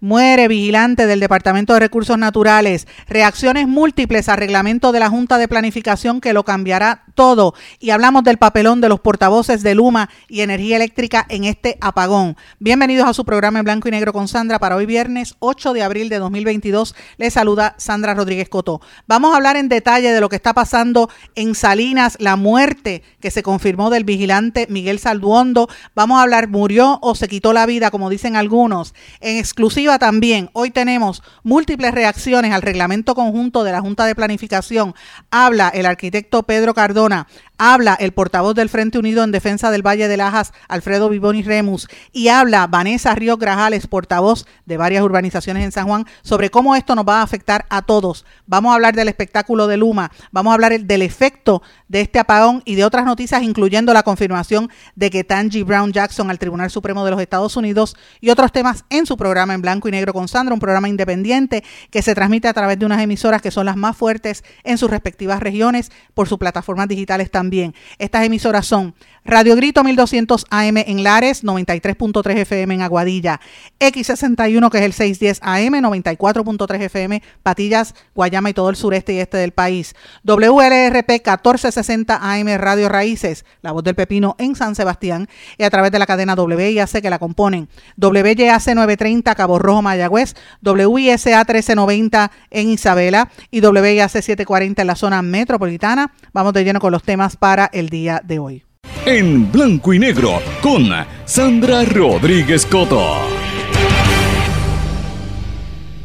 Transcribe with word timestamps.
Muere 0.00 0.46
vigilante 0.46 1.06
del 1.06 1.20
Departamento 1.20 1.72
de 1.72 1.80
Recursos 1.80 2.18
Naturales. 2.18 2.86
Reacciones 3.08 3.66
múltiples 3.66 4.28
al 4.28 4.36
reglamento 4.36 4.92
de 4.92 5.00
la 5.00 5.08
Junta 5.08 5.38
de 5.38 5.48
Planificación 5.48 6.20
que 6.20 6.34
lo 6.34 6.44
cambiará 6.44 7.04
todo. 7.14 7.54
Y 7.80 7.90
hablamos 7.90 8.22
del 8.24 8.36
papelón 8.36 8.82
de 8.82 8.90
los 8.90 9.00
portavoces 9.00 9.62
de 9.62 9.74
Luma 9.74 10.10
y 10.28 10.42
Energía 10.42 10.76
Eléctrica 10.76 11.24
en 11.30 11.44
este 11.44 11.78
apagón. 11.80 12.36
Bienvenidos 12.58 13.08
a 13.08 13.14
su 13.14 13.24
programa 13.24 13.60
en 13.60 13.64
blanco 13.64 13.88
y 13.88 13.90
negro 13.90 14.12
con 14.12 14.28
Sandra 14.28 14.58
para 14.58 14.76
hoy 14.76 14.84
viernes 14.84 15.34
8 15.38 15.72
de 15.72 15.82
abril 15.82 16.10
de 16.10 16.18
2022. 16.18 16.94
Les 17.16 17.32
saluda 17.32 17.74
Sandra 17.78 18.12
Rodríguez 18.12 18.50
Coto. 18.50 18.82
Vamos 19.06 19.32
a 19.32 19.36
hablar 19.36 19.56
en 19.56 19.70
detalle 19.70 20.12
de 20.12 20.20
lo 20.20 20.28
que 20.28 20.36
está 20.36 20.52
pasando 20.52 21.08
en 21.34 21.54
Salinas, 21.54 22.18
la 22.20 22.36
muerte 22.36 23.02
que 23.20 23.30
se 23.30 23.42
confirmó 23.42 23.88
del 23.88 24.04
vigilante 24.04 24.66
Miguel 24.68 24.98
Salduondo. 24.98 25.68
Vamos 25.94 26.18
a 26.18 26.22
hablar, 26.22 26.48
murió 26.48 26.98
o 27.00 27.14
se 27.14 27.28
quitó 27.28 27.54
la 27.54 27.64
vida, 27.64 27.90
como 27.90 28.10
dicen 28.10 28.36
algunos. 28.36 28.94
En 29.20 29.38
exclusiva 29.38 29.85
también, 29.98 30.50
hoy 30.52 30.70
tenemos 30.70 31.22
múltiples 31.44 31.92
reacciones 31.92 32.52
al 32.52 32.62
reglamento 32.62 33.14
conjunto 33.14 33.62
de 33.62 33.72
la 33.72 33.80
Junta 33.80 34.04
de 34.04 34.14
Planificación. 34.14 34.94
Habla 35.30 35.68
el 35.68 35.86
arquitecto 35.86 36.42
Pedro 36.42 36.74
Cardona 36.74 37.28
habla 37.58 37.94
el 37.94 38.12
portavoz 38.12 38.54
del 38.54 38.68
Frente 38.68 38.98
Unido 38.98 39.24
en 39.24 39.32
Defensa 39.32 39.70
del 39.70 39.86
Valle 39.86 40.08
de 40.08 40.16
Lajas, 40.16 40.52
Alfredo 40.68 41.08
Vivoni 41.08 41.42
Remus, 41.42 41.88
y 42.12 42.28
habla 42.28 42.66
Vanessa 42.66 43.14
Ríos 43.14 43.38
Grajales, 43.38 43.86
portavoz 43.86 44.46
de 44.66 44.76
varias 44.76 45.02
urbanizaciones 45.02 45.64
en 45.64 45.72
San 45.72 45.86
Juan, 45.86 46.06
sobre 46.22 46.50
cómo 46.50 46.76
esto 46.76 46.94
nos 46.94 47.06
va 47.06 47.20
a 47.20 47.22
afectar 47.22 47.66
a 47.70 47.82
todos. 47.82 48.24
Vamos 48.46 48.72
a 48.72 48.74
hablar 48.74 48.94
del 48.94 49.08
espectáculo 49.08 49.66
de 49.66 49.76
Luma, 49.76 50.10
vamos 50.30 50.50
a 50.50 50.54
hablar 50.54 50.78
del 50.78 51.02
efecto 51.02 51.62
de 51.88 52.02
este 52.02 52.18
apagón 52.18 52.62
y 52.64 52.74
de 52.74 52.84
otras 52.84 53.04
noticias, 53.04 53.42
incluyendo 53.42 53.94
la 53.94 54.02
confirmación 54.02 54.70
de 54.94 55.10
que 55.10 55.24
Tangi 55.24 55.62
Brown 55.62 55.92
Jackson 55.92 56.30
al 56.30 56.38
Tribunal 56.38 56.70
Supremo 56.70 57.04
de 57.04 57.10
los 57.10 57.20
Estados 57.20 57.56
Unidos 57.56 57.96
y 58.20 58.30
otros 58.30 58.52
temas 58.52 58.84
en 58.90 59.06
su 59.06 59.16
programa 59.16 59.54
en 59.54 59.62
blanco 59.62 59.88
y 59.88 59.92
negro 59.92 60.12
con 60.12 60.28
Sandra, 60.28 60.54
un 60.54 60.60
programa 60.60 60.88
independiente 60.88 61.64
que 61.90 62.02
se 62.02 62.14
transmite 62.14 62.48
a 62.48 62.54
través 62.54 62.78
de 62.78 62.86
unas 62.86 63.00
emisoras 63.00 63.40
que 63.40 63.50
son 63.50 63.66
las 63.66 63.76
más 63.76 63.96
fuertes 63.96 64.44
en 64.64 64.78
sus 64.78 64.90
respectivas 64.90 65.40
regiones 65.40 65.90
por 66.14 66.28
sus 66.28 66.38
plataformas 66.38 66.88
digitales 66.88 67.30
también 67.30 67.45
también. 67.46 67.74
Estas 67.98 68.24
emisoras 68.24 68.66
son 68.66 68.92
Radio 69.28 69.56
Grito 69.56 69.82
1200 69.82 70.46
AM 70.50 70.76
en 70.76 71.02
Lares, 71.02 71.42
93.3 71.42 72.36
FM 72.38 72.74
en 72.74 72.82
Aguadilla, 72.82 73.40
X61 73.80 74.70
que 74.70 74.78
es 74.78 74.84
el 74.84 74.92
610 74.92 75.40
AM, 75.42 75.74
94.3 75.82 76.82
FM, 76.82 77.22
Patillas, 77.42 77.96
Guayama 78.14 78.50
y 78.50 78.54
todo 78.54 78.70
el 78.70 78.76
sureste 78.76 79.14
y 79.14 79.18
este 79.18 79.36
del 79.38 79.50
país. 79.50 79.96
WLRP 80.22 81.10
1460 81.10 82.20
AM 82.22 82.56
Radio 82.56 82.88
Raíces, 82.88 83.44
La 83.62 83.72
Voz 83.72 83.82
del 83.82 83.96
Pepino 83.96 84.36
en 84.38 84.54
San 84.54 84.76
Sebastián 84.76 85.28
y 85.58 85.64
a 85.64 85.70
través 85.70 85.90
de 85.90 85.98
la 85.98 86.06
cadena 86.06 86.34
WIAC 86.34 87.02
que 87.02 87.10
la 87.10 87.18
componen. 87.18 87.68
WYAC 87.96 88.74
930 88.76 89.34
Cabo 89.34 89.58
Rojo 89.58 89.82
Mayagüez, 89.82 90.36
WISA 90.62 91.38
1390 91.38 92.30
en 92.50 92.68
Isabela 92.70 93.28
y 93.50 93.60
WIAC 93.60 94.08
740 94.08 94.82
en 94.82 94.86
la 94.86 94.94
zona 94.94 95.20
metropolitana. 95.22 96.12
Vamos 96.32 96.52
de 96.52 96.62
lleno 96.62 96.78
con 96.78 96.92
los 96.92 97.02
temas 97.02 97.35
para 97.36 97.70
el 97.72 97.88
día 97.88 98.20
de 98.24 98.38
hoy. 98.38 98.64
En 99.04 99.50
blanco 99.52 99.92
y 99.92 99.98
negro 99.98 100.40
con 100.62 100.88
Sandra 101.24 101.84
Rodríguez 101.84 102.66
Coto. 102.66 103.36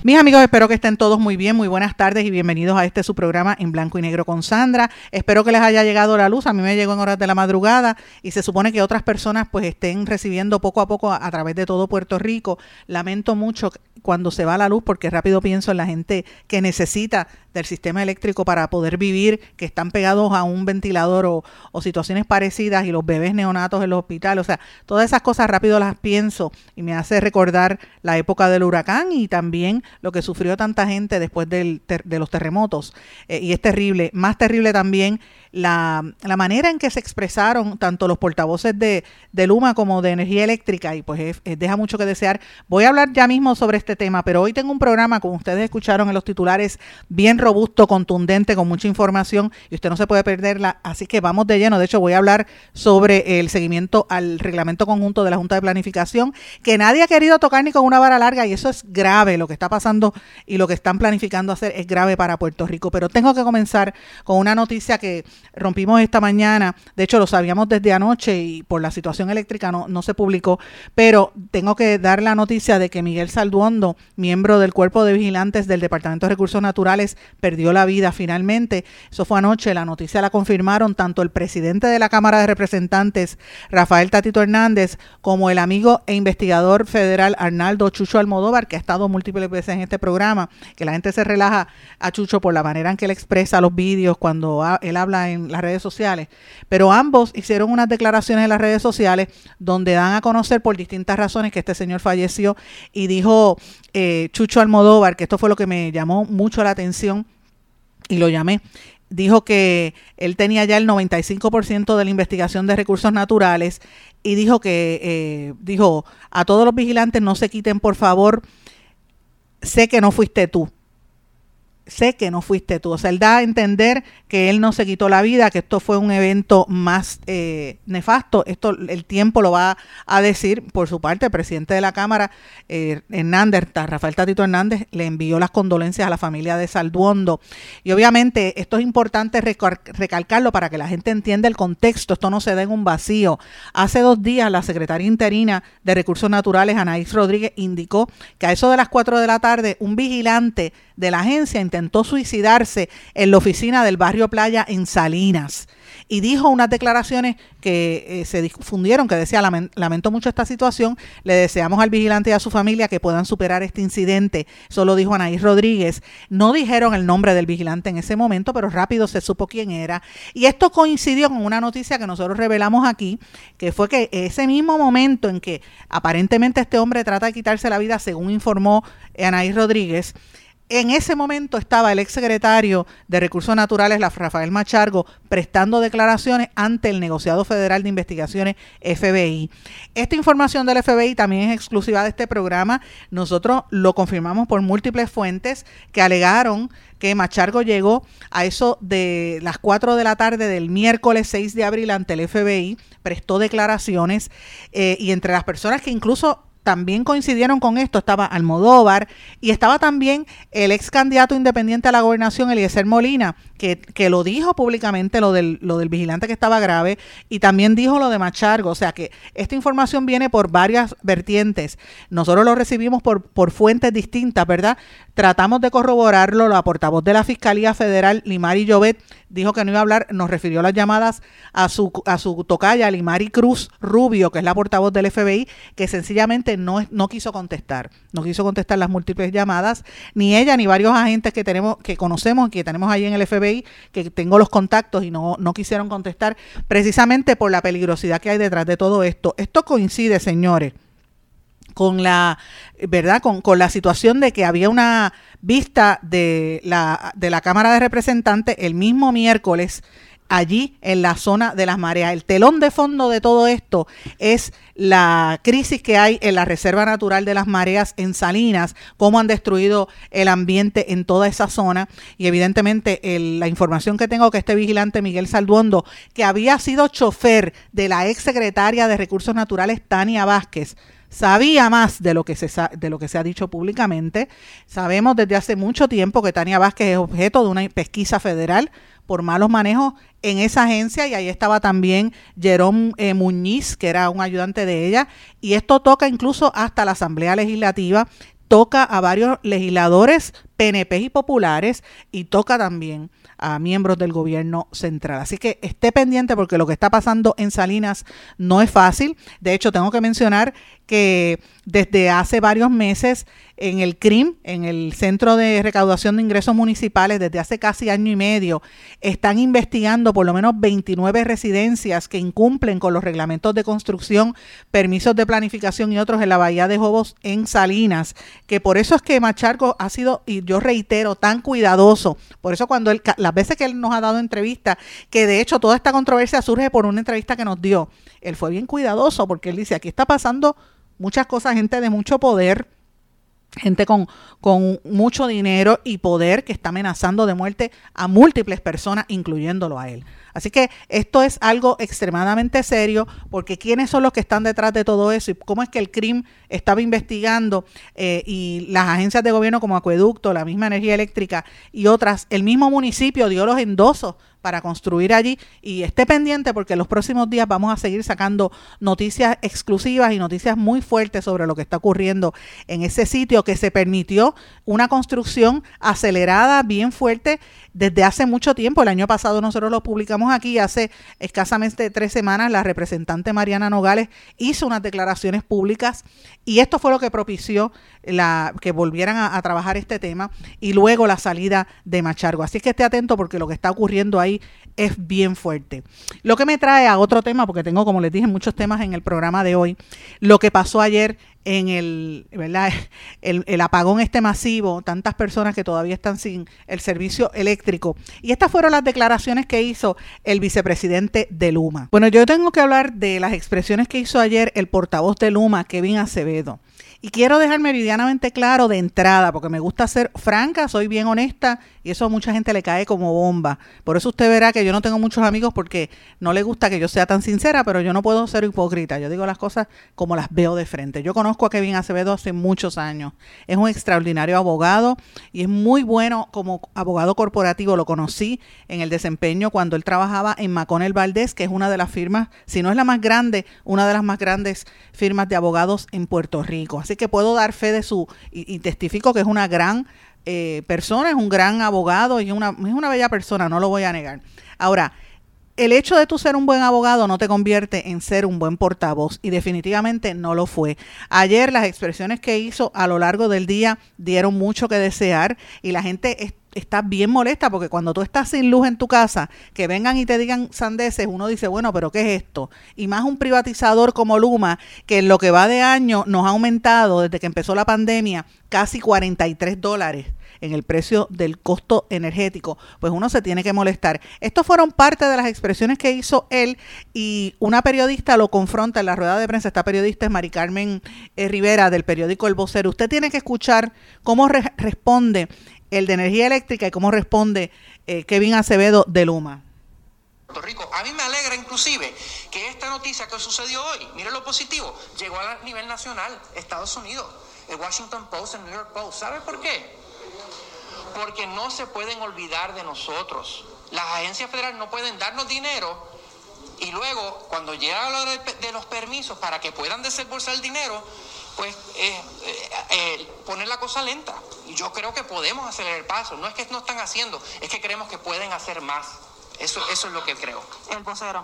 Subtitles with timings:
[0.04, 3.04] Mis amigos, espero que estén todos muy bien, muy buenas tardes y bienvenidos a este
[3.04, 4.90] su programa en blanco y negro con Sandra.
[5.12, 7.36] Espero que les haya llegado la luz, a mí me llegó en horas de la
[7.36, 11.54] madrugada y se supone que otras personas pues estén recibiendo poco a poco a, través
[11.54, 12.58] de todo Puerto Rico.
[12.88, 13.70] Lamento mucho
[14.02, 18.02] cuando se va la luz porque rápido pienso en la gente que necesita del sistema
[18.04, 21.44] eléctrico para poder vivir, que están pegados a un ventilador o,
[21.82, 24.42] situaciones parecidas y los bebés neonatos en los hospitales.
[24.42, 28.64] O sea, todas esas cosas rápido las pienso y me hace recordar la época del
[28.64, 32.94] huracán y también lo que sufrió tanta gente después del de los terremotos.
[33.28, 34.12] Eh, y es terrible.
[34.14, 35.20] Más terrible también
[35.52, 40.12] la, la, manera en que se expresaron tanto los portavoces de, de Luma como de
[40.12, 42.40] energía eléctrica y pues deja mucho que desear.
[42.68, 45.64] Voy a hablar ya mismo sobre este tema, pero hoy tengo un programa, como ustedes
[45.64, 46.80] escucharon en los titulares,
[47.10, 51.48] bien robusto, contundente, con mucha información y usted no se puede perderla, así que vamos
[51.48, 51.80] de lleno.
[51.80, 55.62] De hecho, voy a hablar sobre el seguimiento al reglamento conjunto de la Junta de
[55.62, 56.34] Planificación,
[56.64, 59.48] que nadie ha querido tocar ni con una vara larga y eso es grave, lo
[59.48, 60.14] que está pasando
[60.46, 62.92] y lo que están planificando hacer es grave para Puerto Rico.
[62.92, 67.68] Pero tengo que comenzar con una noticia que rompimos esta mañana, de hecho lo sabíamos
[67.70, 70.60] desde anoche y por la situación eléctrica no, no se publicó,
[70.96, 75.68] pero tengo que dar la noticia de que Miguel Salduondo, miembro del Cuerpo de Vigilantes
[75.68, 78.86] del Departamento de Recursos Naturales, perdió la vida finalmente.
[79.12, 83.38] Eso fue anoche, la noticia la confirmaron tanto el presidente de la Cámara de Representantes,
[83.70, 89.10] Rafael Tatito Hernández, como el amigo e investigador federal Arnaldo Chucho Almodóvar, que ha estado
[89.10, 91.68] múltiples veces en este programa, que la gente se relaja
[92.00, 95.31] a Chucho por la manera en que él expresa los vídeos cuando él habla en
[95.38, 96.28] las redes sociales,
[96.70, 99.28] pero ambos hicieron unas declaraciones en las redes sociales
[99.60, 102.56] donde dan a conocer por distintas razones que este señor falleció
[102.94, 103.58] y dijo
[103.94, 107.26] eh, Chucho Almodóvar, que esto fue lo que me llamó mucho la atención
[108.10, 108.62] y lo llamé,
[109.10, 113.82] dijo que él tenía ya el 95% de la investigación de recursos naturales
[114.24, 118.42] y dijo que, eh, dijo, a todos los vigilantes no se quiten por favor,
[119.62, 120.70] sé que no fuiste tú
[121.88, 122.92] sé que no fuiste tú.
[122.92, 125.80] O sea, él da a entender que él no se quitó la vida, que esto
[125.80, 128.44] fue un evento más eh, nefasto.
[128.46, 131.26] Esto el tiempo lo va a decir por su parte.
[131.26, 132.32] El presidente de la Cámara,
[132.70, 137.42] eh, Hernández, Rafael Tatito Hernández, le envió las condolencias a la familia de Salduondo.
[137.84, 142.14] Y obviamente esto es importante recalcarlo para que la gente entienda el contexto.
[142.14, 143.40] Esto no se da en un vacío.
[143.74, 148.70] Hace dos días la secretaria interina de Recursos Naturales, Anaís Rodríguez, indicó que a eso
[148.72, 153.38] de las 4 de la tarde un vigilante de la agencia intentó suicidarse en la
[153.38, 155.68] oficina del barrio Playa en Salinas
[156.12, 161.36] y dijo unas declaraciones que eh, se difundieron, que decía, lamento mucho esta situación, le
[161.36, 164.46] deseamos al vigilante y a su familia que puedan superar este incidente.
[164.68, 166.04] Solo dijo Anaís Rodríguez.
[166.28, 170.04] No dijeron el nombre del vigilante en ese momento, pero rápido se supo quién era.
[170.34, 173.18] Y esto coincidió con una noticia que nosotros revelamos aquí,
[173.58, 177.78] que fue que ese mismo momento en que aparentemente este hombre trata de quitarse la
[177.78, 178.84] vida, según informó
[179.18, 180.14] Anaís Rodríguez,
[180.80, 187.02] en ese momento estaba el exsecretario de Recursos Naturales, Rafael Machargo, prestando declaraciones ante el
[187.02, 189.52] negociado federal de investigaciones FBI.
[189.96, 192.82] Esta información del FBI también es exclusiva de este programa.
[193.10, 196.70] Nosotros lo confirmamos por múltiples fuentes que alegaron
[197.00, 201.66] que Machargo llegó a eso de las 4 de la tarde del miércoles 6 de
[201.66, 204.32] abril ante el FBI, prestó declaraciones
[204.72, 209.08] eh, y entre las personas que incluso también coincidieron con esto, estaba Almodóvar
[209.40, 214.24] y estaba también el ex candidato independiente a la gobernación, Eliezer Molina, que, que, lo
[214.24, 216.98] dijo públicamente, lo del, lo del vigilante que estaba grave,
[217.30, 218.70] y también dijo lo de Machargo.
[218.70, 221.78] O sea que esta información viene por varias vertientes.
[222.10, 224.78] Nosotros lo recibimos por, por fuentes distintas, ¿verdad?
[225.14, 226.48] Tratamos de corroborarlo.
[226.48, 230.30] La portavoz de la Fiscalía Federal, Limari Llobet, dijo que no iba a hablar, nos
[230.30, 231.22] refirió las llamadas
[231.54, 235.88] a su, a su tocaya, Limari Cruz Rubio, que es la portavoz del FBI, que
[235.88, 237.90] sencillamente no, no quiso contestar.
[238.12, 239.84] No quiso contestar las múltiples llamadas,
[240.14, 243.66] ni ella ni varios agentes que tenemos, que conocemos, que tenemos ahí en el FBI,
[243.92, 246.38] que tengo los contactos y no, no quisieron contestar,
[246.68, 249.34] precisamente por la peligrosidad que hay detrás de todo esto.
[249.38, 250.74] Esto coincide, señores
[251.74, 252.38] con la
[252.88, 257.72] verdad con, con, la situación de que había una vista de la, de la Cámara
[257.72, 259.84] de Representantes el mismo miércoles
[260.32, 262.14] allí en la zona de las mareas.
[262.14, 263.86] El telón de fondo de todo esto
[264.18, 269.20] es la crisis que hay en la Reserva Natural de las Mareas en Salinas, cómo
[269.20, 274.38] han destruido el ambiente en toda esa zona y evidentemente la información que tengo que
[274.38, 275.84] este vigilante Miguel Salduondo,
[276.14, 280.78] que había sido chofer de la ex secretaria de Recursos Naturales Tania Vázquez,
[281.10, 284.30] sabía más de lo que se de lo que se ha dicho públicamente.
[284.66, 288.72] Sabemos desde hace mucho tiempo que Tania Vázquez es objeto de una pesquisa federal
[289.06, 291.08] por malos manejos en esa agencia.
[291.08, 295.08] Y ahí estaba también Jerón eh, Muñiz, que era un ayudante de ella,
[295.40, 298.08] y esto toca incluso hasta la Asamblea Legislativa,
[298.48, 305.20] toca a varios legisladores PNP y populares y toca también a miembros del gobierno central.
[305.20, 308.06] Así que esté pendiente porque lo que está pasando en Salinas
[308.38, 309.18] no es fácil.
[309.40, 310.54] De hecho, tengo que mencionar
[310.86, 313.26] que desde hace varios meses
[313.58, 318.12] en el CRIM, en el Centro de Recaudación de Ingresos Municipales, desde hace casi año
[318.12, 318.62] y medio,
[319.02, 324.36] están investigando por lo menos 29 residencias que incumplen con los reglamentos de construcción,
[324.72, 328.16] permisos de planificación y otros en la Bahía de Jobos en Salinas,
[328.48, 332.18] que por eso es que Macharco ha sido, y yo reitero, tan cuidadoso.
[332.40, 334.78] Por eso cuando él, las veces que él nos ha dado entrevistas,
[335.10, 337.90] que de hecho toda esta controversia surge por una entrevista que nos dio,
[338.22, 340.56] él fue bien cuidadoso porque él dice, aquí está pasando
[340.98, 342.68] muchas cosas, gente de mucho poder,
[343.58, 344.08] gente con,
[344.40, 349.90] con mucho dinero y poder que está amenazando de muerte a múltiples personas, incluyéndolo a
[349.90, 350.06] él.
[350.34, 354.84] Así que esto es algo extremadamente serio porque quiénes son los que están detrás de
[354.84, 359.32] todo eso y cómo es que el crimen estaba investigando eh, y las agencias de
[359.32, 364.16] gobierno como Acueducto, la misma energía eléctrica y otras, el mismo municipio dio los endosos
[364.42, 368.52] para construir allí y esté pendiente porque en los próximos días vamos a seguir sacando
[368.80, 372.34] noticias exclusivas y noticias muy fuertes sobre lo que está ocurriendo
[372.68, 377.40] en ese sitio que se permitió una construcción acelerada bien fuerte
[377.74, 378.82] desde hace mucho tiempo.
[378.82, 384.10] El año pasado nosotros lo publicamos aquí, hace escasamente tres semanas la representante Mariana Nogales
[384.38, 386.04] hizo unas declaraciones públicas
[386.46, 387.72] y esto fue lo que propició
[388.04, 392.44] la, que volvieran a, trabajar este tema y luego la salida de Machargo.
[392.44, 394.31] Así que esté atento porque lo que está ocurriendo ahí
[394.78, 395.84] es bien fuerte.
[396.24, 398.94] Lo que me trae a otro tema, porque tengo, como les dije, muchos temas en
[398.94, 399.78] el programa de hoy,
[400.20, 402.72] lo que pasó ayer en el, ¿verdad?
[403.22, 407.96] El, el, apagón este masivo, tantas personas que todavía están sin el servicio eléctrico.
[408.22, 411.90] Y estas fueron las declaraciones que hizo el vicepresidente de Luma.
[411.92, 415.64] Bueno, yo tengo que hablar de las expresiones que hizo ayer el portavoz de Luma,
[415.66, 416.60] Kevin Acevedo.
[417.04, 421.60] Y quiero dejar meridianamente claro de entrada, porque me gusta ser franca, soy bien honesta
[421.84, 423.58] y eso a mucha gente le cae como bomba.
[423.84, 425.90] Por eso usted verá que yo no tengo muchos amigos porque
[426.20, 429.00] no le gusta que yo sea tan sincera, pero yo no puedo ser hipócrita.
[429.00, 431.02] Yo digo las cosas como las veo de frente.
[431.02, 433.14] Yo conozco a Kevin Acevedo hace muchos años.
[433.48, 434.96] Es un extraordinario abogado
[435.32, 437.78] y es muy bueno como abogado corporativo.
[437.78, 441.78] Lo conocí en el desempeño cuando él trabajaba en Maconel Valdés, que es una de
[441.78, 445.36] las firmas, si no es la más grande, una de las más grandes firmas de
[445.36, 446.80] abogados en Puerto Rico.
[446.98, 449.88] Que puedo dar fe de su, y, testifico que es una gran
[450.26, 453.84] eh, persona, es un gran abogado y una, es una bella persona, no lo voy
[453.84, 454.22] a negar.
[454.58, 454.94] Ahora,
[455.58, 458.58] el hecho de tú ser un buen abogado no te convierte en ser un buen
[458.58, 460.78] portavoz y definitivamente no lo fue.
[461.10, 465.72] Ayer las expresiones que hizo a lo largo del día dieron mucho que desear y
[465.72, 469.68] la gente está bien molesta porque cuando tú estás sin luz en tu casa, que
[469.68, 472.50] vengan y te digan sandeces, uno dice, bueno, pero ¿qué es esto?
[472.76, 476.30] Y más un privatizador como Luma, que en lo que va de año nos ha
[476.30, 480.08] aumentado desde que empezó la pandemia casi 43 dólares
[480.42, 484.02] en el precio del costo energético, pues uno se tiene que molestar.
[484.20, 486.58] Estos fueron parte de las expresiones que hizo él
[486.94, 489.48] y una periodista lo confronta en la rueda de prensa.
[489.48, 490.82] Esta periodista es Mari Carmen
[491.16, 492.72] eh, Rivera del periódico El Vocero.
[492.72, 493.72] Usted tiene que escuchar
[494.04, 495.28] cómo responde
[495.72, 497.52] el de energía eléctrica y cómo responde
[497.88, 499.44] eh, Kevin Acevedo de Luma.
[500.44, 500.70] Rico.
[500.74, 501.94] A mí me alegra inclusive
[502.30, 507.06] que esta noticia que sucedió hoy, mire lo positivo, llegó a nivel nacional, Estados Unidos,
[507.50, 509.00] el Washington Post, el New York Post.
[509.00, 509.82] ¿Sabe por qué?
[510.94, 513.46] porque no se pueden olvidar de nosotros.
[513.72, 515.90] Las agencias federales no pueden darnos dinero
[516.60, 520.84] y luego cuando llega lo de, los permisos para que puedan desembolsar el dinero,
[521.36, 524.16] pues eh, eh, eh, poner la cosa lenta.
[524.48, 526.18] Y yo creo que podemos acelerar el paso.
[526.18, 528.88] No es que no están haciendo, es que creemos que pueden hacer más.
[529.40, 530.42] Eso, eso es lo que creo.
[530.70, 531.24] El vocero.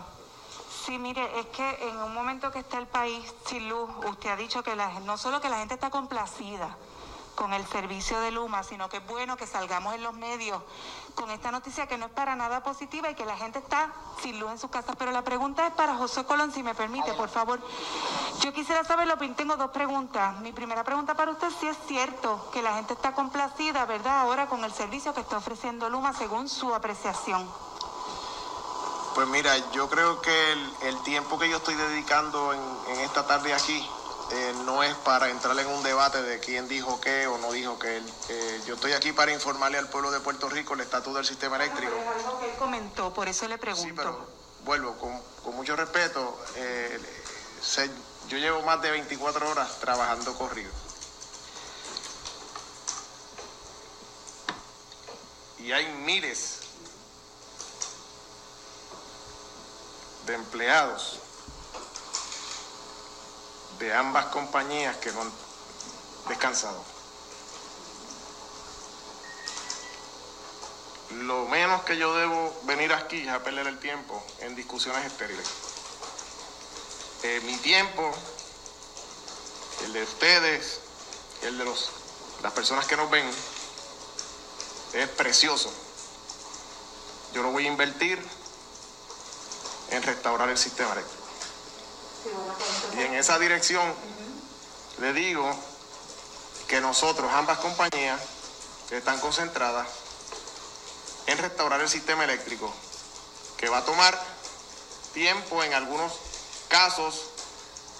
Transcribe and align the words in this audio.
Sí, 0.86 0.98
mire, 0.98 1.40
es 1.40 1.46
que 1.48 1.70
en 1.82 1.98
un 1.98 2.14
momento 2.14 2.50
que 2.52 2.60
está 2.60 2.78
el 2.78 2.88
país 2.88 3.22
sin 3.46 3.68
luz, 3.68 3.90
usted 4.06 4.30
ha 4.30 4.36
dicho 4.38 4.64
que 4.64 4.74
no 5.04 5.18
solo 5.18 5.42
que 5.42 5.50
la 5.50 5.58
gente 5.58 5.74
está 5.74 5.90
complacida, 5.90 6.78
con 7.38 7.54
el 7.54 7.66
servicio 7.68 8.20
de 8.20 8.32
Luma, 8.32 8.64
sino 8.64 8.90
que 8.90 8.98
es 8.98 9.08
bueno 9.08 9.38
que 9.38 9.46
salgamos 9.46 9.94
en 9.94 10.02
los 10.02 10.16
medios 10.16 10.60
con 11.14 11.30
esta 11.30 11.52
noticia 11.52 11.88
que 11.88 11.96
no 11.98 12.08
es 12.08 12.12
para 12.12 12.36
nada 12.36 12.64
positiva 12.64 13.12
y 13.12 13.16
que 13.16 13.26
la 13.26 13.38
gente 13.38 13.60
está 13.60 13.94
sin 14.22 14.40
luz 14.40 14.52
en 14.52 14.58
sus 14.58 14.72
casas. 14.72 14.96
Pero 14.98 15.12
la 15.12 15.22
pregunta 15.22 15.68
es 15.68 15.74
para 15.74 15.96
José 15.96 16.26
Colón, 16.26 16.52
si 16.52 16.64
me 16.64 16.74
permite, 16.74 17.14
por 17.14 17.30
favor. 17.30 17.62
Yo 18.42 18.52
quisiera 18.54 18.84
saber, 18.84 19.08
lo 19.08 19.18
tengo 19.36 19.56
dos 19.56 19.70
preguntas. 19.70 20.40
Mi 20.42 20.52
primera 20.52 20.84
pregunta 20.84 21.14
para 21.14 21.32
usted, 21.32 21.50
si 21.60 21.68
es 21.68 21.78
cierto 21.88 22.50
que 22.52 22.64
la 22.64 22.74
gente 22.74 22.94
está 22.94 23.14
complacida, 23.14 23.86
¿verdad? 23.86 24.22
Ahora 24.22 24.48
con 24.48 24.64
el 24.64 24.74
servicio 24.74 25.14
que 25.14 25.22
está 25.22 25.38
ofreciendo 25.38 25.90
Luma 25.90 26.14
según 26.14 26.50
su 26.50 26.74
apreciación. 26.74 27.48
Pues 29.14 29.28
mira, 29.28 29.56
yo 29.72 29.88
creo 29.90 30.22
que 30.22 30.54
el, 30.82 30.98
tiempo 31.04 31.38
que 31.38 31.50
yo 31.50 31.58
estoy 31.58 31.76
dedicando 31.76 32.54
en 32.54 33.00
esta 33.02 33.28
tarde 33.28 33.54
aquí 33.54 33.88
eh, 34.32 34.54
no 34.66 34.84
es 34.84 34.94
para 34.98 35.30
entrar 35.30 35.58
en 35.58 35.68
un 35.68 35.84
debate 35.84 36.22
de 36.22 36.40
quién 36.40 36.68
dijo 36.68 37.00
qué 37.00 37.28
o 37.28 37.38
no 37.38 37.52
dijo 37.52 37.80
qué. 37.80 38.02
Eh, 38.30 38.62
yo 38.66 38.76
estoy 38.76 38.92
aquí 38.94 39.14
para 39.14 39.32
informarle 39.32 39.78
al 39.78 39.88
pueblo 39.88 40.12
de 40.12 40.20
Puerto 40.20 40.50
Rico 40.50 40.74
el 40.74 40.82
estatus 40.82 41.16
del 41.16 41.26
sistema 41.26 41.56
eléctrico. 41.56 41.94
es 41.96 42.26
algo 42.26 42.40
que 42.40 42.52
él 42.52 42.58
comentó, 42.58 43.14
por 43.14 43.30
eso 43.30 43.48
le 43.48 43.58
pregunto. 43.58 43.88
Sí, 43.88 43.94
pero 43.96 44.28
vuelvo, 44.66 44.98
con, 44.98 45.56
mucho 45.56 45.78
respeto, 45.78 46.38
eh, 46.56 47.00
yo 48.28 48.38
llevo 48.38 48.62
más 48.64 48.82
de 48.82 48.92
24 48.92 49.50
horas 49.50 49.80
trabajando 49.80 50.34
corrido. 50.36 50.72
Y 55.60 55.72
hay 55.72 55.88
miles 56.06 56.60
de 60.26 60.36
empleados 60.36 61.20
de 63.80 63.94
ambas 63.94 64.26
compañías 64.28 64.96
que 64.98 65.10
han 65.10 65.32
descansado. 66.28 66.84
Lo 71.12 71.46
menos 71.46 71.84
que 71.84 71.98
yo 71.98 72.14
debo 72.16 72.54
venir 72.64 72.92
aquí 72.94 73.22
es 73.22 73.30
a 73.30 73.44
perder 73.44 73.68
el 73.68 73.80
tiempo 73.80 74.22
en 74.40 74.56
discusiones 74.56 75.06
estériles. 75.06 75.48
Eh, 77.24 77.42
mi 77.46 77.58
tiempo, 77.58 78.12
el 79.86 79.94
de 79.94 80.04
ustedes, 80.04 80.80
el 81.44 81.58
de 81.58 81.66
los, 81.66 81.92
las 82.44 82.52
personas 82.54 82.86
que 82.86 82.98
nos 82.98 83.10
ven, 83.10 83.26
es 84.94 85.10
precioso. 85.10 85.72
Yo 87.34 87.44
lo 87.44 87.52
voy 87.52 87.66
a 87.66 87.68
invertir 87.68 88.22
en 89.92 90.04
restaurar 90.04 90.50
el 90.50 90.58
sistema 90.58 90.92
eléctrico. 90.94 91.24
Y 92.98 93.02
en 93.02 93.14
esa 93.14 93.38
dirección 93.38 93.94
le 95.00 95.14
digo 95.14 95.48
que 96.68 96.82
nosotros, 96.82 97.32
ambas 97.32 97.60
compañías, 97.60 98.20
están 98.90 99.20
concentradas 99.20 99.88
en 101.28 101.38
restaurar 101.38 101.80
el 101.82 101.90
sistema 101.90 102.24
eléctrico, 102.24 102.74
que 103.58 103.70
va 103.70 103.80
a 103.80 103.86
tomar 103.86 104.20
tiempo 105.14 105.64
en 105.64 105.74
algunos 105.74 106.12
casos, 106.70 107.30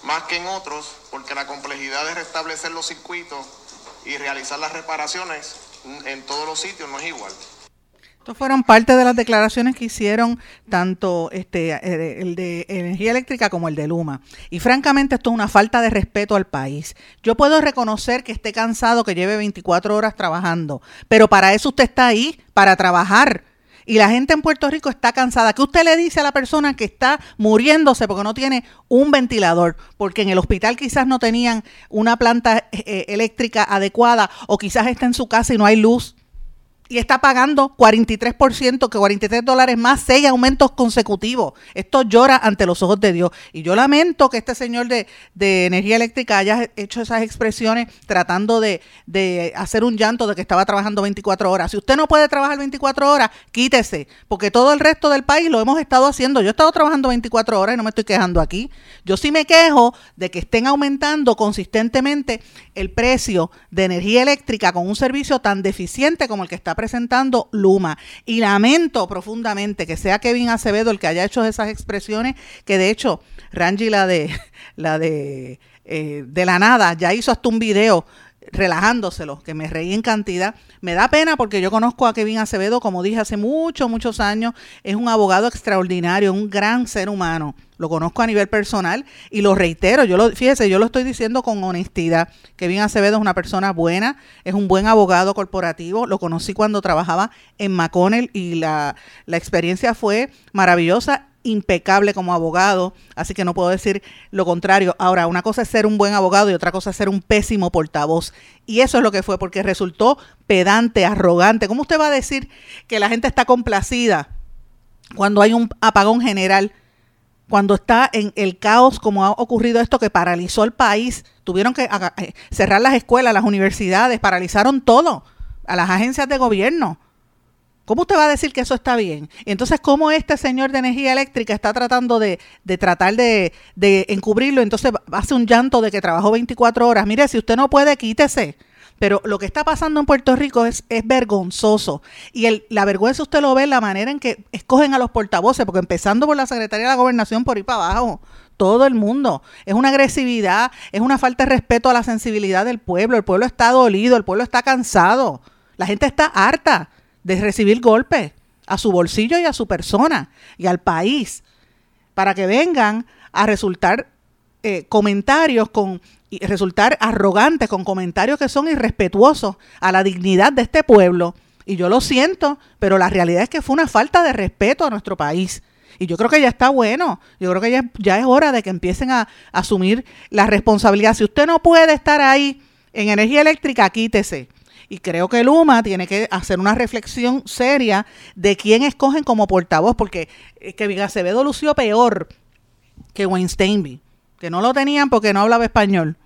más 0.02 0.24
que 0.24 0.36
en 0.36 0.46
otros, 0.48 0.86
porque 1.10 1.34
la 1.34 1.46
complejidad 1.46 2.04
de 2.04 2.14
restablecer 2.14 2.72
los 2.72 2.86
circuitos 2.86 3.46
y 4.04 4.16
realizar 4.16 4.58
las 4.58 4.72
reparaciones 4.72 5.56
en 6.06 6.26
todos 6.26 6.46
los 6.46 6.58
sitios 6.58 6.88
no 6.88 6.98
es 6.98 7.06
igual. 7.06 7.32
Fueron 8.34 8.62
parte 8.62 8.94
de 8.94 9.04
las 9.04 9.16
declaraciones 9.16 9.74
que 9.74 9.86
hicieron 9.86 10.38
tanto 10.68 11.30
este, 11.32 11.70
eh, 11.70 12.20
el 12.20 12.34
de 12.34 12.66
energía 12.68 13.10
eléctrica 13.12 13.48
como 13.48 13.68
el 13.68 13.74
de 13.74 13.88
Luma. 13.88 14.20
Y 14.50 14.60
francamente 14.60 15.14
esto 15.14 15.30
es 15.30 15.34
una 15.34 15.48
falta 15.48 15.80
de 15.80 15.90
respeto 15.90 16.36
al 16.36 16.46
país. 16.46 16.94
Yo 17.22 17.36
puedo 17.36 17.60
reconocer 17.60 18.24
que 18.24 18.32
esté 18.32 18.52
cansado, 18.52 19.04
que 19.04 19.14
lleve 19.14 19.36
24 19.36 19.96
horas 19.96 20.14
trabajando, 20.14 20.82
pero 21.08 21.28
para 21.28 21.54
eso 21.54 21.70
usted 21.70 21.84
está 21.84 22.06
ahí, 22.06 22.38
para 22.52 22.76
trabajar. 22.76 23.44
Y 23.86 23.94
la 23.94 24.10
gente 24.10 24.34
en 24.34 24.42
Puerto 24.42 24.68
Rico 24.68 24.90
está 24.90 25.14
cansada. 25.14 25.54
¿Qué 25.54 25.62
usted 25.62 25.82
le 25.82 25.96
dice 25.96 26.20
a 26.20 26.22
la 26.22 26.32
persona 26.32 26.76
que 26.76 26.84
está 26.84 27.20
muriéndose 27.38 28.06
porque 28.06 28.22
no 28.22 28.34
tiene 28.34 28.64
un 28.88 29.10
ventilador? 29.10 29.76
Porque 29.96 30.20
en 30.20 30.28
el 30.28 30.36
hospital 30.36 30.76
quizás 30.76 31.06
no 31.06 31.18
tenían 31.18 31.64
una 31.88 32.18
planta 32.18 32.68
eh, 32.72 33.06
eléctrica 33.08 33.64
adecuada 33.64 34.28
o 34.46 34.58
quizás 34.58 34.88
está 34.88 35.06
en 35.06 35.14
su 35.14 35.26
casa 35.26 35.54
y 35.54 35.56
no 35.56 35.64
hay 35.64 35.76
luz 35.76 36.17
y 36.88 36.98
está 36.98 37.18
pagando 37.18 37.74
43%, 37.76 38.88
que 38.88 38.98
43 38.98 39.44
dólares 39.44 39.76
más, 39.76 40.00
seis 40.00 40.26
aumentos 40.26 40.72
consecutivos. 40.72 41.52
Esto 41.74 42.02
llora 42.02 42.36
ante 42.36 42.66
los 42.66 42.82
ojos 42.82 42.98
de 42.98 43.12
Dios. 43.12 43.30
Y 43.52 43.62
yo 43.62 43.76
lamento 43.76 44.30
que 44.30 44.38
este 44.38 44.54
señor 44.54 44.88
de, 44.88 45.06
energía 45.38 45.96
eléctrica 45.96 46.38
haya 46.38 46.70
hecho 46.76 47.02
esas 47.02 47.22
expresiones 47.22 47.88
tratando 48.06 48.60
de, 48.60 48.80
de, 49.06 49.52
hacer 49.54 49.84
un 49.84 49.96
llanto 49.96 50.26
de 50.26 50.34
que 50.34 50.40
estaba 50.40 50.64
trabajando 50.64 51.02
24 51.02 51.50
horas. 51.50 51.70
Si 51.70 51.76
usted 51.76 51.96
no 51.96 52.08
puede 52.08 52.28
trabajar 52.28 52.58
24 52.58 53.10
horas, 53.12 53.30
quítese, 53.52 54.08
porque 54.26 54.50
todo 54.50 54.72
el 54.72 54.80
resto 54.80 55.10
del 55.10 55.24
país 55.24 55.50
lo 55.50 55.60
hemos 55.60 55.78
estado 55.80 56.06
haciendo. 56.06 56.40
Yo 56.40 56.48
he 56.48 56.50
estado 56.50 56.72
trabajando 56.72 57.08
24 57.08 57.60
horas 57.60 57.74
y 57.74 57.76
no 57.76 57.82
me 57.82 57.90
estoy 57.90 58.04
quejando 58.04 58.40
aquí. 58.40 58.70
Yo 59.04 59.16
sí 59.16 59.30
me 59.30 59.44
quejo 59.44 59.94
de 60.16 60.30
que 60.30 60.38
estén 60.38 60.66
aumentando 60.66 61.36
consistentemente 61.36 62.40
el 62.78 62.90
precio 62.90 63.50
de 63.70 63.84
energía 63.84 64.22
eléctrica 64.22 64.72
con 64.72 64.86
un 64.86 64.96
servicio 64.96 65.40
tan 65.40 65.62
deficiente 65.62 66.28
como 66.28 66.44
el 66.44 66.48
que 66.48 66.54
está 66.54 66.74
presentando 66.74 67.48
Luma. 67.52 67.98
Y 68.24 68.40
lamento 68.40 69.06
profundamente 69.08 69.86
que 69.86 69.96
sea 69.96 70.20
Kevin 70.20 70.48
Acevedo 70.48 70.90
el 70.90 70.98
que 70.98 71.08
haya 71.08 71.24
hecho 71.24 71.44
esas 71.44 71.68
expresiones, 71.68 72.36
que 72.64 72.78
de 72.78 72.90
hecho, 72.90 73.20
Rangi, 73.52 73.90
la 73.90 74.06
de 74.06 74.30
la 74.76 74.98
de, 74.98 75.58
eh, 75.84 76.24
de 76.26 76.46
la 76.46 76.58
nada, 76.58 76.94
ya 76.94 77.12
hizo 77.14 77.32
hasta 77.32 77.48
un 77.48 77.58
video 77.58 78.06
relajándoselo, 78.52 79.40
que 79.40 79.54
me 79.54 79.68
reí 79.68 79.94
en 79.94 80.02
cantidad. 80.02 80.54
Me 80.80 80.94
da 80.94 81.08
pena 81.08 81.36
porque 81.36 81.60
yo 81.60 81.70
conozco 81.70 82.06
a 82.06 82.14
Kevin 82.14 82.38
Acevedo, 82.38 82.80
como 82.80 83.02
dije 83.02 83.20
hace 83.20 83.36
muchos, 83.36 83.88
muchos 83.90 84.20
años, 84.20 84.54
es 84.82 84.96
un 84.96 85.08
abogado 85.08 85.46
extraordinario, 85.48 86.32
un 86.32 86.50
gran 86.50 86.86
ser 86.86 87.08
humano. 87.08 87.54
Lo 87.76 87.88
conozco 87.88 88.22
a 88.22 88.26
nivel 88.26 88.48
personal 88.48 89.04
y 89.30 89.40
lo 89.40 89.54
reitero, 89.54 90.04
yo 90.04 90.16
lo, 90.16 90.30
fíjese, 90.30 90.68
yo 90.68 90.80
lo 90.80 90.86
estoy 90.86 91.04
diciendo 91.04 91.42
con 91.44 91.62
honestidad. 91.62 92.28
Kevin 92.56 92.80
Acevedo 92.80 93.16
es 93.16 93.20
una 93.20 93.34
persona 93.34 93.72
buena, 93.72 94.16
es 94.42 94.54
un 94.54 94.66
buen 94.66 94.88
abogado 94.88 95.32
corporativo, 95.32 96.06
lo 96.06 96.18
conocí 96.18 96.54
cuando 96.54 96.82
trabajaba 96.82 97.30
en 97.56 97.72
McConnell 97.72 98.30
y 98.32 98.56
la, 98.56 98.96
la 99.26 99.36
experiencia 99.36 99.94
fue 99.94 100.30
maravillosa 100.52 101.27
impecable 101.48 102.14
como 102.14 102.32
abogado, 102.32 102.94
así 103.16 103.34
que 103.34 103.44
no 103.44 103.54
puedo 103.54 103.68
decir 103.68 104.02
lo 104.30 104.44
contrario. 104.44 104.94
Ahora, 104.98 105.26
una 105.26 105.42
cosa 105.42 105.62
es 105.62 105.68
ser 105.68 105.86
un 105.86 105.98
buen 105.98 106.14
abogado 106.14 106.50
y 106.50 106.54
otra 106.54 106.72
cosa 106.72 106.90
es 106.90 106.96
ser 106.96 107.08
un 107.08 107.20
pésimo 107.20 107.70
portavoz. 107.72 108.32
Y 108.66 108.80
eso 108.80 108.98
es 108.98 109.02
lo 109.02 109.10
que 109.10 109.22
fue, 109.22 109.38
porque 109.38 109.62
resultó 109.62 110.18
pedante, 110.46 111.04
arrogante. 111.04 111.68
¿Cómo 111.68 111.82
usted 111.82 111.98
va 111.98 112.08
a 112.08 112.12
decir 112.12 112.48
que 112.86 113.00
la 113.00 113.08
gente 113.08 113.26
está 113.26 113.44
complacida 113.44 114.28
cuando 115.16 115.42
hay 115.42 115.52
un 115.52 115.68
apagón 115.80 116.20
general? 116.20 116.72
Cuando 117.48 117.74
está 117.74 118.10
en 118.12 118.32
el 118.36 118.58
caos 118.58 119.00
como 119.00 119.24
ha 119.24 119.30
ocurrido 119.30 119.80
esto 119.80 119.98
que 119.98 120.10
paralizó 120.10 120.64
el 120.64 120.72
país, 120.72 121.24
tuvieron 121.44 121.72
que 121.72 121.84
eh, 121.84 122.34
cerrar 122.50 122.82
las 122.82 122.92
escuelas, 122.92 123.32
las 123.32 123.44
universidades, 123.44 124.20
paralizaron 124.20 124.82
todo, 124.82 125.24
a 125.66 125.76
las 125.76 125.88
agencias 125.88 126.28
de 126.28 126.38
gobierno 126.38 126.98
¿Cómo 127.88 128.02
usted 128.02 128.16
va 128.16 128.26
a 128.26 128.28
decir 128.28 128.52
que 128.52 128.60
eso 128.60 128.74
está 128.74 128.96
bien? 128.96 129.30
Entonces, 129.46 129.80
¿cómo 129.80 130.10
este 130.10 130.36
señor 130.36 130.72
de 130.72 130.80
energía 130.80 131.10
eléctrica 131.10 131.54
está 131.54 131.72
tratando 131.72 132.18
de, 132.18 132.38
tratar 132.78 133.16
de, 133.16 133.50
encubrirlo? 134.10 134.60
Entonces 134.60 134.92
hace 135.10 135.32
un 135.32 135.46
llanto 135.46 135.80
de 135.80 135.90
que 135.90 136.02
trabajó 136.02 136.30
24 136.32 136.86
horas. 136.86 137.06
Mire, 137.06 137.26
si 137.28 137.38
usted 137.38 137.56
no 137.56 137.70
puede, 137.70 137.96
quítese. 137.96 138.58
Pero 138.98 139.22
lo 139.24 139.38
que 139.38 139.46
está 139.46 139.64
pasando 139.64 140.00
en 140.00 140.04
Puerto 140.04 140.36
Rico 140.36 140.66
es, 140.66 140.84
es 140.90 141.06
vergonzoso. 141.06 142.02
Y 142.34 142.62
la 142.68 142.84
vergüenza 142.84 143.22
usted 143.22 143.40
lo 143.40 143.54
ve 143.54 143.62
en 143.62 143.70
la 143.70 143.80
manera 143.80 144.10
en 144.10 144.20
que 144.20 144.44
escogen 144.52 144.92
a 144.92 144.98
los 144.98 145.10
portavoces, 145.10 145.64
porque 145.64 145.78
empezando 145.78 146.26
por 146.26 146.36
la 146.36 146.44
Secretaría 146.44 146.88
de 146.88 146.92
la 146.92 146.96
Gobernación 146.96 147.42
por 147.42 147.56
ahí 147.56 147.62
para 147.62 147.86
abajo, 147.86 148.20
todo 148.58 148.84
el 148.84 148.92
mundo. 148.92 149.40
Es 149.64 149.72
una 149.72 149.88
agresividad, 149.88 150.72
es 150.92 151.00
una 151.00 151.16
falta 151.16 151.44
de 151.44 151.52
respeto 151.52 151.88
a 151.88 151.94
la 151.94 152.02
sensibilidad 152.02 152.66
del 152.66 152.80
pueblo. 152.80 153.16
El 153.16 153.24
pueblo 153.24 153.46
está 153.46 153.70
dolido, 153.70 154.18
el 154.18 154.24
pueblo 154.24 154.44
está 154.44 154.62
cansado. 154.62 155.40
La 155.78 155.86
gente 155.86 156.04
está 156.04 156.26
harta 156.26 156.90
de 157.28 157.40
recibir 157.40 157.80
golpes 157.80 158.32
a 158.66 158.78
su 158.78 158.90
bolsillo 158.90 159.38
y 159.38 159.44
a 159.44 159.52
su 159.52 159.66
persona 159.66 160.30
y 160.56 160.66
al 160.66 160.78
país 160.78 161.44
para 162.14 162.34
que 162.34 162.46
vengan 162.46 163.06
a 163.32 163.46
resultar 163.46 164.08
eh, 164.62 164.86
comentarios 164.88 165.70
con 165.70 166.00
resultar 166.42 166.98
arrogantes 167.00 167.68
con 167.68 167.84
comentarios 167.84 168.38
que 168.38 168.48
son 168.48 168.68
irrespetuosos 168.68 169.56
a 169.80 169.92
la 169.92 170.02
dignidad 170.02 170.52
de 170.52 170.62
este 170.62 170.82
pueblo. 170.82 171.34
Y 171.64 171.76
yo 171.76 171.88
lo 171.88 172.00
siento, 172.00 172.58
pero 172.78 172.98
la 172.98 173.08
realidad 173.08 173.42
es 173.42 173.48
que 173.48 173.62
fue 173.62 173.74
una 173.74 173.88
falta 173.88 174.22
de 174.22 174.32
respeto 174.32 174.84
a 174.84 174.90
nuestro 174.90 175.16
país. 175.16 175.62
Y 175.98 176.06
yo 176.06 176.16
creo 176.16 176.28
que 176.28 176.40
ya 176.40 176.48
está 176.48 176.70
bueno. 176.70 177.20
Yo 177.40 177.50
creo 177.50 177.62
que 177.62 177.70
ya, 177.70 177.90
ya 177.98 178.18
es 178.18 178.24
hora 178.26 178.52
de 178.52 178.62
que 178.62 178.70
empiecen 178.70 179.10
a, 179.10 179.22
a 179.22 179.28
asumir 179.52 180.04
la 180.30 180.46
responsabilidad. 180.46 181.14
Si 181.14 181.24
usted 181.24 181.46
no 181.46 181.60
puede 181.60 181.92
estar 181.94 182.20
ahí 182.20 182.60
en 182.92 183.08
energía 183.08 183.40
eléctrica, 183.40 183.88
quítese. 183.90 184.48
Y 184.88 184.98
creo 184.98 185.28
que 185.28 185.44
Luma 185.44 185.82
tiene 185.82 186.06
que 186.06 186.28
hacer 186.30 186.58
una 186.58 186.74
reflexión 186.74 187.42
seria 187.44 188.06
de 188.34 188.56
quién 188.56 188.82
escogen 188.82 189.22
como 189.22 189.46
portavoz, 189.46 189.94
porque 189.96 190.28
eh, 190.60 190.72
Kevin 190.74 191.00
Acevedo 191.00 191.44
lució 191.44 191.74
peor 191.74 192.28
que 193.12 193.26
Wayne 193.26 193.48
Steinby, 193.48 194.00
que 194.38 194.50
no 194.50 194.60
lo 194.60 194.72
tenían 194.72 195.10
porque 195.10 195.32
no 195.32 195.40
hablaba 195.40 195.64
español. 195.64 196.16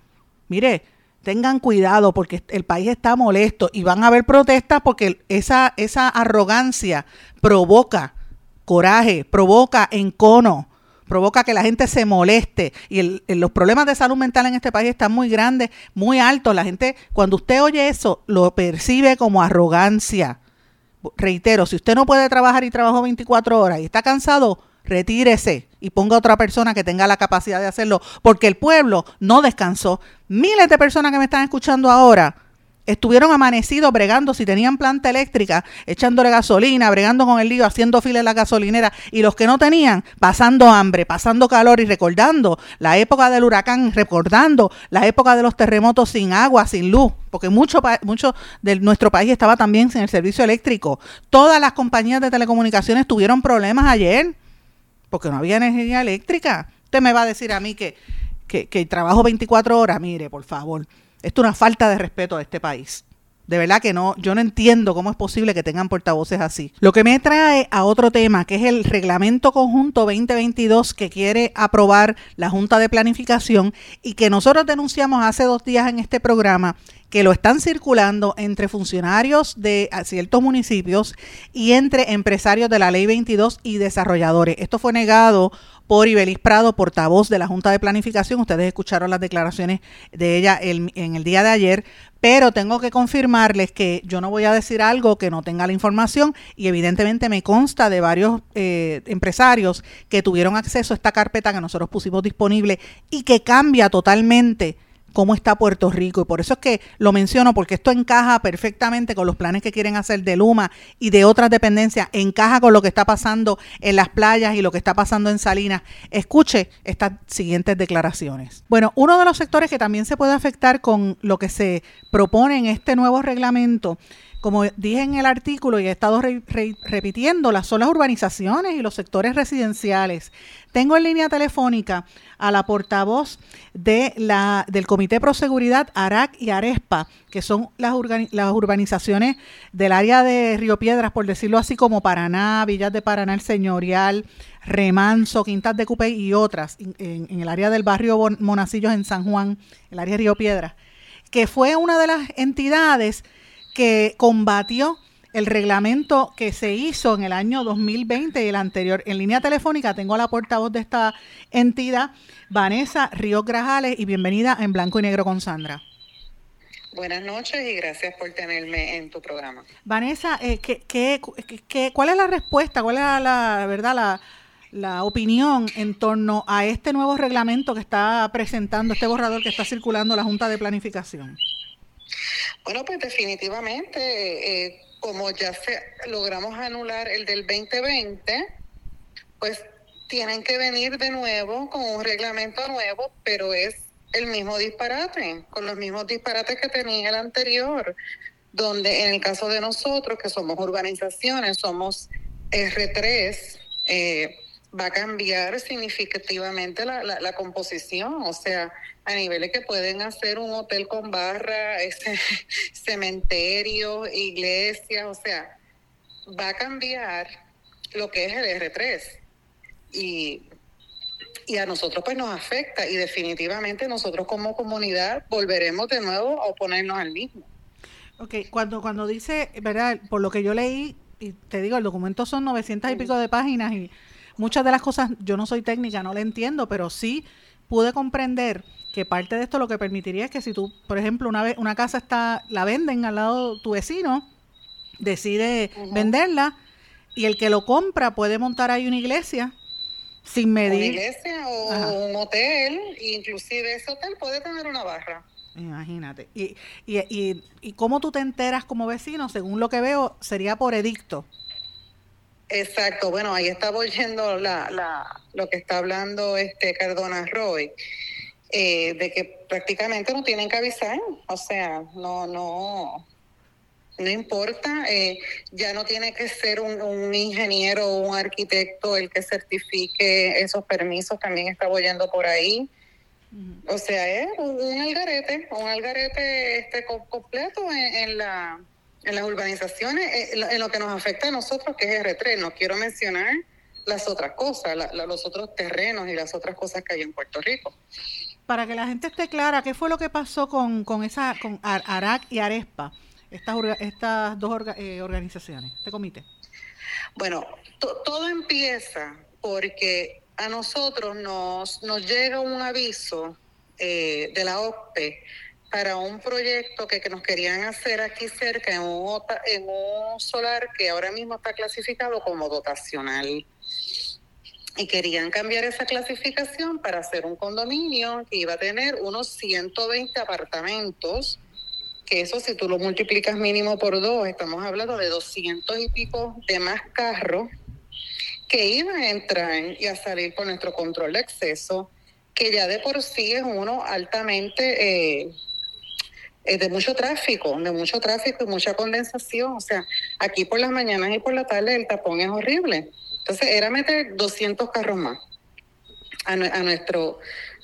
Mire, 0.47 0.83
tengan 1.23 1.59
cuidado 1.59 2.13
porque 2.13 2.43
el 2.49 2.63
país 2.63 2.87
está 2.87 3.15
molesto 3.15 3.69
y 3.73 3.83
van 3.83 4.03
a 4.03 4.07
haber 4.07 4.25
protestas 4.25 4.81
porque 4.83 5.23
esa, 5.29 5.73
esa 5.77 6.07
arrogancia 6.07 7.05
provoca 7.41 8.13
coraje, 8.65 9.25
provoca 9.25 9.87
encono 9.91 10.69
provoca 11.07 11.43
que 11.43 11.53
la 11.53 11.61
gente 11.61 11.87
se 11.87 12.05
moleste 12.05 12.73
y 12.89 13.21
los 13.35 13.51
problemas 13.51 13.85
de 13.85 13.95
salud 13.95 14.15
mental 14.15 14.45
en 14.45 14.55
este 14.55 14.71
país 14.71 14.89
están 14.89 15.11
muy 15.11 15.29
grandes, 15.29 15.69
muy 15.93 16.19
altos. 16.19 16.55
La 16.55 16.63
gente, 16.63 16.95
cuando 17.13 17.37
usted 17.37 17.61
oye 17.61 17.87
eso, 17.87 18.23
lo 18.27 18.53
percibe 18.55 19.17
como 19.17 19.41
arrogancia. 19.41 20.39
Reitero, 21.17 21.65
si 21.65 21.75
usted 21.75 21.95
no 21.95 22.05
puede 22.05 22.29
trabajar 22.29 22.63
y 22.63 22.69
trabajó 22.69 23.01
24 23.01 23.59
horas 23.59 23.79
y 23.79 23.85
está 23.85 24.01
cansado, 24.01 24.59
retírese 24.85 25.67
y 25.79 25.89
ponga 25.89 26.15
a 26.15 26.19
otra 26.19 26.37
persona 26.37 26.73
que 26.73 26.83
tenga 26.83 27.07
la 27.07 27.17
capacidad 27.17 27.59
de 27.59 27.67
hacerlo, 27.67 28.01
porque 28.21 28.47
el 28.47 28.55
pueblo 28.55 29.05
no 29.19 29.41
descansó. 29.41 29.99
Miles 30.27 30.69
de 30.69 30.77
personas 30.77 31.11
que 31.11 31.17
me 31.17 31.25
están 31.25 31.43
escuchando 31.43 31.91
ahora 31.91 32.42
estuvieron 32.85 33.31
amanecidos 33.31 33.91
bregando 33.91 34.33
si 34.33 34.45
tenían 34.45 34.77
planta 34.77 35.09
eléctrica, 35.09 35.63
echándole 35.85 36.29
gasolina, 36.29 36.89
bregando 36.89 37.25
con 37.25 37.39
el 37.39 37.49
lío, 37.49 37.65
haciendo 37.65 38.01
fila 38.01 38.19
en 38.19 38.25
la 38.25 38.33
gasolinera, 38.33 38.91
y 39.11 39.21
los 39.21 39.35
que 39.35 39.47
no 39.47 39.57
tenían, 39.57 40.03
pasando 40.19 40.69
hambre, 40.69 41.05
pasando 41.05 41.47
calor 41.47 41.79
y 41.79 41.85
recordando 41.85 42.59
la 42.79 42.97
época 42.97 43.29
del 43.29 43.43
huracán, 43.43 43.93
recordando 43.93 44.71
la 44.89 45.07
época 45.07 45.35
de 45.35 45.43
los 45.43 45.55
terremotos 45.55 46.09
sin 46.09 46.33
agua, 46.33 46.67
sin 46.67 46.91
luz, 46.91 47.13
porque 47.29 47.49
mucho, 47.49 47.81
mucho 48.03 48.35
de 48.61 48.79
nuestro 48.79 49.11
país 49.11 49.31
estaba 49.31 49.55
también 49.55 49.89
sin 49.89 50.01
el 50.01 50.09
servicio 50.09 50.43
eléctrico. 50.43 50.99
Todas 51.29 51.59
las 51.61 51.73
compañías 51.73 52.21
de 52.21 52.31
telecomunicaciones 52.31 53.07
tuvieron 53.07 53.41
problemas 53.41 53.85
ayer, 53.85 54.35
porque 55.09 55.29
no 55.29 55.37
había 55.37 55.57
energía 55.57 56.01
eléctrica. 56.01 56.69
Usted 56.85 57.01
me 57.01 57.13
va 57.13 57.21
a 57.21 57.25
decir 57.25 57.53
a 57.53 57.59
mí 57.59 57.75
que, 57.75 57.95
que, 58.47 58.67
que 58.67 58.85
trabajo 58.85 59.23
24 59.23 59.79
horas, 59.79 60.01
mire, 60.01 60.29
por 60.29 60.43
favor 60.43 60.85
esto 61.23 61.41
es 61.41 61.45
una 61.45 61.53
falta 61.53 61.89
de 61.89 61.97
respeto 61.97 62.37
a 62.37 62.41
este 62.41 62.59
país. 62.59 63.05
De 63.47 63.57
verdad 63.57 63.81
que 63.81 63.91
no, 63.91 64.15
yo 64.17 64.35
no 64.35 64.41
entiendo 64.41 64.93
cómo 64.93 65.09
es 65.09 65.17
posible 65.17 65.53
que 65.53 65.63
tengan 65.63 65.89
portavoces 65.89 66.39
así. 66.39 66.71
Lo 66.79 66.93
que 66.93 67.03
me 67.03 67.19
trae 67.19 67.67
a 67.71 67.83
otro 67.83 68.09
tema, 68.09 68.45
que 68.45 68.55
es 68.55 68.63
el 68.63 68.85
reglamento 68.85 69.51
conjunto 69.51 70.01
2022 70.01 70.93
que 70.93 71.09
quiere 71.09 71.51
aprobar 71.53 72.15
la 72.37 72.49
Junta 72.49 72.79
de 72.79 72.87
Planificación 72.87 73.73
y 74.01 74.13
que 74.13 74.29
nosotros 74.29 74.65
denunciamos 74.65 75.25
hace 75.25 75.43
dos 75.43 75.63
días 75.65 75.89
en 75.89 75.99
este 75.99 76.21
programa, 76.21 76.77
que 77.09 77.23
lo 77.23 77.33
están 77.33 77.59
circulando 77.59 78.33
entre 78.37 78.69
funcionarios 78.69 79.55
de 79.57 79.89
ciertos 80.05 80.41
municipios 80.41 81.13
y 81.51 81.73
entre 81.73 82.13
empresarios 82.13 82.69
de 82.69 82.79
la 82.79 82.91
Ley 82.91 83.05
22 83.05 83.59
y 83.61 83.77
desarrolladores. 83.77 84.55
Esto 84.57 84.79
fue 84.79 84.93
negado 84.93 85.51
por 85.87 86.07
Ibelis 86.07 86.39
Prado, 86.39 86.75
portavoz 86.75 87.29
de 87.29 87.39
la 87.39 87.47
Junta 87.47 87.71
de 87.71 87.79
Planificación. 87.79 88.39
Ustedes 88.39 88.67
escucharon 88.67 89.09
las 89.09 89.19
declaraciones 89.19 89.81
de 90.11 90.37
ella 90.37 90.59
en 90.61 91.15
el 91.15 91.23
día 91.23 91.43
de 91.43 91.49
ayer, 91.49 91.85
pero 92.23 92.53
tengo 92.53 92.79
que 92.79 92.89
confirmarles 92.89 93.73
que 93.73 94.01
yo 94.05 94.21
no 94.21 94.29
voy 94.29 94.45
a 94.45 94.53
decir 94.53 94.81
algo 94.81 95.17
que 95.17 95.29
no 95.29 95.41
tenga 95.41 95.67
la 95.67 95.73
información 95.73 96.33
y 96.55 96.67
evidentemente 96.67 97.27
me 97.27 97.41
consta 97.41 97.89
de 97.89 97.99
varios 97.99 98.39
eh, 98.55 99.01
empresarios 99.07 99.83
que 100.07 100.23
tuvieron 100.23 100.55
acceso 100.55 100.93
a 100.93 100.95
esta 100.95 101.11
carpeta 101.11 101.51
que 101.51 101.59
nosotros 101.59 101.89
pusimos 101.89 102.23
disponible 102.23 102.79
y 103.09 103.23
que 103.23 103.43
cambia 103.43 103.89
totalmente 103.89 104.77
cómo 105.13 105.33
está 105.33 105.55
Puerto 105.55 105.89
Rico. 105.89 106.21
Y 106.21 106.25
por 106.25 106.41
eso 106.41 106.53
es 106.53 106.59
que 106.59 106.81
lo 106.97 107.11
menciono, 107.13 107.53
porque 107.53 107.75
esto 107.75 107.91
encaja 107.91 108.39
perfectamente 108.39 109.15
con 109.15 109.27
los 109.27 109.35
planes 109.35 109.61
que 109.61 109.71
quieren 109.71 109.95
hacer 109.95 110.23
de 110.23 110.35
Luma 110.35 110.71
y 110.99 111.11
de 111.11 111.23
otras 111.23 111.49
dependencias, 111.49 112.09
encaja 112.11 112.59
con 112.59 112.73
lo 112.73 112.81
que 112.81 112.87
está 112.87 113.05
pasando 113.05 113.57
en 113.79 113.95
las 113.95 114.09
playas 114.09 114.55
y 114.55 114.61
lo 114.61 114.71
que 114.71 114.77
está 114.77 114.93
pasando 114.93 115.29
en 115.29 115.39
Salinas. 115.39 115.83
Escuche 116.11 116.69
estas 116.83 117.13
siguientes 117.27 117.77
declaraciones. 117.77 118.63
Bueno, 118.67 118.91
uno 118.95 119.17
de 119.17 119.25
los 119.25 119.37
sectores 119.37 119.69
que 119.69 119.77
también 119.77 120.05
se 120.05 120.17
puede 120.17 120.33
afectar 120.33 120.81
con 120.81 121.17
lo 121.21 121.37
que 121.37 121.49
se 121.49 121.83
propone 122.11 122.57
en 122.57 122.65
este 122.65 122.95
nuevo 122.95 123.21
reglamento 123.21 123.97
como 124.43 124.65
dije 124.75 125.01
en 125.01 125.13
el 125.13 125.25
artículo 125.25 125.79
y 125.79 125.87
he 125.87 125.91
estado 125.91 126.21
repitiendo, 126.21 127.53
las 127.53 127.65
son 127.65 127.79
las 127.79 127.87
urbanizaciones 127.87 128.75
y 128.75 128.81
los 128.81 128.93
sectores 128.93 129.35
residenciales. 129.35 130.33
Tengo 130.73 130.97
en 130.97 131.03
línea 131.03 131.29
telefónica 131.29 132.05
a 132.37 132.51
la 132.51 132.63
portavoz 132.63 133.39
del 133.73 134.85
Comité 134.85 135.21
Pro 135.21 135.33
Seguridad, 135.33 135.91
ARAC 135.93 136.35
y 136.41 136.49
ARESPA, 136.49 137.07
que 137.31 137.41
son 137.41 137.69
las, 137.77 137.95
las 138.31 138.51
urbanizaciones 138.51 139.37
del 139.71 139.93
área 139.93 140.23
de 140.23 140.57
Río 140.57 140.77
Piedras, 140.77 141.13
por 141.13 141.25
decirlo 141.25 141.57
así, 141.57 141.77
como 141.77 142.01
Paraná, 142.01 142.65
Villas 142.67 142.91
de 142.91 143.01
Paraná, 143.01 143.35
El 143.35 143.41
Señorial, 143.41 144.25
Remanso, 144.65 145.45
Quintas 145.45 145.77
de 145.77 145.85
Cupey 145.85 146.19
y 146.19 146.33
otras, 146.33 146.75
en, 146.79 147.27
en 147.29 147.39
el 147.39 147.47
área 147.47 147.69
del 147.69 147.83
barrio 147.83 148.19
Monacillos 148.39 148.91
en 148.91 149.05
San 149.05 149.23
Juan, 149.23 149.57
el 149.89 149.99
área 149.99 150.15
de 150.15 150.17
Río 150.17 150.35
Piedras, 150.35 150.73
que 151.31 151.47
fue 151.47 151.77
una 151.77 151.97
de 151.97 152.07
las 152.07 152.29
entidades 152.35 153.23
que 153.73 154.15
combatió 154.17 154.97
el 155.33 155.47
reglamento 155.47 156.31
que 156.37 156.53
se 156.53 156.73
hizo 156.73 157.15
en 157.15 157.23
el 157.23 157.33
año 157.33 157.63
2020 157.63 158.45
y 158.45 158.47
el 158.47 158.55
anterior. 158.55 159.03
En 159.05 159.17
línea 159.17 159.41
telefónica 159.41 159.95
tengo 159.95 160.13
a 160.13 160.17
la 160.19 160.27
portavoz 160.27 160.71
de 160.71 160.79
esta 160.79 161.13
entidad, 161.51 162.11
Vanessa 162.49 163.09
Ríos 163.11 163.43
Grajales, 163.43 163.99
y 163.99 164.05
bienvenida 164.05 164.55
en 164.59 164.71
Blanco 164.71 164.99
y 164.99 165.01
Negro 165.01 165.23
con 165.25 165.41
Sandra. 165.41 165.81
Buenas 166.95 167.23
noches 167.23 167.59
y 167.67 167.73
gracias 167.73 168.13
por 168.19 168.29
tenerme 168.31 168.97
en 168.97 169.09
tu 169.09 169.19
programa. 169.19 169.63
Vanessa, 169.83 170.37
eh, 170.39 170.59
¿qué, 170.59 170.83
qué, 170.87 171.91
cuál 171.91 172.09
es 172.09 172.15
la 172.15 172.27
respuesta, 172.27 172.83
cuál 172.83 172.97
es 172.97 173.01
la, 173.01 173.65
verdad, 173.67 173.95
la, 173.95 174.21
la 174.71 175.03
opinión 175.03 175.65
en 175.75 175.95
torno 175.95 176.45
a 176.47 176.65
este 176.65 176.93
nuevo 176.93 177.17
reglamento 177.17 177.73
que 177.73 177.79
está 177.79 178.29
presentando, 178.31 178.93
este 178.93 179.07
borrador 179.07 179.41
que 179.41 179.49
está 179.49 179.65
circulando 179.65 180.15
la 180.15 180.23
Junta 180.23 180.47
de 180.47 180.59
Planificación? 180.59 181.35
Bueno, 182.63 182.85
pues 182.85 182.99
definitivamente, 182.99 184.65
eh, 184.65 184.81
como 184.99 185.31
ya 185.31 185.53
se, 185.53 185.81
logramos 186.07 186.57
anular 186.57 187.07
el 187.07 187.25
del 187.25 187.45
2020, 187.45 188.45
pues 189.39 189.63
tienen 190.07 190.43
que 190.43 190.57
venir 190.57 190.97
de 190.97 191.09
nuevo 191.09 191.69
con 191.69 191.81
un 191.81 192.03
reglamento 192.03 192.67
nuevo, 192.67 193.11
pero 193.23 193.53
es 193.53 193.75
el 194.13 194.27
mismo 194.27 194.57
disparate, 194.57 195.43
con 195.49 195.65
los 195.65 195.75
mismos 195.75 196.07
disparates 196.07 196.61
que 196.61 196.69
tenía 196.69 197.09
el 197.09 197.15
anterior, 197.15 197.95
donde 198.51 199.05
en 199.05 199.15
el 199.15 199.21
caso 199.21 199.49
de 199.49 199.59
nosotros, 199.59 200.19
que 200.21 200.29
somos 200.29 200.57
urbanizaciones, 200.59 201.57
somos 201.57 202.09
R3, 202.51 203.59
eh, 203.85 204.42
va 204.77 204.87
a 204.87 204.91
cambiar 204.91 205.59
significativamente 205.59 206.85
la, 206.85 207.03
la, 207.03 207.33
composición, 207.33 208.23
o 208.23 208.33
sea, 208.33 208.73
a 209.05 209.13
niveles 209.13 209.51
que 209.51 209.61
pueden 209.61 210.01
hacer 210.01 210.39
un 210.39 210.51
hotel 210.51 210.87
con 210.87 211.11
barra, 211.11 211.81
ese, 211.81 212.19
cementerio, 212.73 214.07
iglesia, 214.07 215.07
o 215.07 215.13
sea, 215.13 215.57
va 216.39 216.49
a 216.49 216.53
cambiar 216.53 217.27
lo 217.93 218.09
que 218.09 218.25
es 218.25 218.33
el 218.33 218.61
R3. 218.61 219.01
Y, 219.91 220.41
y 221.45 221.57
a 221.57 221.65
nosotros 221.65 222.03
pues 222.03 222.17
nos 222.17 222.29
afecta 222.29 222.87
y 222.87 222.95
definitivamente 222.95 223.87
nosotros 223.87 224.25
como 224.25 224.55
comunidad 224.55 225.25
volveremos 225.29 225.87
de 225.87 226.01
nuevo 226.01 226.41
a 226.41 226.45
oponernos 226.47 226.97
al 226.97 227.11
mismo. 227.11 227.43
Ok, 228.17 228.35
cuando, 228.49 228.81
cuando 228.81 229.05
dice, 229.05 229.49
¿verdad? 229.61 229.99
Por 230.09 230.21
lo 230.21 230.31
que 230.31 230.41
yo 230.41 230.53
leí, 230.53 230.95
y 231.19 231.33
te 231.33 231.61
digo, 231.61 231.77
el 231.77 231.83
documento 231.83 232.25
son 232.25 232.43
900 232.45 232.91
y 232.91 232.95
pico 232.95 233.17
de 233.17 233.29
páginas 233.29 233.73
y 233.73 233.91
muchas 234.37 234.63
de 234.63 234.71
las 234.71 234.81
cosas 234.81 235.11
yo 235.19 235.37
no 235.37 235.45
soy 235.45 235.61
técnica, 235.61 236.03
no 236.03 236.13
le 236.13 236.21
entiendo, 236.21 236.67
pero 236.67 236.89
sí 236.89 237.25
pude 237.67 237.93
comprender 237.93 238.63
que 238.93 239.05
parte 239.05 239.35
de 239.35 239.43
esto 239.43 239.57
lo 239.57 239.67
que 239.67 239.79
permitiría 239.79 240.25
es 240.25 240.31
que 240.31 240.41
si 240.41 240.53
tú, 240.53 240.71
por 240.87 240.97
ejemplo, 240.97 241.27
una 241.27 241.43
vez 241.43 241.57
una 241.57 241.75
casa 241.75 241.97
está 241.97 242.43
la 242.49 242.65
venden 242.65 243.05
al 243.05 243.15
lado 243.15 243.55
de 243.55 243.61
tu 243.61 243.71
vecino, 243.71 244.29
decide 244.99 245.71
venderla 245.91 246.55
y 247.15 247.25
el 247.25 247.37
que 247.37 247.49
lo 247.49 247.65
compra 247.65 248.15
puede 248.15 248.37
montar 248.37 248.71
ahí 248.71 248.87
una 248.87 248.97
iglesia 248.97 249.53
sin 250.23 250.53
medir. 250.53 250.91
Una 250.91 251.01
iglesia 251.01 251.47
o 251.47 252.05
un 252.09 252.15
hotel, 252.15 252.79
inclusive 253.01 253.75
ese 253.75 253.91
hotel 253.91 254.15
puede 254.19 254.41
tener 254.41 254.67
una 254.67 254.83
barra. 254.83 255.23
Imagínate. 255.55 256.29
Y, 256.33 256.55
y, 256.85 256.99
y, 257.09 257.43
y 257.61 257.73
cómo 257.73 257.99
tú 257.99 258.11
te 258.11 258.19
enteras 258.19 258.65
como 258.65 258.87
vecino, 258.87 259.29
según 259.29 259.59
lo 259.59 259.69
que 259.69 259.81
veo, 259.81 260.15
sería 260.19 260.55
por 260.55 260.73
edicto. 260.73 261.25
Exacto, 262.49 263.09
bueno, 263.09 263.33
ahí 263.33 263.47
está 263.47 263.71
volviendo 263.71 264.37
la, 264.37 264.69
la, 264.69 265.21
lo 265.33 265.49
que 265.49 265.57
está 265.57 265.79
hablando 265.79 266.37
este 266.37 266.73
Cardona 266.73 267.25
Roy, 267.25 267.71
eh, 268.49 268.93
de 268.93 269.11
que 269.11 269.45
prácticamente 269.49 270.13
no 270.13 270.23
tienen 270.23 270.49
que 270.49 270.57
avisar, 270.57 270.99
o 271.27 271.37
sea, 271.37 271.83
no, 271.95 272.27
no, 272.27 273.07
no 273.97 274.09
importa, 274.09 274.85
eh, 274.87 275.19
ya 275.51 275.73
no 275.73 275.85
tiene 275.85 276.13
que 276.13 276.27
ser 276.27 276.59
un, 276.59 276.81
un, 276.81 277.15
ingeniero 277.15 277.87
o 277.87 278.09
un 278.09 278.15
arquitecto 278.15 278.97
el 278.97 279.09
que 279.09 279.23
certifique 279.23 280.39
esos 280.41 280.65
permisos, 280.65 281.19
también 281.19 281.47
está 281.47 281.67
volviendo 281.67 282.09
por 282.11 282.25
ahí. 282.25 282.69
O 283.67 283.79
sea, 283.79 284.07
es 284.07 284.27
un, 284.37 284.79
algarete, 284.79 285.47
un 285.49 285.67
algarete 285.67 286.59
este 286.59 286.85
completo 286.85 287.67
en 287.71 288.19
la 288.19 288.59
en 289.03 289.15
las 289.15 289.23
urbanizaciones, 289.23 290.05
eh, 290.05 290.29
en 290.33 290.59
lo 290.59 290.69
que 290.69 290.79
nos 290.79 290.89
afecta 290.89 291.27
a 291.27 291.31
nosotros, 291.31 291.75
que 291.77 291.95
es 291.95 292.03
R3. 292.03 292.39
No 292.39 292.51
quiero 292.51 292.77
mencionar 292.77 293.33
las 293.85 294.07
otras 294.07 294.33
cosas, 294.33 294.77
los 294.93 295.25
otros 295.25 295.55
terrenos 295.55 296.07
y 296.07 296.13
las 296.13 296.33
otras 296.33 296.55
cosas 296.55 296.83
que 296.83 296.95
hay 296.95 297.01
en 297.01 297.13
Puerto 297.13 297.41
Rico. 297.41 297.75
Para 298.45 298.67
que 298.67 298.75
la 298.75 298.87
gente 298.87 299.07
esté 299.07 299.29
clara, 299.29 299.61
¿qué 299.61 299.73
fue 299.73 299.89
lo 299.89 299.97
que 299.97 300.09
pasó 300.09 300.47
con, 300.47 300.83
con 300.83 301.03
esa 301.03 301.35
con 301.41 301.59
ARAC 301.63 302.23
y 302.29 302.39
ARESPA, 302.39 302.91
estas, 303.31 303.55
estas 303.79 304.39
dos 304.39 304.61
eh, 304.77 305.01
organizaciones, 305.01 305.73
este 305.77 305.91
comité? 305.91 306.23
Bueno, 307.15 307.45
todo 307.79 308.27
empieza 308.27 309.15
porque 309.41 310.23
a 310.37 310.49
nosotros 310.49 311.15
nos, 311.15 311.83
nos 311.83 312.05
llega 312.05 312.39
un 312.39 312.61
aviso 312.61 313.37
eh, 313.77 314.31
de 314.33 314.43
la 314.43 314.59
OPE 314.59 315.23
para 315.73 315.97
un 315.97 316.19
proyecto 316.19 316.85
que, 316.85 317.01
que, 317.01 317.09
nos 317.09 317.23
querían 317.23 317.63
hacer 317.63 317.99
aquí 317.99 318.27
cerca 318.27 318.75
en 318.75 318.81
un, 318.81 319.19
en 319.47 319.63
un 319.67 320.19
solar 320.19 320.69
que 320.77 320.91
ahora 320.91 321.11
mismo 321.11 321.33
está 321.33 321.53
clasificado 321.53 322.21
como 322.21 322.47
dotacional. 322.47 323.43
Y 324.77 324.87
querían 324.87 325.31
cambiar 325.31 325.63
esa 325.63 325.87
clasificación 325.87 326.77
para 326.77 326.99
hacer 326.99 327.25
un 327.25 327.35
condominio 327.35 328.23
que 328.29 328.37
iba 328.37 328.53
a 328.53 328.57
tener 328.57 328.99
unos 329.01 329.29
120 329.29 330.19
apartamentos, 330.19 331.39
que 332.05 332.21
eso 332.21 332.39
si 332.39 332.53
tú 332.53 332.69
lo 332.69 332.77
multiplicas 332.77 333.35
mínimo 333.35 333.79
por 333.79 333.99
dos, 333.99 334.27
estamos 334.27 334.63
hablando 334.63 334.95
de 334.95 335.09
200 335.09 335.79
y 335.79 335.89
pico 335.89 336.35
de 336.47 336.59
más 336.59 336.81
carros 336.93 337.49
que 338.47 338.63
iban 338.67 338.97
a 338.97 339.09
entrar 339.09 339.81
y 339.81 339.87
a 339.87 339.95
salir 339.95 340.35
por 340.35 340.45
nuestro 340.45 340.71
control 340.71 341.13
de 341.13 341.19
acceso, 341.19 341.89
que 342.35 342.51
ya 342.51 342.67
de 342.67 342.77
por 342.77 343.01
sí 343.01 343.31
es 343.31 343.41
uno 343.41 343.81
altamente... 343.83 345.21
Eh, 345.23 345.33
es 346.43 346.59
de 346.59 346.69
mucho 346.69 346.93
tráfico, 346.93 347.57
de 347.59 347.71
mucho 347.71 347.99
tráfico 347.99 348.43
y 348.43 348.47
mucha 348.47 348.73
condensación. 348.73 349.53
O 349.53 349.61
sea, 349.61 349.85
aquí 350.19 350.45
por 350.45 350.59
las 350.59 350.71
mañanas 350.71 351.11
y 351.11 351.19
por 351.19 351.33
la 351.33 351.45
tarde 351.45 351.75
el 351.75 351.87
tapón 351.87 352.19
es 352.19 352.29
horrible. 352.29 352.91
Entonces 353.19 353.49
era 353.49 353.69
meter 353.69 354.15
200 354.15 354.69
carros 354.71 354.97
más 354.97 355.19
a, 356.25 356.35
nuestro 356.35 357.19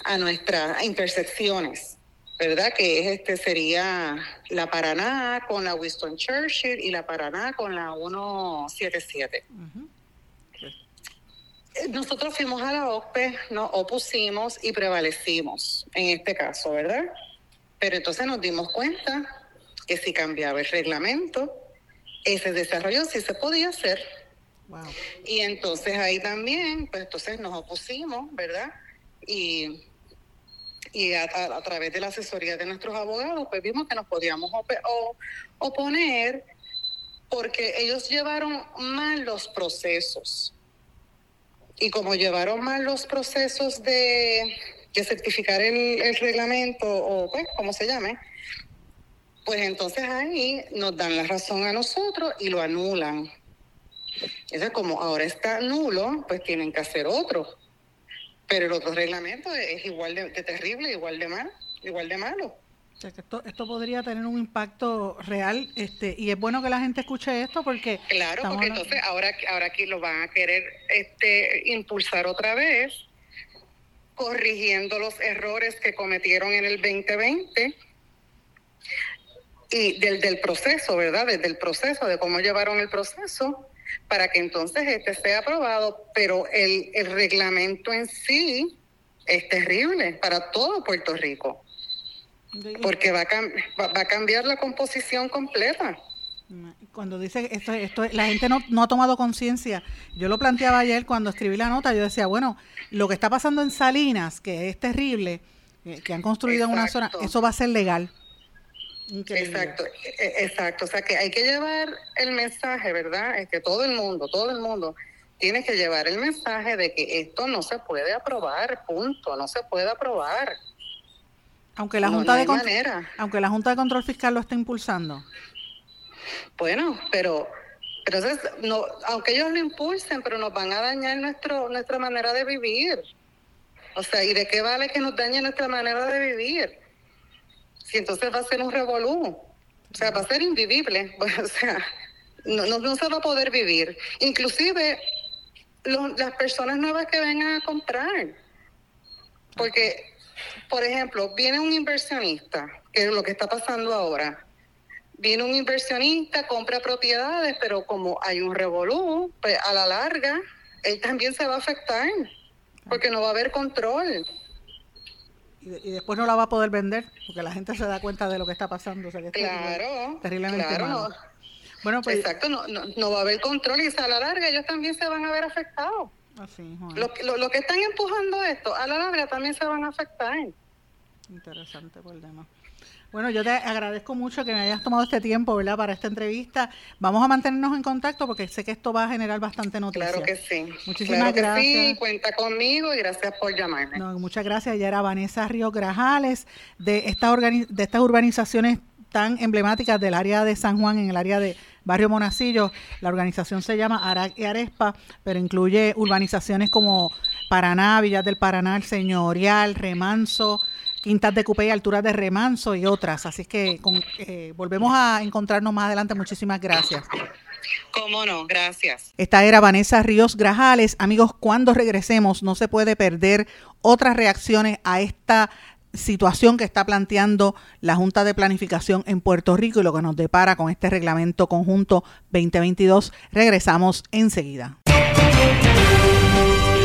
a 0.06 0.18
nuestras 0.18 0.82
intersecciones, 0.84 1.98
¿verdad? 2.38 2.74
Que 2.74 3.00
es 3.00 3.20
este 3.20 3.36
sería 3.36 4.18
la 4.50 4.70
Paraná 4.72 5.44
con 5.48 5.66
la 5.66 5.76
Winston 5.76 6.16
Churchill 6.16 6.80
y 6.80 6.92
la 6.92 7.06
Paraná 7.06 7.54
con 7.54 7.76
la 7.76 7.94
177. 7.94 9.44
Nosotros 11.90 12.36
fuimos 12.36 12.62
a 12.62 12.74
la 12.74 12.90
OPE, 12.90 13.38
nos 13.52 13.70
opusimos 13.74 14.62
y 14.64 14.72
prevalecimos 14.72 15.86
en 15.94 16.18
este 16.18 16.36
caso, 16.36 16.72
¿verdad? 16.72 17.06
Pero 17.80 17.96
entonces 17.96 18.26
nos 18.26 18.42
dimos 18.42 18.72
cuenta 18.72 19.48
que 19.88 19.98
si 19.98 20.14
cambiaba 20.14 20.60
el 20.60 20.66
reglamento, 20.66 21.54
ese 22.26 22.52
desarrollo 22.52 23.06
sí 23.06 23.22
se 23.22 23.34
podía 23.34 23.70
hacer. 23.70 24.00
Y 25.26 25.40
entonces 25.40 25.98
ahí 25.98 26.20
también, 26.20 26.88
pues 26.88 27.04
entonces 27.04 27.40
nos 27.40 27.56
opusimos, 27.56 28.34
¿verdad? 28.36 28.72
Y, 29.26 29.84
y 30.94 31.14
a, 31.14 31.28
través 31.64 31.92
de 31.92 32.00
la 32.00 32.08
asesoría 32.08 32.56
de 32.56 32.66
nuestros 32.66 32.96
abogados, 32.96 33.48
pues 33.50 33.62
vimos 33.64 33.88
que 33.88 33.96
nos 33.96 34.06
podíamos 34.06 34.52
oponer 35.58 36.46
porque 37.30 37.82
ellos 37.82 38.10
llevaron 38.10 38.64
mal 38.78 39.22
los 39.22 39.48
procesos. 39.48 40.54
Y 41.80 41.92
como 41.92 42.14
llevaron 42.16 42.62
mal 42.62 42.84
los 42.84 43.06
procesos 43.06 43.82
de 43.84 44.56
de 44.94 45.04
certificar 45.04 45.62
el, 45.62 46.16
reglamento 46.16 46.88
o 46.88 47.32
pues 47.32 47.48
como 47.56 47.74
se 47.74 47.88
llame, 47.88 48.18
pues 49.46 49.62
entonces 49.62 50.04
ahí 50.04 50.64
nos 50.72 50.96
dan 50.96 51.16
la 51.16 51.24
razón 51.24 51.66
a 51.66 51.74
nosotros 51.74 52.34
y 52.40 52.50
lo 52.50 52.62
anulan. 52.62 53.32
Entonces, 54.52 54.70
como 54.72 55.02
ahora 55.02 55.24
está 55.24 55.62
nulo, 55.62 56.26
pues 56.28 56.44
tienen 56.44 56.72
que 56.72 56.82
hacer 56.82 57.08
otro. 57.08 57.48
Pero 58.48 58.66
el 58.66 58.72
otro 58.72 58.94
reglamento 58.94 59.54
es 59.54 59.86
igual 59.86 60.16
de, 60.16 60.30
terrible, 60.44 60.92
igual 60.92 61.20
de 61.20 61.28
mal, 61.28 61.52
igual 61.84 62.10
de 62.10 62.18
malo. 62.18 62.56
O 62.96 63.02
sea, 63.02 63.12
que 63.12 63.22
esto, 63.22 63.42
esto 63.46 63.66
podría 63.66 64.04
tener 64.04 64.26
un 64.26 64.38
impacto 64.38 65.18
real 65.22 65.72
este 65.78 66.16
y 66.18 66.32
es 66.32 66.38
bueno 66.38 66.62
que 66.62 66.70
la 66.70 66.82
gente 66.82 67.02
escuche 67.02 67.42
esto 67.42 67.64
porque... 67.64 67.98
Claro, 68.10 68.44
porque 68.50 68.68
entonces 68.68 69.00
ahora, 69.04 69.32
ahora 69.50 69.68
aquí 69.68 69.86
lo 69.86 70.02
van 70.02 70.24
a 70.24 70.28
querer 70.28 70.64
este 70.90 71.70
impulsar 71.72 72.28
otra 72.28 72.56
vez 72.56 73.09
corrigiendo 74.20 75.00
los 75.00 75.18
errores 75.22 75.80
que 75.80 75.96
cometieron 75.96 76.52
en 76.52 76.66
el 76.66 76.82
2020 76.82 77.74
y 79.72 79.98
del, 80.00 80.20
del 80.20 80.42
proceso, 80.42 80.98
¿verdad? 80.98 81.26
Desde 81.26 81.48
el 81.48 81.58
proceso, 81.58 82.06
de 82.06 82.18
cómo 82.18 82.42
llevaron 82.42 82.82
el 82.82 82.90
proceso, 82.90 83.66
para 84.10 84.28
que 84.28 84.40
entonces 84.40 84.86
este 84.90 85.14
sea 85.14 85.40
aprobado, 85.40 86.06
pero 86.14 86.48
el, 86.52 86.92
el 86.96 87.10
reglamento 87.14 87.94
en 87.94 88.08
sí 88.08 88.78
es 89.26 89.48
terrible 89.48 90.16
para 90.16 90.52
todo 90.52 90.84
Puerto 90.84 91.14
Rico, 91.14 91.64
porque 92.82 93.14
va 93.14 93.22
a, 93.22 93.86
va 93.88 94.02
a 94.02 94.06
cambiar 94.06 94.44
la 94.44 94.58
composición 94.58 95.30
completa. 95.30 95.98
Cuando 96.92 97.20
dice 97.20 97.50
esto, 97.52 97.74
esto 97.74 98.06
la 98.12 98.26
gente 98.26 98.50
no, 98.50 98.60
no 98.70 98.82
ha 98.82 98.88
tomado 98.88 99.18
conciencia. 99.18 99.84
Yo 100.16 100.30
lo 100.30 100.40
planteaba 100.40 100.80
ayer 100.80 101.06
cuando 101.06 101.30
escribí 101.30 101.58
la 101.58 101.70
nota. 101.70 101.94
Yo 101.94 102.02
decía, 102.02 102.26
bueno, 102.26 102.58
lo 102.90 103.08
que 103.08 103.14
está 103.14 103.30
pasando 103.30 103.62
en 103.62 103.70
Salinas, 103.70 104.42
que 104.42 104.70
es 104.70 104.80
terrible, 104.80 105.42
eh, 105.86 106.02
que 106.02 106.14
han 106.14 106.22
construido 106.22 106.66
en 106.66 106.72
una 106.72 106.88
zona, 106.88 107.12
eso 107.22 107.42
va 107.42 107.50
a 107.50 107.54
ser 107.54 107.70
legal. 107.70 108.10
Exacto, 109.12 109.86
e, 109.86 110.26
e, 110.26 110.46
exacto. 110.46 110.86
O 110.86 110.88
sea 110.88 111.02
que 111.02 111.18
hay 111.18 111.32
que 111.32 111.44
llevar 111.44 111.90
el 112.16 112.32
mensaje, 112.32 112.94
¿verdad? 112.94 113.40
Es 113.40 113.48
que 113.50 113.60
todo 113.60 113.84
el 113.84 113.96
mundo, 113.96 114.28
todo 114.28 114.52
el 114.52 114.60
mundo 114.60 114.96
tiene 115.40 115.64
que 115.64 115.76
llevar 115.76 116.08
el 116.08 116.20
mensaje 116.20 116.78
de 116.78 116.94
que 116.94 117.22
esto 117.22 117.48
no 117.48 117.62
se 117.62 117.80
puede 117.80 118.14
aprobar, 118.14 118.86
punto, 118.86 119.36
no 119.36 119.48
se 119.48 119.62
puede 119.64 119.90
aprobar. 119.90 120.58
Aunque 121.76 122.00
la 122.00 122.10
Junta 122.10 122.36
de 122.36 122.46
aunque 123.18 123.40
la 123.40 123.50
Junta 123.50 123.70
de 123.70 123.76
Control 123.78 124.04
Fiscal 124.04 124.34
lo 124.34 124.42
esté 124.42 124.56
impulsando. 124.56 125.24
Bueno, 126.58 127.00
pero, 127.12 127.50
entonces, 128.06 128.40
no, 128.62 128.86
aunque 129.06 129.34
ellos 129.34 129.52
lo 129.52 129.58
impulsen, 129.58 130.22
pero 130.22 130.38
nos 130.38 130.54
van 130.54 130.72
a 130.74 130.82
dañar 130.82 131.18
nuestro, 131.18 131.70
nuestra 131.70 132.00
manera 132.00 132.34
de 132.34 132.44
vivir. 132.44 133.02
O 133.96 134.04
sea, 134.04 134.24
¿y 134.24 134.34
de 134.34 134.48
qué 134.48 134.62
vale 134.62 134.90
que 134.90 135.00
nos 135.00 135.16
dañe 135.16 135.42
nuestra 135.42 135.68
manera 135.68 136.06
de 136.06 136.20
vivir? 136.20 136.80
Si 137.84 137.98
entonces 137.98 138.34
va 138.34 138.40
a 138.40 138.44
ser 138.44 138.62
un 138.62 138.72
revolú. 138.72 139.38
O 139.92 139.98
sea, 139.98 140.12
va 140.12 140.22
a 140.22 140.28
ser 140.28 140.42
invivible. 140.42 141.16
o 141.44 141.48
sea, 141.48 141.86
no, 142.46 142.66
no, 142.66 142.96
se 142.96 143.08
va 143.10 143.18
a 143.18 143.22
poder 143.22 143.52
vivir. 143.52 143.98
Inclusive, 144.20 145.00
las 145.84 146.32
personas 146.36 146.78
nuevas 146.78 147.08
que 147.08 147.20
vengan 147.20 147.62
a 147.62 147.66
comprar. 147.66 148.28
Porque, 149.56 150.14
por 150.70 150.84
ejemplo, 150.84 151.34
viene 151.36 151.60
un 151.60 151.74
inversionista, 151.74 152.68
que 152.94 153.06
es 153.06 153.12
lo 153.12 153.24
que 153.24 153.32
está 153.32 153.48
pasando 153.48 153.94
ahora. 153.94 154.46
Viene 155.20 155.44
un 155.44 155.54
inversionista, 155.54 156.48
compra 156.48 156.80
propiedades, 156.80 157.58
pero 157.60 157.86
como 157.86 158.20
hay 158.22 158.42
un 158.42 158.56
revolú, 158.56 159.34
pues 159.42 159.58
a 159.66 159.74
la 159.74 159.86
larga, 159.86 160.40
él 160.84 161.02
también 161.02 161.34
se 161.34 161.46
va 161.46 161.56
a 161.56 161.58
afectar, 161.58 162.10
porque 162.88 163.10
no 163.10 163.20
va 163.20 163.28
a 163.28 163.32
haber 163.32 163.52
control. 163.52 164.26
Y, 165.62 165.92
después 165.92 166.18
no 166.18 166.26
la 166.26 166.36
va 166.36 166.44
a 166.44 166.50
poder 166.50 166.70
vender, 166.70 167.06
porque 167.28 167.44
la 167.44 167.52
gente 167.52 167.76
se 167.76 167.86
da 167.86 168.00
cuenta 168.00 168.30
de 168.30 168.38
lo 168.38 168.46
que 168.46 168.54
está 168.54 168.70
pasando. 168.70 169.10
claro, 169.10 170.20
terriblemente 170.22 170.78
Bueno, 171.84 172.02
pues, 172.02 172.20
Exacto, 172.20 172.48
no, 172.48 172.66
no, 172.68 173.12
va 173.12 173.18
a 173.18 173.22
haber 173.22 173.42
control 173.42 173.82
y 173.82 173.88
a 173.88 174.08
la 174.08 174.22
larga 174.22 174.48
ellos 174.48 174.66
también 174.66 174.96
se 174.96 175.08
van 175.08 175.26
a 175.26 175.32
ver 175.32 175.44
afectados. 175.44 176.10
Así, 176.40 176.78
Los 176.96 177.40
lo, 177.40 177.50
que 177.50 177.58
están 177.58 177.80
empujando 177.80 178.42
esto, 178.46 178.74
a 178.74 178.88
la 178.88 178.98
larga 178.98 179.28
también 179.28 179.54
se 179.54 179.66
van 179.66 179.84
a 179.84 179.90
afectar. 179.90 180.38
Interesante 181.30 182.00
por 182.00 182.20
demás. 182.22 182.48
Bueno, 183.12 183.32
yo 183.32 183.44
te 183.44 183.50
agradezco 183.50 184.14
mucho 184.14 184.46
que 184.46 184.54
me 184.54 184.62
hayas 184.62 184.84
tomado 184.84 185.04
este 185.04 185.20
tiempo, 185.20 185.56
¿verdad?, 185.56 185.76
para 185.78 185.94
esta 185.94 186.08
entrevista. 186.08 186.70
Vamos 187.00 187.24
a 187.24 187.28
mantenernos 187.28 187.76
en 187.76 187.82
contacto 187.82 188.28
porque 188.28 188.48
sé 188.48 188.64
que 188.64 188.72
esto 188.72 188.94
va 188.94 189.06
a 189.06 189.10
generar 189.10 189.40
bastante 189.40 189.80
noticia. 189.80 190.12
Claro 190.12 190.24
que 190.24 190.36
sí. 190.36 190.68
Muchísimas 190.86 191.34
gracias. 191.34 191.66
Sí, 191.66 191.96
cuenta 191.98 192.32
conmigo 192.34 192.94
y 192.94 192.98
gracias 192.98 193.34
por 193.40 193.56
llamarme. 193.56 193.98
muchas 194.20 194.44
gracias. 194.44 194.78
Ya 194.78 194.88
era 194.88 195.02
Vanessa 195.02 195.48
Río 195.48 195.72
Grajales 195.72 196.46
de, 196.78 197.08
esta 197.08 197.36
de 197.36 197.84
estas 197.84 198.02
urbanizaciones 198.02 198.80
tan 199.12 199.40
emblemáticas 199.42 200.00
del 200.00 200.14
área 200.14 200.44
de 200.46 200.56
San 200.56 200.80
Juan, 200.80 201.00
en 201.00 201.10
el 201.10 201.18
área 201.18 201.40
de 201.40 201.58
Barrio 201.84 202.10
Monacillo. 202.10 202.72
La 203.02 203.10
organización 203.10 203.62
se 203.62 203.78
llama 203.78 204.10
Arac 204.10 204.34
y 204.38 204.44
Arespa, 204.44 204.96
pero 205.24 205.40
incluye 205.40 205.94
urbanizaciones 205.96 206.70
como 206.70 207.12
Paraná, 207.50 208.00
Villas 208.02 208.24
del 208.24 208.38
Paraná, 208.38 208.76
El 208.76 208.84
Señorial, 208.84 209.76
Remanso, 209.76 210.60
Quintas 211.02 211.34
de 211.34 211.44
Cupé, 211.44 211.72
Alturas 211.72 212.04
de 212.04 212.14
Remanso 212.14 212.76
y 212.76 212.86
otras. 212.86 213.26
Así 213.26 213.46
que 213.46 213.80
eh, 214.20 214.54
volvemos 214.56 214.92
a 214.94 215.22
encontrarnos 215.24 215.74
más 215.74 215.86
adelante. 215.86 216.16
Muchísimas 216.16 216.60
gracias. 216.60 217.04
Cómo 217.92 218.26
no, 218.26 218.46
gracias. 218.46 219.14
Esta 219.18 219.44
era 219.44 219.60
Vanessa 219.60 220.04
Ríos 220.04 220.36
Grajales. 220.36 220.96
Amigos, 221.00 221.34
cuando 221.40 221.74
regresemos 221.74 222.44
no 222.44 222.56
se 222.56 222.68
puede 222.68 222.96
perder 222.96 223.48
otras 223.82 224.16
reacciones 224.16 224.80
a 224.84 225.02
esta 225.02 225.50
situación 225.94 226.58
que 226.58 226.64
está 226.64 226.86
planteando 226.86 227.56
la 227.82 227.96
Junta 227.96 228.24
de 228.24 228.36
Planificación 228.36 229.04
en 229.08 229.22
Puerto 229.22 229.58
Rico 229.58 229.80
y 229.80 229.84
lo 229.84 229.94
que 229.94 230.02
nos 230.02 230.16
depara 230.16 230.56
con 230.56 230.70
este 230.70 230.90
reglamento 230.90 231.48
conjunto 231.48 232.04
2022. 232.32 233.12
Regresamos 233.32 234.04
enseguida. 234.12 234.78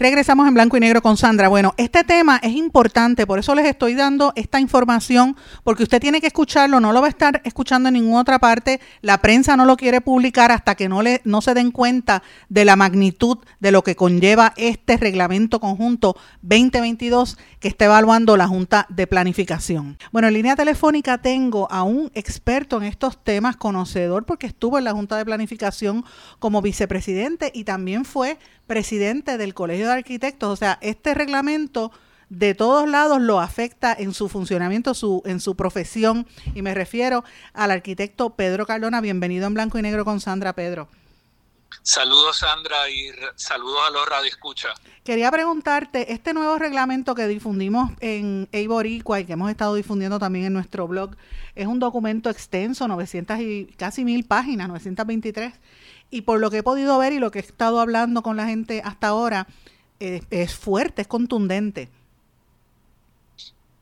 Regresamos 0.00 0.48
en 0.48 0.54
blanco 0.54 0.78
y 0.78 0.80
negro 0.80 1.02
con 1.02 1.18
Sandra. 1.18 1.48
Bueno, 1.48 1.74
este 1.76 2.04
tema 2.04 2.40
es 2.42 2.52
importante, 2.52 3.26
por 3.26 3.38
eso 3.38 3.54
les 3.54 3.66
estoy 3.66 3.94
dando 3.94 4.32
esta 4.34 4.58
información, 4.58 5.36
porque 5.62 5.82
usted 5.82 6.00
tiene 6.00 6.22
que 6.22 6.28
escucharlo, 6.28 6.80
no 6.80 6.94
lo 6.94 7.02
va 7.02 7.08
a 7.08 7.10
estar 7.10 7.42
escuchando 7.44 7.90
en 7.90 7.96
ninguna 7.96 8.22
otra 8.22 8.38
parte. 8.38 8.80
La 9.02 9.18
prensa 9.18 9.58
no 9.58 9.66
lo 9.66 9.76
quiere 9.76 10.00
publicar 10.00 10.52
hasta 10.52 10.74
que 10.74 10.88
no, 10.88 11.02
le, 11.02 11.20
no 11.24 11.42
se 11.42 11.52
den 11.52 11.70
cuenta 11.70 12.22
de 12.48 12.64
la 12.64 12.76
magnitud 12.76 13.40
de 13.58 13.72
lo 13.72 13.84
que 13.84 13.94
conlleva 13.94 14.54
este 14.56 14.96
reglamento 14.96 15.60
conjunto 15.60 16.16
2022 16.40 17.36
que 17.60 17.68
está 17.68 17.84
evaluando 17.84 18.38
la 18.38 18.48
Junta 18.48 18.86
de 18.88 19.06
Planificación. 19.06 19.98
Bueno, 20.12 20.28
en 20.28 20.34
línea 20.34 20.56
telefónica 20.56 21.18
tengo 21.18 21.70
a 21.70 21.82
un 21.82 22.10
experto 22.14 22.78
en 22.78 22.84
estos 22.84 23.22
temas, 23.22 23.58
conocedor, 23.58 24.24
porque 24.24 24.46
estuvo 24.46 24.78
en 24.78 24.84
la 24.84 24.92
Junta 24.92 25.18
de 25.18 25.26
Planificación 25.26 26.06
como 26.38 26.62
vicepresidente 26.62 27.52
y 27.54 27.64
también 27.64 28.06
fue 28.06 28.38
presidente 28.70 29.36
del 29.36 29.52
Colegio 29.52 29.88
de 29.88 29.89
Arquitectos. 29.90 30.50
O 30.50 30.56
sea, 30.56 30.78
este 30.80 31.14
reglamento 31.14 31.92
de 32.28 32.54
todos 32.54 32.88
lados 32.88 33.20
lo 33.20 33.40
afecta 33.40 33.92
en 33.92 34.14
su 34.14 34.28
funcionamiento, 34.28 34.94
su, 34.94 35.22
en 35.26 35.40
su 35.40 35.56
profesión. 35.56 36.26
Y 36.54 36.62
me 36.62 36.74
refiero 36.74 37.24
al 37.52 37.70
arquitecto 37.70 38.30
Pedro 38.30 38.66
Cardona. 38.66 39.00
Bienvenido 39.00 39.46
en 39.46 39.54
Blanco 39.54 39.78
y 39.78 39.82
Negro 39.82 40.04
con 40.04 40.20
Sandra 40.20 40.54
Pedro. 40.54 40.88
Saludos 41.82 42.38
Sandra 42.38 42.90
y 42.90 43.10
saludos 43.36 43.78
a 43.86 43.90
los 43.90 44.26
Escucha. 44.26 44.68
Quería 45.04 45.30
preguntarte, 45.30 46.12
este 46.12 46.34
nuevo 46.34 46.58
reglamento 46.58 47.14
que 47.14 47.26
difundimos 47.26 47.92
en 48.00 48.48
Eiboricua 48.52 49.20
y 49.20 49.24
que 49.24 49.32
hemos 49.32 49.50
estado 49.50 49.74
difundiendo 49.74 50.18
también 50.18 50.46
en 50.46 50.52
nuestro 50.52 50.86
blog, 50.88 51.16
es 51.54 51.66
un 51.66 51.78
documento 51.78 52.28
extenso, 52.28 52.86
900 52.86 53.38
y 53.38 53.74
casi 53.78 54.04
mil 54.04 54.24
páginas, 54.24 54.68
923 54.68 55.54
y 56.10 56.22
por 56.22 56.40
lo 56.40 56.50
que 56.50 56.58
he 56.58 56.62
podido 56.62 56.98
ver 56.98 57.12
y 57.12 57.18
lo 57.18 57.30
que 57.30 57.38
he 57.38 57.42
estado 57.42 57.80
hablando 57.80 58.22
con 58.22 58.36
la 58.36 58.46
gente 58.46 58.82
hasta 58.84 59.08
ahora, 59.08 59.46
es 60.00 60.54
fuerte, 60.54 61.02
es 61.02 61.08
contundente. 61.08 61.88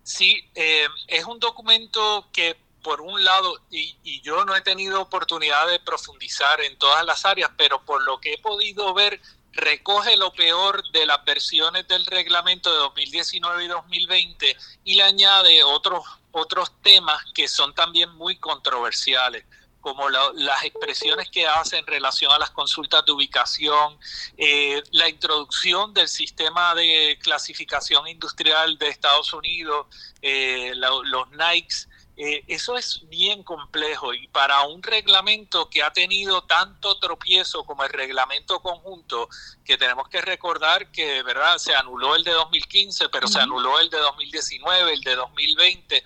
Sí, 0.02 0.42
eh, 0.54 0.86
es 1.06 1.24
un 1.24 1.38
documento 1.38 2.26
que 2.32 2.56
por 2.82 3.00
un 3.00 3.22
lado, 3.22 3.60
y, 3.70 3.96
y, 4.02 4.20
yo 4.22 4.44
no 4.44 4.56
he 4.56 4.62
tenido 4.62 5.02
oportunidad 5.02 5.68
de 5.68 5.80
profundizar 5.80 6.60
en 6.60 6.78
todas 6.78 7.04
las 7.04 7.24
áreas, 7.24 7.50
pero 7.56 7.84
por 7.84 8.02
lo 8.04 8.18
que 8.18 8.34
he 8.34 8.38
podido 8.38 8.94
ver, 8.94 9.20
recoge 9.52 10.16
lo 10.16 10.32
peor 10.32 10.82
de 10.92 11.04
las 11.04 11.24
versiones 11.24 11.86
del 11.88 12.06
reglamento 12.06 12.70
de 12.70 12.78
2019 12.78 13.64
y 13.64 13.68
2020 13.68 14.56
y 14.84 14.94
le 14.94 15.02
añade 15.02 15.62
otros, 15.64 16.04
otros 16.32 16.72
temas 16.82 17.22
que 17.34 17.48
son 17.48 17.74
también 17.74 18.10
muy 18.14 18.36
controversiales 18.36 19.44
como 19.80 20.08
las 20.08 20.64
expresiones 20.64 21.30
que 21.30 21.46
hace 21.46 21.78
en 21.78 21.86
relación 21.86 22.32
a 22.32 22.38
las 22.38 22.50
consultas 22.50 23.04
de 23.04 23.12
ubicación, 23.12 23.98
eh, 24.36 24.82
la 24.92 25.08
introducción 25.08 25.94
del 25.94 26.08
sistema 26.08 26.74
de 26.74 27.18
clasificación 27.22 28.06
industrial 28.08 28.76
de 28.78 28.88
Estados 28.88 29.32
Unidos, 29.32 29.86
eh, 30.22 30.72
los 30.74 31.30
NICES, 31.30 31.88
eh, 32.20 32.42
eso 32.48 32.76
es 32.76 33.08
bien 33.08 33.44
complejo 33.44 34.12
y 34.12 34.26
para 34.26 34.62
un 34.62 34.82
reglamento 34.82 35.70
que 35.70 35.84
ha 35.84 35.92
tenido 35.92 36.42
tanto 36.42 36.98
tropiezo 36.98 37.64
como 37.64 37.84
el 37.84 37.90
reglamento 37.90 38.58
conjunto, 38.58 39.28
que 39.64 39.78
tenemos 39.78 40.08
que 40.08 40.20
recordar 40.20 40.90
que 40.90 41.22
verdad 41.22 41.58
se 41.58 41.76
anuló 41.76 42.16
el 42.16 42.24
de 42.24 42.32
2015, 42.32 43.08
pero 43.10 43.28
se 43.28 43.38
anuló 43.38 43.78
el 43.78 43.88
de 43.88 43.98
2019, 43.98 44.94
el 44.94 45.00
de 45.02 45.14
2020, 45.14 46.02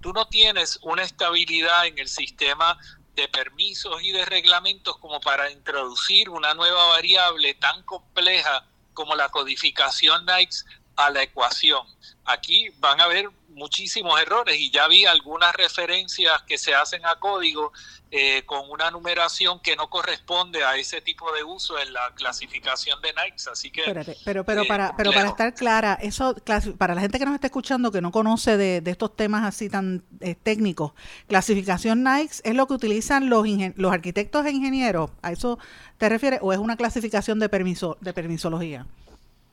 tú 0.00 0.12
no 0.12 0.28
tienes 0.28 0.78
una 0.82 1.02
estabilidad 1.02 1.84
en 1.88 1.98
el 1.98 2.06
sistema 2.06 2.78
de 3.16 3.28
permisos 3.28 4.02
y 4.02 4.12
de 4.12 4.24
reglamentos 4.24 4.98
como 4.98 5.20
para 5.20 5.50
introducir 5.50 6.28
una 6.28 6.54
nueva 6.54 6.86
variable 6.88 7.54
tan 7.54 7.82
compleja 7.82 8.66
como 8.92 9.14
la 9.16 9.30
codificación 9.30 10.26
NICE 10.26 10.64
a 10.96 11.10
la 11.10 11.22
ecuación. 11.22 11.86
Aquí 12.24 12.68
van 12.78 13.00
a 13.00 13.04
haber 13.04 13.28
muchísimos 13.56 14.20
errores 14.20 14.58
y 14.58 14.70
ya 14.70 14.86
vi 14.86 15.06
algunas 15.06 15.54
referencias 15.54 16.42
que 16.42 16.58
se 16.58 16.74
hacen 16.74 17.04
a 17.06 17.16
código 17.16 17.72
eh, 18.10 18.44
con 18.46 18.70
una 18.70 18.90
numeración 18.90 19.58
que 19.60 19.74
no 19.74 19.90
corresponde 19.90 20.62
a 20.62 20.76
ese 20.76 21.00
tipo 21.00 21.32
de 21.32 21.42
uso 21.42 21.78
en 21.78 21.92
la 21.92 22.12
clasificación 22.14 23.00
de 23.02 23.08
Nike. 23.08 23.50
Así 23.50 23.70
que. 23.70 23.82
pero, 24.24 24.44
pero, 24.44 24.62
eh, 24.62 24.66
para, 24.66 24.94
pero 24.96 25.10
para 25.12 25.28
estar 25.28 25.54
clara, 25.54 25.98
eso 26.00 26.36
para 26.78 26.94
la 26.94 27.00
gente 27.00 27.18
que 27.18 27.24
nos 27.24 27.34
está 27.34 27.48
escuchando 27.48 27.90
que 27.90 28.00
no 28.00 28.12
conoce 28.12 28.56
de, 28.56 28.82
estos 28.86 29.16
temas 29.16 29.44
así 29.44 29.68
tan 29.68 30.04
eh, 30.20 30.34
técnicos, 30.34 30.92
clasificación 31.26 32.04
Nike 32.04 32.36
es 32.44 32.54
lo 32.54 32.66
que 32.66 32.74
utilizan 32.74 33.28
los, 33.28 33.46
los 33.74 33.92
arquitectos 33.92 34.46
e 34.46 34.50
ingenieros. 34.50 35.10
¿A 35.22 35.32
eso 35.32 35.58
te 35.98 36.08
refieres? 36.08 36.40
¿O 36.42 36.52
es 36.52 36.58
una 36.58 36.76
clasificación 36.76 37.38
de, 37.38 37.48
permiso 37.48 37.96
de 38.00 38.12
permisología? 38.12 38.86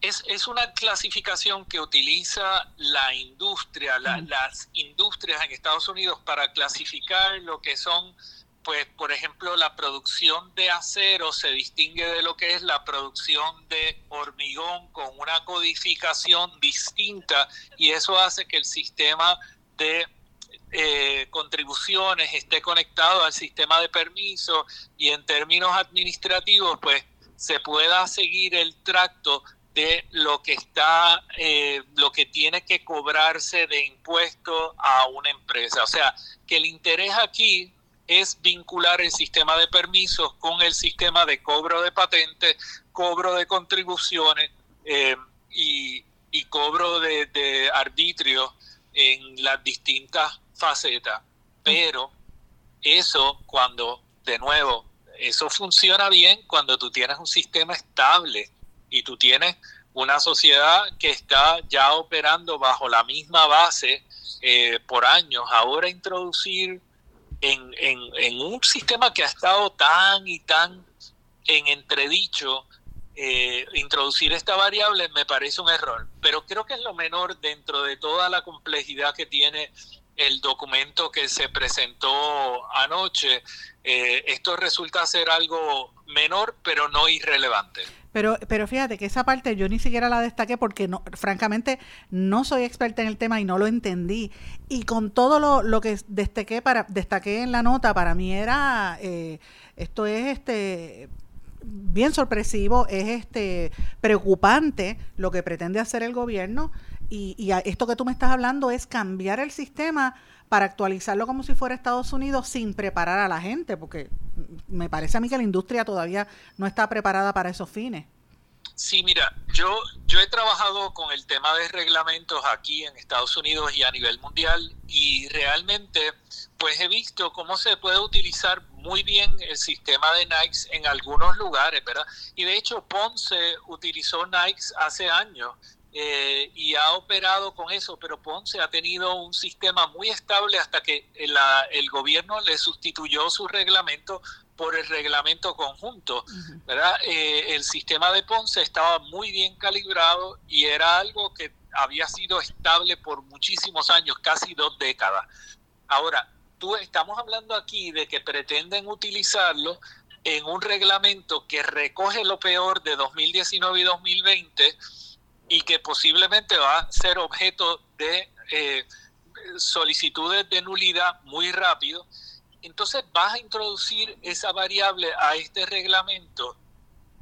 Es, 0.03 0.47
una 0.47 0.73
clasificación 0.73 1.63
que 1.63 1.79
utiliza 1.79 2.69
la 2.75 3.15
industria, 3.15 3.97
las 3.99 4.67
industrias 4.73 5.41
en 5.41 5.51
Estados 5.51 5.87
Unidos 5.87 6.19
para 6.25 6.51
clasificar 6.51 7.39
lo 7.39 7.61
que 7.61 7.77
son, 7.77 8.13
pues, 8.63 8.85
por 8.97 9.13
ejemplo, 9.13 9.55
la 9.55 9.77
producción 9.77 10.53
de 10.55 10.69
acero 10.69 11.31
se 11.31 11.51
distingue 11.51 12.05
de 12.05 12.21
lo 12.21 12.35
que 12.35 12.53
es 12.53 12.63
la 12.63 12.83
producción 12.83 13.65
de 13.69 14.03
hormigón 14.09 14.91
con 14.91 15.07
una 15.17 15.45
codificación 15.45 16.51
distinta 16.59 17.47
y 17.77 17.91
eso 17.91 18.19
hace 18.19 18.45
que 18.45 18.57
el 18.57 18.65
sistema 18.65 19.39
de 19.77 20.05
eh, 20.73 21.27
contribuciones 21.29 22.33
esté 22.33 22.61
conectado 22.61 23.23
al 23.23 23.31
sistema 23.31 23.79
de 23.79 23.87
permiso 23.87 24.65
y 24.97 25.11
en 25.11 25.25
términos 25.25 25.71
administrativos, 25.71 26.77
pues, 26.81 27.05
se 27.37 27.61
pueda 27.61 28.05
seguir 28.07 28.53
el 28.53 28.75
tracto 28.83 29.43
de 29.73 30.05
lo 30.11 30.41
que 30.41 30.53
está, 30.53 31.23
eh, 31.37 31.81
lo 31.95 32.11
que 32.11 32.25
tiene 32.25 32.63
que 32.63 32.83
cobrarse 32.83 33.65
de 33.67 33.85
impuesto 33.85 34.75
a 34.77 35.07
una 35.07 35.29
empresa. 35.29 35.83
O 35.83 35.87
sea, 35.87 36.13
que 36.45 36.57
el 36.57 36.65
interés 36.65 37.13
aquí 37.21 37.73
es 38.07 38.39
vincular 38.41 39.01
el 39.01 39.11
sistema 39.11 39.57
de 39.57 39.67
permisos 39.67 40.33
con 40.35 40.61
el 40.61 40.73
sistema 40.73 41.25
de 41.25 41.41
cobro 41.41 41.81
de 41.81 41.91
patentes, 41.91 42.57
cobro 42.91 43.33
de 43.33 43.47
contribuciones 43.47 44.51
eh, 44.85 45.15
y, 45.49 46.03
cobro 46.49 46.99
de, 46.99 47.25
de 47.27 47.71
arbitrio 47.73 48.53
en 48.93 49.43
las 49.43 49.63
distintas 49.63 50.39
facetas. 50.53 51.21
Pero 51.63 52.11
eso 52.83 53.39
cuando, 53.47 54.03
de 54.23 54.37
nuevo, 54.37 54.85
eso 55.17 55.49
funciona 55.49 56.09
bien 56.09 56.41
cuando 56.45 56.77
tú 56.77 56.91
tienes 56.91 57.17
un 57.17 57.25
sistema 57.25 57.73
estable 57.73 58.51
y 58.93 59.01
tú 59.01 59.17
tienes 59.17 59.57
una 59.93 60.19
sociedad 60.19 60.83
que 60.99 61.09
está 61.09 61.59
ya 61.67 61.93
operando 61.93 62.59
bajo 62.59 62.87
la 62.87 63.03
misma 63.03 63.47
base 63.47 64.03
eh, 64.41 64.79
por 64.87 65.03
años. 65.03 65.43
Ahora 65.51 65.89
introducir 65.89 66.79
en, 67.41 68.39
un 68.39 68.63
sistema 68.63 69.13
que 69.13 69.23
ha 69.23 69.27
estado 69.27 69.71
tan 69.71 70.27
y 70.27 70.39
tan 70.39 70.85
en 71.47 71.67
entredicho, 71.67 72.65
eh, 73.15 73.65
introducir 73.73 74.31
esta 74.31 74.55
variable 74.55 75.09
me 75.09 75.25
parece 75.25 75.59
un 75.59 75.69
error, 75.69 76.07
pero 76.21 76.45
creo 76.45 76.65
que 76.65 76.75
es 76.75 76.81
lo 76.81 76.93
menor 76.93 77.39
dentro 77.39 77.83
de 77.83 77.97
toda 77.97 78.29
la 78.29 78.43
complejidad 78.43 79.13
que 79.13 79.25
tiene 79.25 79.71
el 80.15 80.39
documento 80.39 81.11
que 81.11 81.27
se 81.27 81.49
presentó 81.49 82.71
anoche. 82.75 83.43
Eh, 83.83 84.23
esto 84.27 84.55
resulta 84.55 85.05
ser 85.07 85.29
algo 85.29 85.93
menor, 86.05 86.55
pero 86.63 86.87
no 86.89 87.09
irrelevante. 87.09 87.83
Pero, 88.13 88.37
pero 88.47 88.67
fíjate 88.67 88.97
que 88.97 89.05
esa 89.05 89.25
parte 89.25 89.57
yo 89.57 89.67
ni 89.67 89.79
siquiera 89.79 90.07
la 90.07 90.21
destaqué 90.21 90.57
porque 90.57 90.87
no, 90.87 91.03
francamente 91.13 91.79
no 92.11 92.45
soy 92.45 92.63
experta 92.63 93.01
en 93.01 93.09
el 93.09 93.17
tema 93.17 93.41
y 93.41 93.45
no 93.45 93.57
lo 93.57 93.67
entendí. 93.67 94.31
Y 94.69 94.83
con 94.83 95.11
todo 95.11 95.39
lo, 95.39 95.63
lo 95.63 95.81
que 95.81 95.99
destaqué 96.07 96.61
para, 96.61 96.85
destaqué 96.87 97.41
en 97.41 97.51
la 97.51 97.63
nota, 97.63 97.93
para 97.93 98.15
mí 98.15 98.31
era 98.31 98.97
eh, 99.01 99.39
esto 99.75 100.05
es 100.05 100.27
este 100.27 101.09
bien 101.65 102.13
sorpresivo, 102.13 102.87
es 102.87 103.07
este 103.07 103.71
preocupante 103.99 104.97
lo 105.17 105.31
que 105.31 105.43
pretende 105.43 105.79
hacer 105.79 106.03
el 106.03 106.13
gobierno 106.13 106.71
y, 107.09 107.35
y 107.37 107.51
esto 107.69 107.87
que 107.87 107.95
tú 107.95 108.05
me 108.05 108.11
estás 108.11 108.31
hablando 108.31 108.69
es 108.69 108.85
cambiar 108.85 109.39
el 109.39 109.49
sistema 109.49 110.15
para 110.53 110.65
actualizarlo 110.65 111.25
como 111.25 111.41
si 111.41 111.55
fuera 111.55 111.73
Estados 111.73 112.13
Unidos 112.13 112.47
sin 112.47 112.75
preparar 112.75 113.17
a 113.17 113.27
la 113.27 113.41
gente, 113.41 113.75
porque 113.75 114.11
me 114.67 114.87
parece 114.87 115.17
a 115.17 115.19
mí 115.19 115.27
que 115.27 115.35
la 115.35 115.41
industria 115.41 115.83
todavía 115.83 116.27
no 116.57 116.67
está 116.67 116.87
preparada 116.87 117.33
para 117.33 117.49
esos 117.49 117.67
fines. 117.71 118.05
Sí, 118.75 119.01
mira, 119.01 119.35
yo, 119.51 119.75
yo 120.05 120.19
he 120.19 120.27
trabajado 120.27 120.93
con 120.93 121.11
el 121.11 121.25
tema 121.25 121.51
de 121.55 121.69
reglamentos 121.69 122.39
aquí 122.45 122.85
en 122.85 122.95
Estados 122.97 123.35
Unidos 123.35 123.75
y 123.75 123.81
a 123.81 123.89
nivel 123.89 124.19
mundial 124.19 124.75
y 124.87 125.27
realmente 125.29 125.99
pues 126.59 126.79
he 126.79 126.87
visto 126.87 127.33
cómo 127.33 127.57
se 127.57 127.75
puede 127.77 127.97
utilizar 127.97 128.61
muy 128.73 129.01
bien 129.01 129.35
el 129.39 129.57
sistema 129.57 130.05
de 130.13 130.27
Nikes 130.27 130.69
en 130.71 130.85
algunos 130.85 131.35
lugares, 131.37 131.83
¿verdad? 131.83 132.05
Y 132.35 132.43
de 132.43 132.55
hecho 132.55 132.85
Ponce 132.87 133.55
utilizó 133.69 134.27
Nikes 134.27 134.71
hace 134.77 135.09
años 135.09 135.55
eh, 135.95 136.51
y 136.55 136.73
ha 136.73 136.93
operado 136.93 137.53
con 137.53 137.71
eso, 137.71 137.97
pero 137.97 138.19
Ponce 138.19 138.59
ha 138.59 138.69
tenido 138.69 139.13
un 139.13 139.33
sistema 139.33 139.85
muy 139.87 140.09
estable 140.09 140.57
hasta 140.57 140.81
que 140.81 141.07
el 141.13 141.89
gobierno 141.91 142.41
le 142.41 142.57
sustituyó 142.57 143.29
su 143.29 143.47
reglamento 143.47 144.21
por 144.55 144.75
el 144.75 144.87
reglamento 144.87 145.55
conjunto, 145.55 146.25
¿verdad? 146.65 146.95
Eh, 147.03 147.53
el 147.55 147.63
sistema 147.63 148.11
de 148.11 148.23
Ponce 148.23 148.63
estaba 148.63 148.99
muy 148.99 149.31
bien 149.31 149.55
calibrado 149.55 150.39
y 150.47 150.65
era 150.65 150.97
algo 150.97 151.31
que 151.33 151.53
había 151.73 152.07
sido 152.07 152.39
estable 152.39 152.97
por 152.97 153.21
muchísimos 153.23 153.91
años, 153.91 154.17
casi 154.19 154.55
dos 154.55 154.77
décadas. 154.79 155.27
Ahora, 155.87 156.27
tú 156.57 156.75
estamos 156.75 157.19
hablando 157.19 157.53
aquí 157.53 157.91
de 157.91 158.07
que 158.07 158.19
pretenden 158.19 158.87
utilizarlo 158.87 159.79
en 160.23 160.45
un 160.45 160.61
reglamento 160.61 161.45
que 161.47 161.61
recoge 161.61 162.23
lo 162.23 162.39
peor 162.39 162.81
de 162.81 162.95
2019 162.95 163.79
y 163.79 163.83
2020 163.83 164.77
y 165.47 165.61
que 165.61 165.79
posiblemente 165.79 166.57
va 166.57 166.79
a 166.79 166.91
ser 166.91 167.17
objeto 167.17 167.81
de 167.97 168.31
eh, 168.51 168.85
solicitudes 169.57 170.49
de 170.49 170.61
nulidad 170.61 171.21
muy 171.23 171.51
rápido, 171.51 172.07
entonces 172.61 173.03
vas 173.11 173.33
a 173.33 173.39
introducir 173.39 174.17
esa 174.21 174.51
variable 174.51 175.11
a 175.19 175.35
este 175.35 175.65
reglamento. 175.65 176.57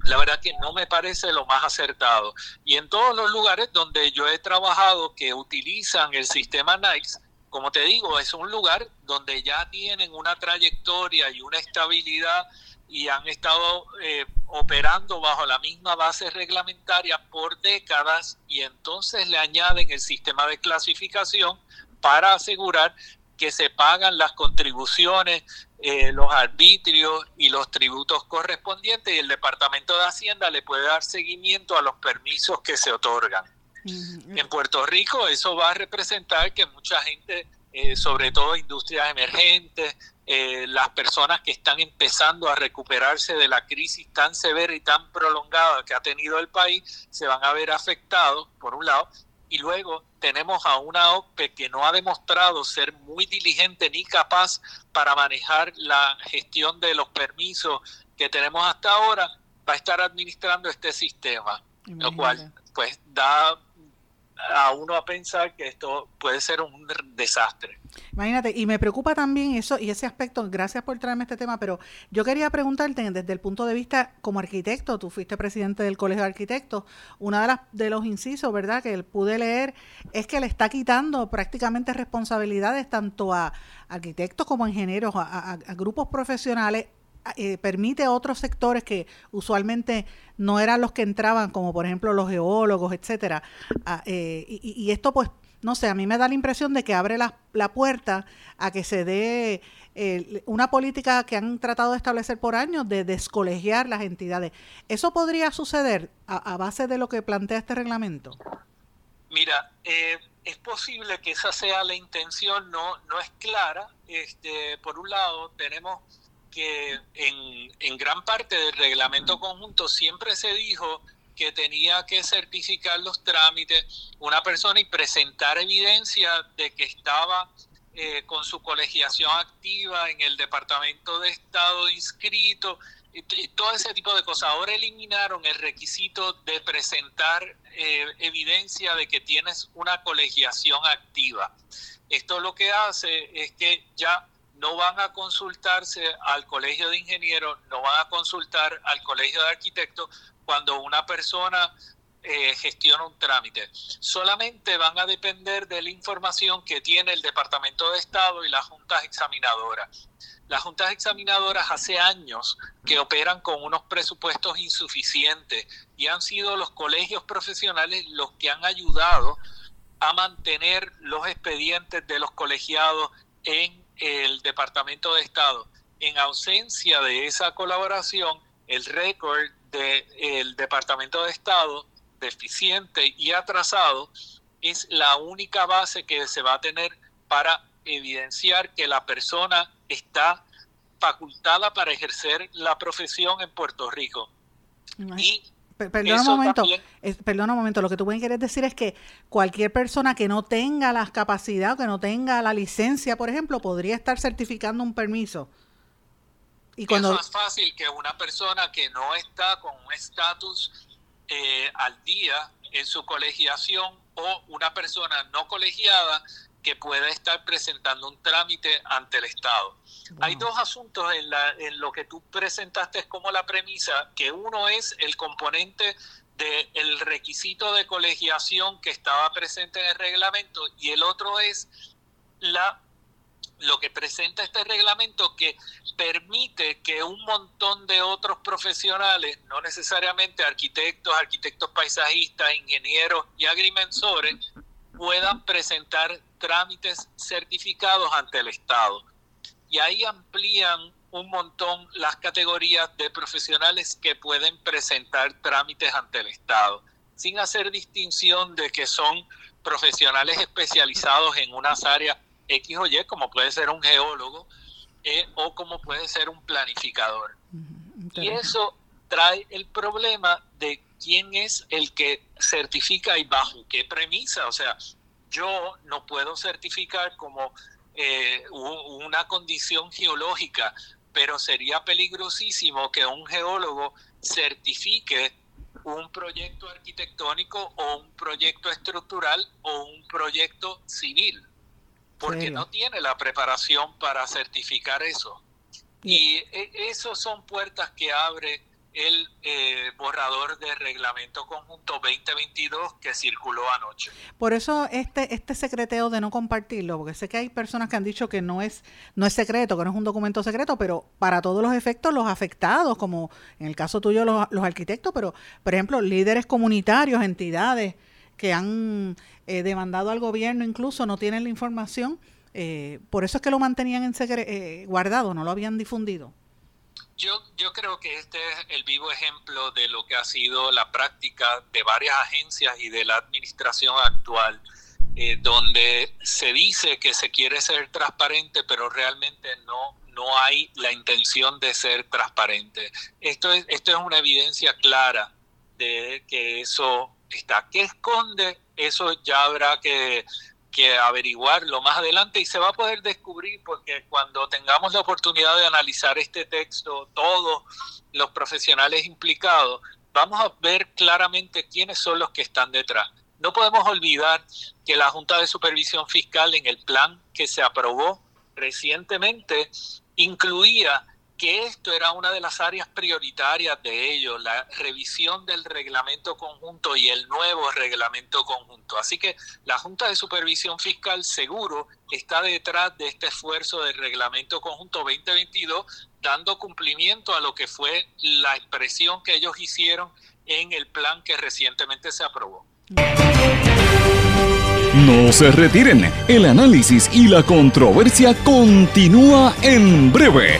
La 0.06 0.18
verdad 0.18 0.40
que 0.40 0.54
no 0.62 0.74
me 0.74 0.88
parece 0.88 1.32
lo 1.32 1.46
más 1.46 1.64
acertado. 1.64 2.34
Y 2.64 2.78
en 2.78 2.90
todos 2.90 3.16
los 3.16 3.32
lugares 3.32 3.70
donde 3.72 4.12
yo 4.12 4.28
he 4.28 4.40
trabajado 4.40 5.14
que 5.16 5.34
utilizan 5.34 6.14
el 6.14 6.26
sistema 6.26 6.78
NICE, 6.78 7.20
como 7.52 7.70
te 7.70 7.82
digo, 7.82 8.18
es 8.18 8.34
un 8.34 8.50
lugar 8.50 8.88
donde 9.04 9.44
ya 9.44 9.70
tienen 9.70 10.14
una 10.14 10.38
trayectoria 10.38 11.30
y 11.32 11.42
una 11.42 11.60
estabilidad 11.60 12.48
y 12.88 13.10
han 13.10 13.28
estado 13.28 13.86
eh, 14.02 14.26
operando 14.48 15.20
bajo 15.20 15.46
la 15.46 15.60
misma 15.60 15.96
base 15.96 16.30
reglamentaria 16.30 17.22
por 17.30 17.60
décadas 17.60 18.38
y 18.48 18.62
entonces 18.62 19.28
le 19.28 19.38
añaden 19.38 19.92
el 19.92 20.00
sistema 20.00 20.48
de 20.48 20.60
clasificación 20.60 21.60
para 22.00 22.34
asegurar 22.34 22.96
que 23.36 23.52
se 23.52 23.70
pagan 23.70 24.18
las 24.18 24.32
contribuciones, 24.32 25.44
eh, 25.80 26.14
los 26.14 26.32
arbitrios 26.34 27.26
y 27.36 27.50
los 27.50 27.70
tributos 27.70 28.24
correspondientes 28.26 29.14
y 29.14 29.20
el 29.20 29.28
Departamento 29.28 29.98
de 29.98 30.06
Hacienda 30.06 30.50
le 30.50 30.62
puede 30.62 30.88
dar 30.88 31.04
seguimiento 31.04 31.78
a 31.78 31.82
los 31.82 31.96
permisos 31.96 32.62
que 32.62 32.78
se 32.78 32.94
otorgan. 32.94 33.44
En 33.86 34.48
Puerto 34.50 34.86
Rico 34.86 35.28
eso 35.28 35.56
va 35.56 35.72
a 35.72 35.74
representar 35.74 36.54
que 36.54 36.66
mucha 36.68 37.02
gente, 37.02 37.48
eh, 37.74 37.96
sobre 37.96 38.32
todo 38.32 38.56
industrias 38.56 39.10
emergentes, 39.10 39.96
eh, 40.26 40.66
las 40.68 40.90
personas 40.90 41.42
que 41.42 41.52
están 41.52 41.80
empezando 41.80 42.48
a 42.48 42.56
recuperarse 42.56 43.34
de 43.34 43.48
la 43.48 43.66
crisis 43.66 44.08
tan 44.14 44.36
severa 44.36 44.74
y 44.74 44.80
tan 44.82 45.12
prolongada 45.12 45.84
que 45.84 45.94
ha 45.94 46.02
tenido 46.02 46.40
el 46.40 46.48
país, 46.48 47.08
se 47.10 47.28
van 47.28 47.44
a 47.44 47.54
ver 47.54 47.72
afectados, 47.72 48.48
por 48.60 48.76
un 48.76 48.86
lado, 48.86 49.10
y 49.50 49.58
luego 49.58 50.04
tenemos 50.20 50.66
a 50.66 50.78
una 50.78 51.12
OPE 51.14 51.54
que 51.54 51.70
no 51.70 51.86
ha 51.86 51.92
demostrado 51.92 52.64
ser 52.64 52.94
muy 52.94 53.26
diligente 53.26 53.90
ni 53.90 54.06
capaz 54.06 54.62
para 54.94 55.16
manejar 55.16 55.74
la 55.76 56.18
gestión 56.22 56.80
de 56.80 56.96
los 56.96 57.10
permisos 57.10 57.82
que 58.16 58.30
tenemos 58.30 58.66
hasta 58.66 58.92
ahora, 58.92 59.28
va 59.68 59.74
a 59.74 59.76
estar 59.76 60.00
administrando 60.00 60.70
este 60.70 60.94
sistema, 60.94 61.62
lo 61.86 62.16
cual 62.16 62.54
pues 62.74 63.00
da 63.08 63.60
a 64.54 64.72
uno 64.74 64.96
a 64.96 65.06
pensar 65.06 65.56
que 65.56 65.68
esto 65.68 66.10
puede 66.18 66.42
ser 66.42 66.62
un 66.62 66.88
desastre. 67.16 67.80
Imagínate, 68.14 68.54
y 68.56 68.66
me 68.66 68.80
preocupa 68.80 69.14
también 69.14 69.56
eso 69.56 69.78
y 69.78 69.90
ese 69.90 70.06
aspecto, 70.06 70.50
gracias 70.50 70.84
por 70.84 70.98
traerme 70.98 71.24
este 71.24 71.38
tema, 71.38 71.60
pero 71.60 71.80
yo 72.10 72.24
quería 72.24 72.50
preguntarte 72.50 73.10
desde 73.12 73.34
el 73.34 73.40
punto 73.40 73.66
de 73.66 73.74
vista 73.74 74.14
como 74.22 74.40
arquitecto, 74.40 74.98
tú 74.98 75.10
fuiste 75.10 75.38
presidente 75.38 75.84
del 75.84 75.98
Colegio 75.98 76.24
de 76.24 76.30
Arquitectos, 76.30 76.84
una 77.20 77.42
de 77.42 77.48
las 77.48 77.60
de 77.72 77.90
los 77.90 78.06
incisos, 78.06 78.52
¿verdad?, 78.54 78.82
que 78.82 79.02
pude 79.04 79.38
leer 79.38 79.74
es 80.14 80.28
que 80.28 80.40
le 80.40 80.48
está 80.48 80.70
quitando 80.70 81.30
prácticamente 81.30 81.94
responsabilidades 81.94 82.90
tanto 82.90 83.34
a 83.34 83.54
arquitectos 83.90 84.46
como 84.46 84.66
a 84.66 84.70
ingenieros, 84.70 85.14
a 85.16 85.58
grupos 85.76 86.08
profesionales 86.08 86.88
eh, 87.36 87.60
permite 87.60 88.04
a 88.04 88.12
otros 88.12 88.40
sectores 88.40 88.84
que 88.84 89.06
usualmente 89.32 90.08
no 90.38 90.60
eran 90.60 90.82
los 90.82 90.92
que 90.92 91.04
entraban, 91.04 91.52
como 91.52 91.72
por 91.72 91.86
ejemplo 91.86 92.14
los 92.14 92.30
geólogos, 92.30 92.94
etcétera. 92.94 93.44
Eh, 94.06 94.46
y, 94.48 94.90
esto, 94.90 95.14
pues, 95.14 95.30
no 95.62 95.76
sé, 95.76 95.88
a 95.88 95.94
mí 95.94 96.08
me 96.08 96.18
da 96.18 96.28
la 96.28 96.34
impresión 96.34 96.74
de 96.74 96.84
que 96.84 96.96
abre 96.96 97.20
la, 97.20 97.38
la 97.54 97.74
puerta 97.74 98.26
a 98.58 98.72
que 98.72 98.84
se 98.84 99.06
dé 99.06 99.62
eh, 99.94 100.42
una 100.48 100.72
política 100.72 101.24
que 101.24 101.38
han 101.38 101.60
tratado 101.60 101.92
de 101.92 101.98
establecer 101.98 102.40
por 102.40 102.56
años 102.56 102.90
de 102.90 103.04
descolegiar 103.04 103.88
las 103.88 104.02
entidades. 104.02 104.52
¿Eso 104.88 105.14
podría 105.14 105.52
suceder 105.52 106.10
a, 106.26 106.58
base 106.58 106.88
de 106.88 106.98
lo 106.98 107.08
que 107.08 107.22
plantea 107.22 107.60
este 107.60 107.76
reglamento? 107.76 108.32
Mira, 109.30 109.72
es 109.84 110.58
posible 110.58 111.20
que 111.22 111.32
esa 111.32 111.52
sea 111.52 111.84
la 111.84 111.94
intención, 111.94 112.72
no, 112.72 112.98
no 113.06 113.20
es 113.20 113.30
clara. 113.38 113.88
Este, 114.08 114.78
por 114.80 114.98
un 114.98 115.10
lado, 115.10 115.52
tenemos 115.52 116.00
que 116.52 117.00
en, 117.14 117.72
en 117.80 117.98
gran 117.98 118.24
parte 118.24 118.56
del 118.56 118.74
reglamento 118.74 119.40
conjunto 119.40 119.88
siempre 119.88 120.36
se 120.36 120.54
dijo 120.54 121.02
que 121.36 121.52
tenía 121.52 122.06
que 122.06 122.24
certificar 122.24 123.00
los 123.00 123.24
trámites 123.24 124.12
una 124.20 124.44
persona 124.44 124.80
y 124.80 124.86
presentar 124.86 125.58
evidencia 125.58 126.30
de 126.56 126.72
que 126.72 126.84
estaba 126.84 127.50
eh, 127.94 128.24
con 128.26 128.46
su 128.46 128.62
colegiación 128.62 129.30
activa 129.32 130.10
en 130.10 130.22
el 130.22 130.38
Departamento 130.38 131.20
de 131.20 131.30
Estado 131.30 131.90
inscrito 131.90 132.80
y, 133.12 133.22
todo 133.50 133.72
ese 133.74 133.94
tipo 133.94 134.16
de 134.16 134.24
cosas. 134.24 134.50
Ahora 134.50 134.74
eliminaron 134.74 135.46
el 135.46 135.56
requisito 135.56 136.32
de 136.46 136.62
presentar 136.62 137.44
eh, 137.74 138.06
evidencia 138.20 138.96
de 138.96 139.08
que 139.08 139.20
tienes 139.20 139.70
una 139.74 140.04
colegiación 140.04 140.80
activa. 140.86 141.54
Esto 142.10 142.40
lo 142.40 142.56
que 142.56 142.72
hace 142.72 143.30
es 143.34 143.52
que 143.54 143.84
ya 143.98 144.26
no 144.62 144.76
van 144.76 145.00
a 145.00 145.12
consultarse 145.12 146.04
al 146.22 146.46
colegio 146.46 146.90
de 146.90 147.00
ingenieros, 147.00 147.58
no 147.70 147.82
van 147.82 148.06
a 148.06 148.10
consultar 148.10 148.80
al 148.86 149.02
colegio 149.02 149.42
de 149.42 149.50
arquitectos 149.50 150.08
cuando 150.46 150.80
una 150.82 151.04
persona 151.06 151.76
eh, 152.22 152.54
gestiona 152.56 153.06
un 153.06 153.18
trámite. 153.18 153.68
Solamente 153.74 154.78
van 154.78 155.00
a 155.00 155.08
depender 155.08 155.68
de 155.68 155.82
la 155.82 155.90
información 155.90 156.64
que 156.64 156.80
tiene 156.80 157.12
el 157.12 157.24
Departamento 157.24 157.92
de 157.92 157.98
Estado 157.98 158.46
y 158.46 158.50
las 158.50 158.66
juntas 158.66 159.04
examinadoras. 159.04 160.08
Las 160.48 160.62
juntas 160.62 160.92
examinadoras 160.92 161.72
hace 161.72 161.98
años 161.98 162.60
que 162.86 163.00
operan 163.00 163.42
con 163.42 163.64
unos 163.64 163.82
presupuestos 163.84 164.60
insuficientes 164.60 165.66
y 165.98 166.06
han 166.08 166.22
sido 166.22 166.56
los 166.56 166.70
colegios 166.70 167.24
profesionales 167.24 168.06
los 168.10 168.32
que 168.34 168.52
han 168.52 168.64
ayudado 168.64 169.40
a 170.00 170.14
mantener 170.14 170.92
los 171.00 171.26
expedientes 171.26 172.06
de 172.06 172.20
los 172.20 172.30
colegiados 172.32 173.10
en 173.44 173.81
el 174.02 174.42
Departamento 174.42 175.14
de 175.14 175.22
Estado. 175.22 175.68
En 176.00 176.18
ausencia 176.18 177.00
de 177.02 177.28
esa 177.28 177.54
colaboración, 177.54 178.40
el 178.68 178.84
récord 178.86 179.50
del 179.72 180.56
Departamento 180.56 181.24
de 181.24 181.32
Estado 181.32 181.86
deficiente 182.20 183.14
y 183.18 183.32
atrasado 183.32 184.10
es 184.62 184.88
la 184.90 185.16
única 185.18 185.66
base 185.66 186.04
que 186.04 186.28
se 186.28 186.42
va 186.42 186.56
a 186.56 186.62
tener 186.62 186.98
para 187.28 187.64
evidenciar 187.86 188.74
que 188.76 188.88
la 188.88 189.06
persona 189.06 189.72
está 189.90 190.44
facultada 191.00 191.74
para 191.74 191.92
ejercer 191.92 192.50
la 192.54 192.78
profesión 192.78 193.42
en 193.42 193.50
Puerto 193.50 193.90
Rico. 193.90 194.30
Y 195.18 195.44
Perdona 195.90 196.22
un 196.22 196.28
momento, 196.28 196.64
perdona 197.24 197.54
un 197.54 197.60
momento, 197.60 197.82
lo 197.82 197.90
que 197.90 197.98
tú 197.98 198.06
quieres 198.06 198.40
decir 198.40 198.64
es 198.64 198.76
que 198.76 198.96
cualquier 199.30 199.72
persona 199.72 200.16
que 200.16 200.28
no 200.28 200.44
tenga 200.44 200.94
las 200.94 201.12
capacidades, 201.12 201.78
que 201.78 201.88
no 201.88 202.00
tenga 202.00 202.42
la 202.42 202.54
licencia, 202.54 203.18
por 203.18 203.30
ejemplo, 203.30 203.60
podría 203.60 203.96
estar 203.96 204.20
certificando 204.20 204.84
un 204.84 204.94
permiso. 204.94 205.50
Y 206.76 206.86
cuando... 206.86 207.12
Es 207.12 207.18
más 207.18 207.32
fácil 207.32 207.74
que 207.76 207.90
una 207.90 208.18
persona 208.18 208.72
que 208.72 208.90
no 208.92 209.16
está 209.16 209.60
con 209.60 209.74
un 209.86 209.94
estatus 209.94 210.88
eh, 211.28 211.72
al 211.76 212.04
día 212.04 212.52
en 212.72 212.86
su 212.86 213.06
colegiación 213.06 213.96
o 214.16 214.44
una 214.48 214.74
persona 214.74 215.24
no 215.32 215.48
colegiada 215.48 216.24
que 216.62 216.76
pueda 216.76 217.10
estar 217.10 217.44
presentando 217.46 218.08
un 218.08 218.22
trámite 218.22 218.82
ante 218.86 219.18
el 219.18 219.26
Estado. 219.26 219.78
Hay 220.20 220.36
dos 220.36 220.58
asuntos 220.58 221.14
en, 221.14 221.30
la, 221.30 221.52
en 221.58 221.80
lo 221.80 221.92
que 221.92 222.06
tú 222.06 222.22
presentaste 222.30 223.08
como 223.08 223.32
la 223.32 223.46
premisa, 223.46 224.12
que 224.16 224.32
uno 224.32 224.68
es 224.70 224.96
el 225.00 225.16
componente 225.16 225.96
del 226.38 227.00
requisito 227.00 227.74
de 227.74 227.86
colegiación 227.86 228.82
que 228.82 228.90
estaba 228.90 229.32
presente 229.32 229.80
en 229.80 229.88
el 229.88 229.96
reglamento 229.96 230.62
y 230.78 230.90
el 230.90 231.04
otro 231.04 231.40
es 231.40 231.68
la 232.40 232.82
lo 233.60 233.80
que 233.80 233.90
presenta 233.90 234.44
este 234.44 234.64
reglamento 234.64 235.36
que 235.36 235.56
permite 235.96 236.82
que 236.82 237.04
un 237.04 237.22
montón 237.26 237.86
de 237.86 238.02
otros 238.02 238.40
profesionales, 238.44 239.40
no 239.46 239.62
necesariamente 239.62 240.44
arquitectos, 240.44 241.14
arquitectos 241.14 241.70
paisajistas, 241.70 242.56
ingenieros 242.56 243.26
y 243.38 243.46
agrimensores, 243.46 244.52
puedan 244.98 245.46
presentar 245.46 246.20
trámites 246.42 247.08
certificados 247.16 248.12
ante 248.14 248.40
el 248.40 248.50
Estado. 248.50 249.04
Y 249.70 249.80
ahí 249.80 250.04
amplían 250.04 250.92
un 251.12 251.30
montón 251.30 251.88
las 251.94 252.18
categorías 252.18 252.90
de 252.98 253.10
profesionales 253.10 253.98
que 254.02 254.16
pueden 254.16 254.58
presentar 254.64 255.34
trámites 255.42 255.94
ante 255.94 256.20
el 256.20 256.28
Estado, 256.28 256.84
sin 257.16 257.40
hacer 257.40 257.72
distinción 257.72 258.56
de 258.56 258.70
que 258.70 258.86
son 258.86 259.26
profesionales 259.64 260.38
especializados 260.40 261.38
en 261.38 261.54
unas 261.54 261.84
áreas 261.86 262.18
X 262.48 262.78
o 262.78 262.86
Y, 262.86 263.06
como 263.06 263.30
puede 263.30 263.52
ser 263.52 263.70
un 263.70 263.82
geólogo 263.82 264.48
eh, 265.04 265.26
o 265.36 265.56
como 265.56 265.80
puede 265.82 266.08
ser 266.08 266.30
un 266.30 266.42
planificador. 266.44 267.36
Y 268.16 268.30
eso 268.30 268.76
trae 269.08 269.46
el 269.50 269.66
problema 269.66 270.44
de 270.58 270.82
quién 271.02 271.34
es 271.34 271.66
el 271.70 271.92
que 271.94 272.24
certifica 272.40 273.18
y 273.18 273.24
bajo 273.24 273.66
qué 273.68 273.86
premisa. 273.86 274.48
O 274.48 274.52
sea, 274.52 274.78
yo 275.32 275.78
no 275.86 276.06
puedo 276.06 276.36
certificar 276.38 277.16
como 277.18 277.54
eh, 277.96 278.44
una 278.52 279.28
condición 279.28 279.92
geológica, 279.92 280.76
pero 281.12 281.40
sería 281.40 281.84
peligrosísimo 281.84 282.92
que 282.92 283.06
un 283.06 283.26
geólogo 283.26 283.96
certifique 284.22 285.34
un 285.84 286.12
proyecto 286.12 286.70
arquitectónico 286.70 287.74
o 287.76 287.98
un 287.98 288.12
proyecto 288.12 288.70
estructural 288.70 289.44
o 289.64 289.86
un 289.86 290.06
proyecto 290.08 290.82
civil 290.86 291.48
porque 292.22 292.52
no 292.52 292.68
tiene 292.68 293.02
la 293.02 293.18
preparación 293.18 293.98
para 293.98 294.26
certificar 294.28 295.02
eso. 295.02 295.42
Y 296.04 296.36
e, 296.52 296.72
esos 296.90 297.20
son 297.20 297.44
puertas 297.46 297.90
que 297.92 298.14
abre 298.14 298.62
el 298.94 299.30
eh, 299.44 299.92
borrador 299.98 300.60
de 300.60 300.76
reglamento 300.76 301.46
conjunto 301.48 301.94
2022 302.02 302.96
que 302.96 303.14
circuló 303.14 303.62
anoche. 303.72 304.12
Por 304.38 304.54
eso 304.54 304.88
este 304.92 305.34
este 305.34 305.56
secreteo 305.56 306.10
de 306.10 306.20
no 306.20 306.30
compartirlo, 306.30 306.98
porque 306.98 307.14
sé 307.14 307.30
que 307.30 307.38
hay 307.38 307.50
personas 307.50 307.90
que 307.90 307.96
han 307.96 308.04
dicho 308.04 308.28
que 308.28 308.42
no 308.42 308.62
es 308.62 308.84
no 309.16 309.26
es 309.26 309.34
secreto, 309.34 309.78
que 309.78 309.86
no 309.86 309.92
es 309.92 309.96
un 309.96 310.04
documento 310.04 310.44
secreto, 310.44 310.78
pero 310.78 311.06
para 311.20 311.42
todos 311.42 311.64
los 311.64 311.74
efectos 311.74 312.14
los 312.14 312.28
afectados, 312.28 312.98
como 312.98 313.32
en 313.60 313.68
el 313.68 313.76
caso 313.76 314.02
tuyo 314.02 314.26
los, 314.26 314.48
los 314.52 314.64
arquitectos, 314.64 315.14
pero 315.14 315.34
por 315.64 315.74
ejemplo 315.74 316.02
líderes 316.02 316.46
comunitarios, 316.46 317.24
entidades 317.24 317.96
que 318.36 318.54
han 318.54 319.16
eh, 319.48 319.64
demandado 319.64 320.10
al 320.10 320.20
gobierno 320.20 320.66
incluso 320.66 321.06
no 321.06 321.18
tienen 321.18 321.44
la 321.44 321.50
información. 321.50 322.20
Eh, 322.54 323.00
por 323.10 323.24
eso 323.24 323.38
es 323.38 323.42
que 323.42 323.52
lo 323.52 323.60
mantenían 323.60 324.04
en 324.04 324.14
eh, 324.18 324.86
guardado, 324.88 325.34
no 325.34 325.44
lo 325.44 325.52
habían 325.52 325.78
difundido. 325.78 326.34
Yo, 327.18 327.44
yo 327.56 327.72
creo 327.72 328.00
que 328.00 328.18
este 328.18 328.38
es 328.52 328.66
el 328.70 328.84
vivo 328.84 329.12
ejemplo 329.12 329.72
de 329.72 329.88
lo 329.90 330.06
que 330.06 330.16
ha 330.16 330.26
sido 330.26 330.72
la 330.72 330.92
práctica 330.92 331.64
de 331.72 331.84
varias 331.84 332.16
agencias 332.18 332.80
y 332.80 332.90
de 332.90 333.06
la 333.06 333.18
administración 333.18 333.96
actual, 334.04 334.60
donde 335.40 336.16
se 336.24 336.52
dice 336.52 336.98
que 336.98 337.14
se 337.14 337.30
quiere 337.30 337.62
ser 337.62 337.92
transparente, 337.92 338.64
pero 338.64 338.90
realmente 338.90 339.50
no, 339.66 339.96
no 340.14 340.38
hay 340.40 340.72
la 340.76 340.92
intención 340.92 341.60
de 341.60 341.74
ser 341.74 342.10
transparente. 342.10 342.92
Esto 343.20 343.52
es, 343.52 343.66
esto 343.68 343.92
es 343.92 343.98
una 343.98 344.18
evidencia 344.18 344.76
clara 344.78 345.32
de 345.78 346.24
que 346.28 346.62
eso 346.62 347.16
está. 347.30 347.68
¿Qué 347.72 347.82
esconde? 347.82 348.60
Eso 348.76 349.12
ya 349.24 349.44
habrá 349.46 349.80
que, 349.80 350.26
que 350.72 350.98
averiguarlo 350.98 351.82
más 351.82 351.98
adelante 351.98 352.40
y 352.40 352.46
se 352.46 352.60
va 352.60 352.70
a 352.70 352.74
poder 352.74 353.02
descubrir 353.02 353.62
porque 353.64 354.06
cuando 354.10 354.48
tengamos 354.48 354.94
la 354.94 355.02
oportunidad 355.02 355.56
de 355.58 355.68
analizar 355.68 356.18
este 356.18 356.46
texto, 356.46 357.10
todos 357.14 357.64
los 358.14 358.32
profesionales 358.32 359.06
implicados, 359.06 359.82
vamos 360.14 360.40
a 360.40 360.54
ver 360.62 360.88
claramente 360.94 361.68
quiénes 361.68 362.00
son 362.00 362.20
los 362.20 362.32
que 362.32 362.42
están 362.42 362.72
detrás. 362.72 363.10
No 363.40 363.54
podemos 363.54 363.88
olvidar 363.88 364.46
que 364.86 364.96
la 364.96 365.10
Junta 365.10 365.40
de 365.40 365.48
Supervisión 365.48 366.08
Fiscal 366.08 366.54
en 366.54 366.68
el 366.68 366.78
plan 366.78 367.22
que 367.34 367.48
se 367.48 367.62
aprobó 367.62 368.22
recientemente 368.56 369.70
incluía 370.16 371.06
que 371.42 371.66
esto 371.66 371.92
era 371.92 372.12
una 372.12 372.30
de 372.30 372.40
las 372.40 372.62
áreas 372.62 372.88
prioritarias 372.90 373.82
de 373.82 374.14
ellos, 374.14 374.40
la 374.44 374.68
revisión 374.78 375.44
del 375.48 375.64
reglamento 375.64 376.38
conjunto 376.38 376.96
y 376.96 377.10
el 377.10 377.28
nuevo 377.30 377.72
reglamento 377.72 378.44
conjunto. 378.46 378.96
Así 379.00 379.18
que 379.18 379.36
la 379.66 379.80
Junta 379.80 380.08
de 380.08 380.16
Supervisión 380.16 380.78
Fiscal 380.78 381.24
seguro 381.24 381.88
está 382.12 382.44
detrás 382.44 382.96
de 383.00 383.08
este 383.08 383.26
esfuerzo 383.26 383.84
del 383.84 383.96
reglamento 383.96 384.62
conjunto 384.62 385.00
2022, 385.00 386.10
dando 386.22 386.60
cumplimiento 386.60 387.34
a 387.34 387.40
lo 387.40 387.56
que 387.56 387.66
fue 387.66 388.08
la 388.22 388.56
expresión 388.56 389.24
que 389.24 389.34
ellos 389.34 389.60
hicieron 389.60 390.12
en 390.46 390.72
el 390.74 390.86
plan 390.86 391.24
que 391.24 391.38
recientemente 391.38 392.12
se 392.12 392.24
aprobó. 392.24 392.68
No 394.94 395.32
se 395.32 395.50
retiren, 395.52 396.14
el 396.28 396.46
análisis 396.46 397.10
y 397.14 397.30
la 397.30 397.44
controversia 397.44 398.36
continúa 398.44 399.56
en 399.62 400.12
breve, 400.12 400.60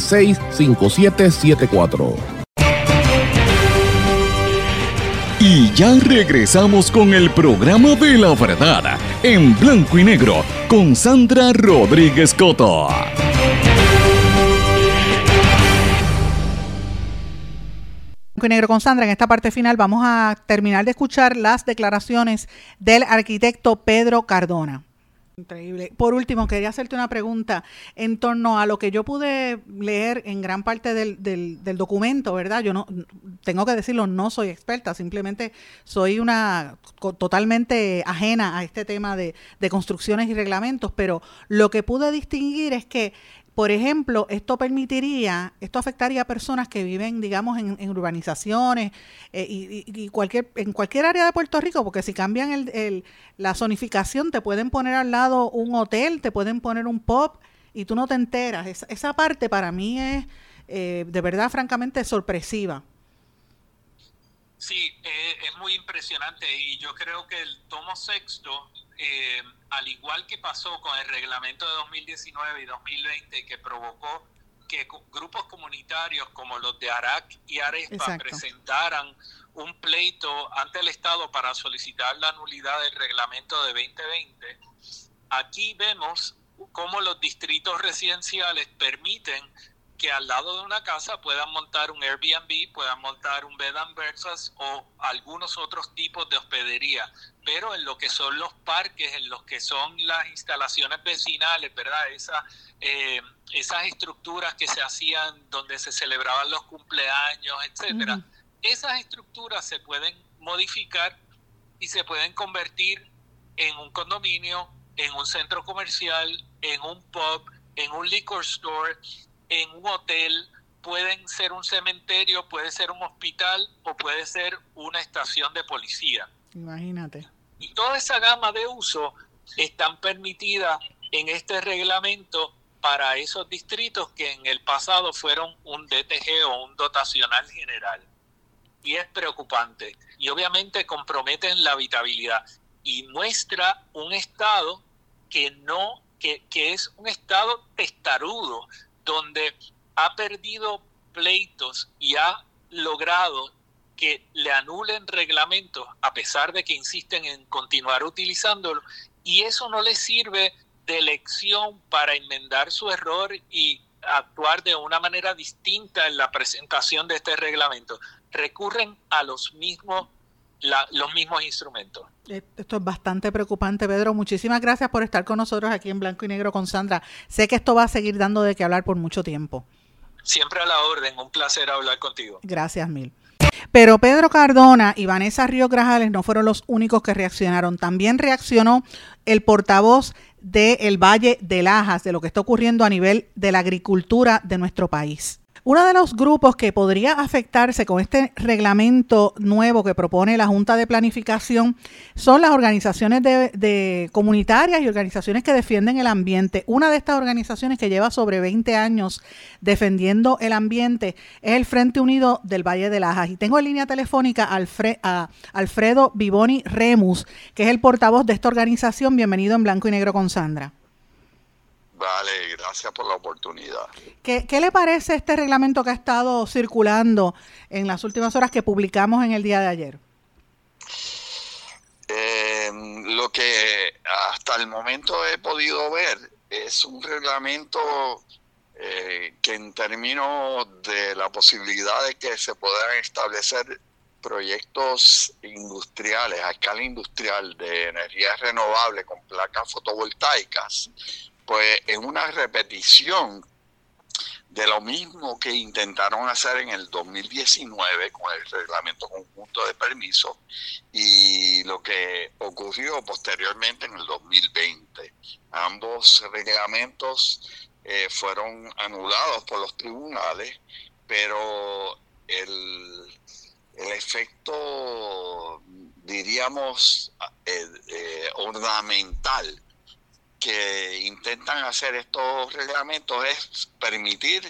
939-336-5774. 0.09 2.15
939-336-5774. 2.15 2.41
Y 5.43 5.73
ya 5.73 5.95
regresamos 5.95 6.91
con 6.91 7.15
el 7.15 7.31
programa 7.31 7.95
de 7.95 8.15
la 8.15 8.35
verdad 8.35 8.99
en 9.23 9.59
blanco 9.59 9.97
y 9.97 10.03
negro 10.03 10.45
con 10.67 10.95
Sandra 10.95 11.51
Rodríguez 11.51 12.35
Coto. 12.35 12.89
Blanco 18.35 18.45
y 18.45 18.49
negro 18.49 18.67
con 18.67 18.79
Sandra. 18.79 19.05
En 19.05 19.11
esta 19.11 19.25
parte 19.25 19.49
final 19.49 19.77
vamos 19.77 20.03
a 20.05 20.37
terminar 20.45 20.85
de 20.85 20.91
escuchar 20.91 21.35
las 21.35 21.65
declaraciones 21.65 22.47
del 22.77 23.01
arquitecto 23.01 23.83
Pedro 23.83 24.27
Cardona. 24.27 24.83
Increíble. 25.37 25.93
Por 25.95 26.13
último, 26.13 26.45
quería 26.45 26.69
hacerte 26.69 26.93
una 26.93 27.07
pregunta 27.07 27.63
en 27.95 28.17
torno 28.17 28.59
a 28.59 28.65
lo 28.65 28.77
que 28.77 28.91
yo 28.91 29.05
pude 29.05 29.59
leer 29.67 30.21
en 30.25 30.41
gran 30.41 30.63
parte 30.63 30.93
del, 30.93 31.23
del, 31.23 31.77
documento, 31.77 32.33
¿verdad? 32.33 32.61
Yo 32.61 32.73
no, 32.73 32.85
tengo 33.43 33.65
que 33.65 33.75
decirlo, 33.75 34.07
no 34.07 34.29
soy 34.29 34.49
experta, 34.49 34.93
simplemente 34.93 35.53
soy 35.85 36.19
una 36.19 36.77
totalmente 37.17 38.03
ajena 38.05 38.57
a 38.57 38.63
este 38.63 38.83
tema 38.83 39.15
de, 39.15 39.33
de 39.59 39.69
construcciones 39.69 40.27
y 40.29 40.33
reglamentos, 40.33 40.91
pero 40.91 41.21
lo 41.47 41.71
que 41.71 41.81
pude 41.81 42.11
distinguir 42.11 42.73
es 42.73 42.85
que 42.85 43.13
por 43.61 43.69
ejemplo, 43.69 44.25
esto 44.31 44.57
permitiría, 44.57 45.53
esto 45.61 45.77
afectaría 45.77 46.23
a 46.23 46.25
personas 46.25 46.67
que 46.67 46.83
viven, 46.83 47.21
digamos, 47.21 47.59
en, 47.59 47.77
en 47.79 47.91
urbanizaciones 47.91 48.91
eh, 49.33 49.45
y, 49.47 50.09
cualquier, 50.09 50.49
en 50.55 50.73
cualquier 50.73 51.05
área 51.05 51.25
de 51.25 51.31
Puerto 51.31 51.61
Rico, 51.61 51.83
porque 51.83 52.01
si 52.01 52.11
cambian 52.11 52.71
el, 52.73 53.03
la 53.37 53.53
zonificación, 53.53 54.31
te 54.31 54.41
pueden 54.41 54.71
poner 54.71 54.95
al 54.95 55.11
lado 55.11 55.51
un 55.51 55.75
hotel, 55.75 56.21
te 56.21 56.31
pueden 56.31 56.59
poner 56.59 56.87
un 56.87 56.99
pub 56.99 57.33
y 57.71 57.85
tú 57.85 57.93
no 57.93 58.07
te 58.07 58.15
enteras. 58.15 58.83
Esa 58.89 59.13
parte 59.13 59.47
para 59.47 59.71
mí 59.71 59.99
es 59.99 60.25
eh, 60.67 61.05
de 61.07 61.21
verdad, 61.21 61.47
francamente, 61.51 62.03
sorpresiva. 62.03 62.81
Sí, 64.57 64.91
eh, 65.03 65.35
es 65.47 65.55
muy 65.59 65.75
impresionante 65.75 66.47
y 66.61 66.79
yo 66.79 66.95
creo 66.95 67.27
que 67.27 67.39
el 67.39 67.59
tomo 67.69 67.95
sexto, 67.95 68.71
eh, 69.03 69.41
al 69.71 69.87
igual 69.87 70.27
que 70.27 70.37
pasó 70.37 70.79
con 70.79 70.95
el 70.99 71.07
reglamento 71.07 71.67
de 71.67 71.73
2019 71.73 72.61
y 72.61 72.65
2020 72.67 73.45
que 73.47 73.57
provocó 73.57 74.27
que 74.67 74.87
grupos 75.11 75.45
comunitarios 75.45 76.29
como 76.29 76.59
los 76.59 76.77
de 76.77 76.91
ARAC 76.91 77.39
y 77.47 77.59
ARESPA 77.59 77.95
Exacto. 77.95 78.23
presentaran 78.23 79.17
un 79.55 79.81
pleito 79.81 80.53
ante 80.55 80.81
el 80.81 80.87
Estado 80.87 81.31
para 81.31 81.55
solicitar 81.55 82.15
la 82.17 82.31
nulidad 82.33 82.79
del 82.83 82.93
reglamento 82.93 83.55
de 83.65 83.73
2020, 83.73 84.59
aquí 85.31 85.73
vemos 85.73 86.35
cómo 86.71 87.01
los 87.01 87.19
distritos 87.19 87.81
residenciales 87.81 88.67
permiten 88.77 89.51
que 90.01 90.11
al 90.11 90.25
lado 90.25 90.57
de 90.57 90.61
una 90.65 90.83
casa 90.83 91.21
puedan 91.21 91.51
montar 91.51 91.91
un 91.91 92.03
Airbnb, 92.03 92.73
puedan 92.73 92.99
montar 93.01 93.45
un 93.45 93.55
bed 93.55 93.75
and 93.75 93.93
breakfast 93.93 94.51
o 94.57 94.83
algunos 94.97 95.59
otros 95.59 95.93
tipos 95.93 96.27
de 96.27 96.37
hospedería. 96.37 97.13
Pero 97.45 97.75
en 97.75 97.85
lo 97.85 97.99
que 97.99 98.09
son 98.09 98.39
los 98.39 98.51
parques, 98.65 99.13
en 99.13 99.29
lo 99.29 99.45
que 99.45 99.61
son 99.61 99.95
las 100.07 100.27
instalaciones 100.29 101.03
vecinales, 101.03 101.75
¿verdad? 101.75 102.09
Esa, 102.09 102.43
eh, 102.79 103.21
esas 103.53 103.85
estructuras 103.85 104.55
que 104.55 104.67
se 104.67 104.81
hacían 104.81 105.47
donde 105.51 105.77
se 105.77 105.91
celebraban 105.91 106.49
los 106.49 106.63
cumpleaños, 106.63 107.57
etcétera. 107.65 108.15
Uh 108.15 108.17
-huh. 108.17 108.41
Esas 108.63 108.99
estructuras 108.99 109.63
se 109.63 109.77
pueden 109.81 110.19
modificar 110.39 111.15
y 111.79 111.87
se 111.89 112.03
pueden 112.03 112.33
convertir 112.33 113.07
en 113.55 113.77
un 113.77 113.91
condominio, 113.91 114.67
en 114.95 115.13
un 115.13 115.27
centro 115.27 115.63
comercial, 115.63 116.27
en 116.63 116.81
un 116.81 117.03
pub, 117.11 117.51
en 117.75 117.91
un 117.91 118.09
liquor 118.09 118.41
store 118.41 118.97
en 119.51 119.69
un 119.71 119.85
hotel, 119.85 120.49
pueden 120.81 121.27
ser 121.27 121.51
un 121.51 121.63
cementerio, 121.63 122.47
puede 122.47 122.71
ser 122.71 122.89
un 122.89 123.03
hospital 123.03 123.69
o 123.83 123.95
puede 123.95 124.25
ser 124.25 124.57
una 124.73 124.99
estación 124.99 125.53
de 125.53 125.63
policía. 125.65 126.27
Imagínate. 126.55 127.27
Y 127.59 127.73
toda 127.73 127.97
esa 127.97 128.17
gama 128.19 128.51
de 128.51 128.65
uso 128.65 129.13
están 129.57 129.99
permitidas 129.99 130.79
en 131.11 131.27
este 131.27 131.59
reglamento 131.61 132.55
para 132.79 133.17
esos 133.17 133.47
distritos 133.49 134.09
que 134.11 134.31
en 134.31 134.45
el 134.47 134.61
pasado 134.61 135.13
fueron 135.13 135.55
un 135.65 135.85
DTG 135.85 136.45
o 136.47 136.63
un 136.63 136.75
dotacional 136.77 137.47
general. 137.51 138.01
Y 138.83 138.95
es 138.95 139.05
preocupante. 139.07 139.95
Y 140.17 140.29
obviamente 140.29 140.85
comprometen 140.85 141.63
la 141.63 141.73
habitabilidad 141.73 142.43
y 142.83 143.03
muestra 143.09 143.83
un 143.93 144.13
estado 144.13 144.81
que 145.29 145.51
no, 145.51 146.01
que, 146.19 146.43
que 146.49 146.73
es 146.73 146.91
un 146.97 147.07
estado 147.07 147.63
testarudo, 147.75 148.67
donde 149.03 149.55
ha 149.95 150.15
perdido 150.15 150.81
pleitos 151.13 151.89
y 151.99 152.15
ha 152.15 152.43
logrado 152.69 153.51
que 153.97 154.25
le 154.33 154.51
anulen 154.51 155.05
reglamentos 155.07 155.87
a 156.01 156.13
pesar 156.13 156.53
de 156.53 156.63
que 156.63 156.73
insisten 156.73 157.25
en 157.25 157.45
continuar 157.45 158.03
utilizándolo 158.03 158.81
y 159.23 159.43
eso 159.43 159.69
no 159.69 159.81
le 159.81 159.95
sirve 159.95 160.53
de 160.85 161.01
lección 161.01 161.79
para 161.89 162.15
enmendar 162.15 162.71
su 162.71 162.89
error 162.89 163.31
y 163.51 163.81
actuar 164.01 164.63
de 164.63 164.75
una 164.75 164.99
manera 164.99 165.35
distinta 165.35 166.07
en 166.07 166.17
la 166.17 166.31
presentación 166.31 167.07
de 167.07 167.15
este 167.15 167.35
reglamento. 167.35 167.99
Recurren 168.31 168.97
a 169.09 169.23
los 169.23 169.53
mismos 169.53 170.07
la, 170.61 170.87
los 170.91 171.13
mismos 171.13 171.43
instrumentos. 171.43 172.05
Esto 172.27 172.77
es 172.77 172.83
bastante 172.83 173.31
preocupante, 173.31 173.87
Pedro. 173.87 174.13
Muchísimas 174.13 174.61
gracias 174.61 174.89
por 174.89 175.03
estar 175.03 175.23
con 175.25 175.37
nosotros 175.37 175.71
aquí 175.71 175.89
en 175.89 175.99
Blanco 175.99 176.25
y 176.25 176.27
Negro 176.27 176.51
con 176.51 176.67
Sandra. 176.67 177.03
Sé 177.27 177.47
que 177.47 177.55
esto 177.55 177.75
va 177.75 177.83
a 177.83 177.87
seguir 177.87 178.17
dando 178.17 178.43
de 178.43 178.55
qué 178.55 178.63
hablar 178.63 178.83
por 178.83 178.95
mucho 178.95 179.23
tiempo. 179.23 179.65
Siempre 180.23 180.61
a 180.61 180.65
la 180.65 180.79
orden, 180.91 181.17
un 181.17 181.31
placer 181.31 181.69
hablar 181.69 181.97
contigo. 181.99 182.39
Gracias 182.43 182.87
mil. 182.87 183.11
Pero 183.71 183.97
Pedro 183.97 184.29
Cardona 184.29 184.93
y 184.95 185.05
Vanessa 185.07 185.47
Río 185.47 185.67
Grajales 185.67 186.11
no 186.11 186.23
fueron 186.23 186.45
los 186.45 186.63
únicos 186.67 187.01
que 187.01 187.13
reaccionaron. 187.13 187.77
También 187.77 188.17
reaccionó 188.17 188.83
el 189.25 189.43
portavoz 189.43 190.13
del 190.39 190.77
de 190.77 190.97
Valle 190.97 191.37
de 191.41 191.63
Lajas, 191.63 192.03
de 192.03 192.11
lo 192.11 192.21
que 192.21 192.27
está 192.27 192.39
ocurriendo 192.39 192.85
a 192.85 192.89
nivel 192.89 193.29
de 193.35 193.51
la 193.51 193.59
agricultura 193.59 194.41
de 194.43 194.57
nuestro 194.57 194.87
país. 194.87 195.40
Uno 195.63 195.85
de 195.85 195.93
los 195.93 196.15
grupos 196.15 196.55
que 196.55 196.73
podría 196.73 197.13
afectarse 197.13 197.85
con 197.85 197.99
este 197.99 198.33
reglamento 198.35 199.35
nuevo 199.37 199.83
que 199.83 199.93
propone 199.93 200.35
la 200.35 200.47
Junta 200.47 200.75
de 200.75 200.87
Planificación 200.87 201.75
son 202.15 202.41
las 202.41 202.49
organizaciones 202.49 203.21
de, 203.21 203.51
de, 203.53 204.09
comunitarias 204.11 204.81
y 204.81 204.87
organizaciones 204.87 205.43
que 205.43 205.53
defienden 205.53 205.99
el 205.99 206.07
ambiente. 206.07 206.63
Una 206.65 206.89
de 206.89 206.97
estas 206.97 207.15
organizaciones 207.15 207.77
que 207.77 207.89
lleva 207.89 208.09
sobre 208.09 208.39
20 208.39 208.75
años 208.75 209.21
defendiendo 209.59 210.39
el 210.41 210.53
ambiente 210.53 211.15
es 211.43 211.51
el 211.51 211.65
Frente 211.65 211.99
Unido 211.99 212.41
del 212.43 212.67
Valle 212.67 212.89
de 212.89 212.99
Lajas. 212.99 213.29
Y 213.29 213.37
tengo 213.37 213.59
en 213.59 213.65
línea 213.65 213.85
telefónica 213.85 214.45
a, 214.45 214.65
a 215.03 215.29
Alfredo 215.53 216.11
Vivoni 216.15 216.63
Remus, 216.65 217.27
que 217.53 217.65
es 217.65 217.69
el 217.69 217.79
portavoz 217.79 218.25
de 218.25 218.33
esta 218.33 218.47
organización. 218.47 219.15
Bienvenido 219.15 219.53
en 219.57 219.61
Blanco 219.61 219.87
y 219.87 219.91
Negro 219.91 220.11
con 220.11 220.31
Sandra. 220.31 220.73
Vale, 222.01 222.47
gracias 222.57 222.91
por 222.93 223.05
la 223.05 223.13
oportunidad. 223.13 223.87
¿Qué, 224.23 224.47
¿Qué, 224.47 224.59
le 224.59 224.71
parece 224.71 225.13
este 225.13 225.35
reglamento 225.35 225.83
que 225.83 225.91
ha 225.91 225.93
estado 225.93 226.47
circulando 226.47 227.35
en 227.69 227.85
las 227.85 228.03
últimas 228.03 228.35
horas 228.35 228.49
que 228.49 228.63
publicamos 228.63 229.23
en 229.23 229.33
el 229.33 229.43
día 229.43 229.59
de 229.59 229.67
ayer? 229.67 229.99
Eh, 232.07 232.71
lo 233.05 233.31
que 233.31 233.93
hasta 234.31 234.55
el 234.55 234.65
momento 234.65 235.13
he 235.27 235.37
podido 235.37 235.91
ver 235.91 236.17
es 236.49 236.83
un 236.85 237.03
reglamento 237.03 237.79
eh, 238.79 239.35
que 239.39 239.53
en 239.53 239.71
términos 239.71 240.81
de 240.81 241.13
la 241.13 241.31
posibilidad 241.31 242.07
de 242.07 242.15
que 242.15 242.35
se 242.35 242.55
puedan 242.55 242.97
establecer 242.99 243.79
proyectos 244.23 245.33
industriales 245.43 246.39
a 246.41 246.49
escala 246.49 246.81
industrial 246.81 247.55
de 247.57 247.89
energía 247.89 248.35
renovable 248.37 249.05
con 249.05 249.21
placas 249.27 249.71
fotovoltaicas, 249.71 250.89
pues 251.51 251.81
es 251.85 251.97
una 251.97 252.31
repetición 252.31 253.45
de 254.51 254.67
lo 254.67 254.79
mismo 254.79 255.37
que 255.37 255.51
intentaron 255.51 256.29
hacer 256.29 256.59
en 256.59 256.69
el 256.69 256.89
2019 256.89 258.09
con 258.13 258.31
el 258.31 258.45
reglamento 258.45 259.09
conjunto 259.09 259.67
de 259.67 259.73
permisos 259.73 260.37
y 260.93 261.61
lo 261.65 261.83
que 261.83 262.31
ocurrió 262.37 263.03
posteriormente 263.03 263.85
en 263.85 263.97
el 263.97 264.05
2020. 264.05 265.13
Ambos 265.51 266.23
reglamentos 266.31 267.41
eh, 267.83 268.07
fueron 268.09 268.71
anulados 268.77 269.43
por 269.43 269.59
los 269.59 269.75
tribunales, 269.75 270.57
pero 271.05 271.99
el, 272.27 273.19
el 273.73 273.91
efecto, 273.91 275.61
diríamos, 276.05 277.11
eh, 277.45 277.67
eh, 277.89 278.29
ornamental 278.35 279.61
que 280.41 281.01
intentan 281.03 281.63
hacer 281.63 281.95
estos 281.95 282.51
reglamentos 282.51 283.23
es 283.25 283.69
permitir 283.79 284.43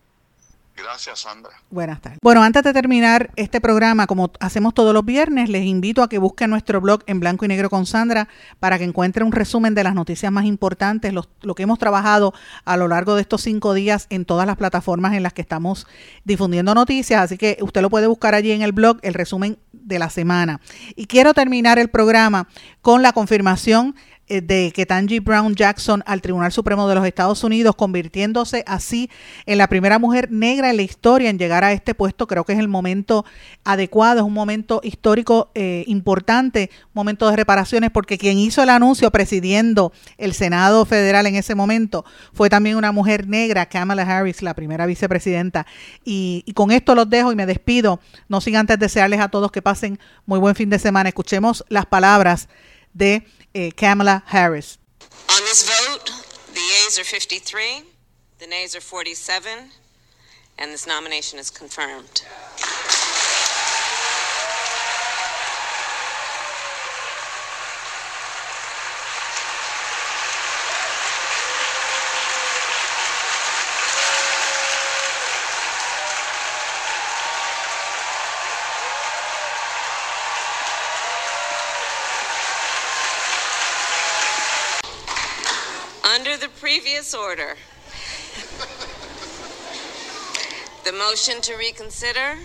Gracias, 0.75 1.19
Sandra. 1.19 1.51
Buenas 1.69 2.01
tardes. 2.01 2.19
Bueno, 2.21 2.41
antes 2.41 2.63
de 2.63 2.73
terminar 2.73 3.29
este 3.35 3.61
programa, 3.61 4.07
como 4.07 4.31
hacemos 4.39 4.73
todos 4.73 4.93
los 4.93 5.05
viernes, 5.05 5.49
les 5.49 5.65
invito 5.65 6.01
a 6.01 6.09
que 6.09 6.17
busquen 6.17 6.49
nuestro 6.49 6.81
blog 6.81 7.03
en 7.05 7.19
blanco 7.19 7.45
y 7.45 7.47
negro 7.47 7.69
con 7.69 7.85
Sandra 7.85 8.27
para 8.59 8.79
que 8.79 8.83
encuentren 8.83 9.27
un 9.27 9.31
resumen 9.31 9.75
de 9.75 9.83
las 9.83 9.93
noticias 9.93 10.31
más 10.31 10.45
importantes, 10.45 11.13
lo 11.13 11.55
que 11.55 11.63
hemos 11.63 11.77
trabajado 11.77 12.33
a 12.65 12.75
lo 12.75 12.87
largo 12.87 13.15
de 13.15 13.21
estos 13.21 13.41
cinco 13.41 13.73
días 13.75 14.07
en 14.09 14.25
todas 14.25 14.47
las 14.47 14.57
plataformas 14.57 15.13
en 15.13 15.21
las 15.21 15.33
que 15.33 15.41
estamos 15.41 15.85
difundiendo 16.23 16.73
noticias. 16.73 17.21
Así 17.21 17.37
que 17.37 17.57
usted 17.61 17.81
lo 17.81 17.91
puede 17.91 18.07
buscar 18.07 18.33
allí 18.33 18.51
en 18.51 18.63
el 18.63 18.71
blog, 18.71 18.97
el 19.03 19.13
resumen 19.13 19.59
de 19.71 19.99
la 19.99 20.09
semana. 20.09 20.59
Y 20.95 21.05
quiero 21.05 21.33
terminar 21.33 21.77
el 21.77 21.89
programa 21.89 22.47
con 22.81 23.03
la 23.03 23.13
confirmación 23.13 23.95
de 24.27 24.71
Ketanji 24.73 25.19
Brown 25.19 25.55
Jackson 25.55 26.03
al 26.05 26.21
Tribunal 26.21 26.51
Supremo 26.51 26.87
de 26.87 26.95
los 26.95 27.05
Estados 27.05 27.43
Unidos, 27.43 27.75
convirtiéndose 27.75 28.63
así 28.65 29.09
en 29.45 29.57
la 29.57 29.67
primera 29.67 29.99
mujer 29.99 30.31
negra 30.31 30.69
en 30.69 30.77
la 30.77 30.81
historia 30.81 31.29
en 31.29 31.37
llegar 31.37 31.63
a 31.63 31.73
este 31.73 31.93
puesto. 31.93 32.27
Creo 32.27 32.43
que 32.43 32.53
es 32.53 32.59
el 32.59 32.67
momento 32.67 33.25
adecuado, 33.63 34.19
es 34.19 34.25
un 34.25 34.33
momento 34.33 34.81
histórico 34.83 35.51
eh, 35.55 35.83
importante, 35.87 36.69
un 36.87 36.91
momento 36.93 37.29
de 37.29 37.35
reparaciones, 37.35 37.91
porque 37.91 38.17
quien 38.17 38.37
hizo 38.37 38.63
el 38.63 38.69
anuncio 38.69 39.11
presidiendo 39.11 39.91
el 40.17 40.33
Senado 40.33 40.85
Federal 40.85 41.27
en 41.27 41.35
ese 41.35 41.55
momento 41.55 42.05
fue 42.33 42.49
también 42.49 42.77
una 42.77 42.91
mujer 42.91 43.27
negra, 43.27 43.65
Kamala 43.65 44.03
Harris, 44.03 44.41
la 44.41 44.53
primera 44.53 44.85
vicepresidenta. 44.85 45.65
Y, 46.05 46.43
y 46.45 46.53
con 46.53 46.71
esto 46.71 46.95
los 46.95 47.09
dejo 47.09 47.31
y 47.31 47.35
me 47.35 47.45
despido, 47.45 47.99
no 48.29 48.41
sin 48.41 48.55
antes 48.55 48.79
desearles 48.79 49.19
a 49.19 49.29
todos 49.29 49.51
que 49.51 49.61
pasen 49.61 49.99
muy 50.25 50.39
buen 50.39 50.55
fin 50.55 50.69
de 50.69 50.79
semana. 50.79 51.09
Escuchemos 51.09 51.63
las 51.69 51.85
palabras 51.85 52.47
de 52.93 53.25
eh, 53.55 53.71
Kamala 53.71 54.23
Harris. 54.27 54.77
On 55.29 55.41
this 55.41 55.67
vote, 55.67 56.11
the 56.53 56.59
yeas 56.59 56.99
are 56.99 57.03
53, 57.03 57.83
the 58.39 58.47
nays 58.47 58.75
are 58.75 58.81
47, 58.81 59.71
and 60.59 60.71
this 60.71 60.87
nomination 60.87 61.39
is 61.39 61.49
confirmed. 61.49 62.23
Under 86.05 86.37
the 86.37 86.49
previous 87.03 87.13
order, 87.13 87.55
the 90.85 90.91
motion 90.93 91.41
to 91.41 91.55
reconsider 91.55 92.37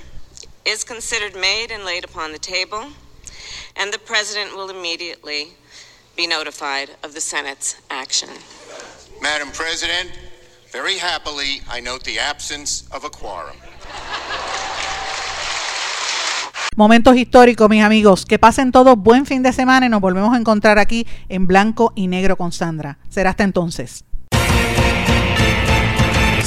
is 0.64 0.84
considered 0.84 1.34
made 1.34 1.70
and 1.70 1.84
laid 1.84 2.04
upon 2.04 2.32
the 2.32 2.38
table, 2.38 2.86
and 3.76 3.92
the 3.92 3.98
President 3.98 4.56
will 4.56 4.70
immediately 4.70 5.52
be 6.16 6.26
notified 6.26 6.90
of 7.04 7.14
the 7.14 7.20
Senate's 7.20 7.76
action. 7.90 8.30
Madam 9.22 9.50
President, 9.52 10.10
very 10.72 10.98
happily, 10.98 11.62
I 11.70 11.80
note 11.80 12.02
the 12.04 12.18
absence 12.18 12.88
of 12.90 13.04
a 13.04 13.10
quorum. 13.10 13.56
Momentos 16.76 17.16
históricos, 17.16 17.68
mis 17.68 17.82
amigos. 17.82 18.24
Que 18.24 18.38
pasen 18.38 18.70
todos 18.70 18.96
buen 18.96 19.26
fin 19.26 19.42
de 19.42 19.52
semana 19.52 19.86
y 19.86 19.88
nos 19.88 20.00
volvemos 20.00 20.32
a 20.32 20.38
encontrar 20.38 20.78
aquí 20.78 21.08
en 21.28 21.48
blanco 21.48 21.92
y 21.96 22.06
negro 22.06 22.36
con 22.36 22.52
Sandra. 22.52 22.98
Será 23.08 23.30
hasta 23.30 23.42
entonces. 23.42 24.04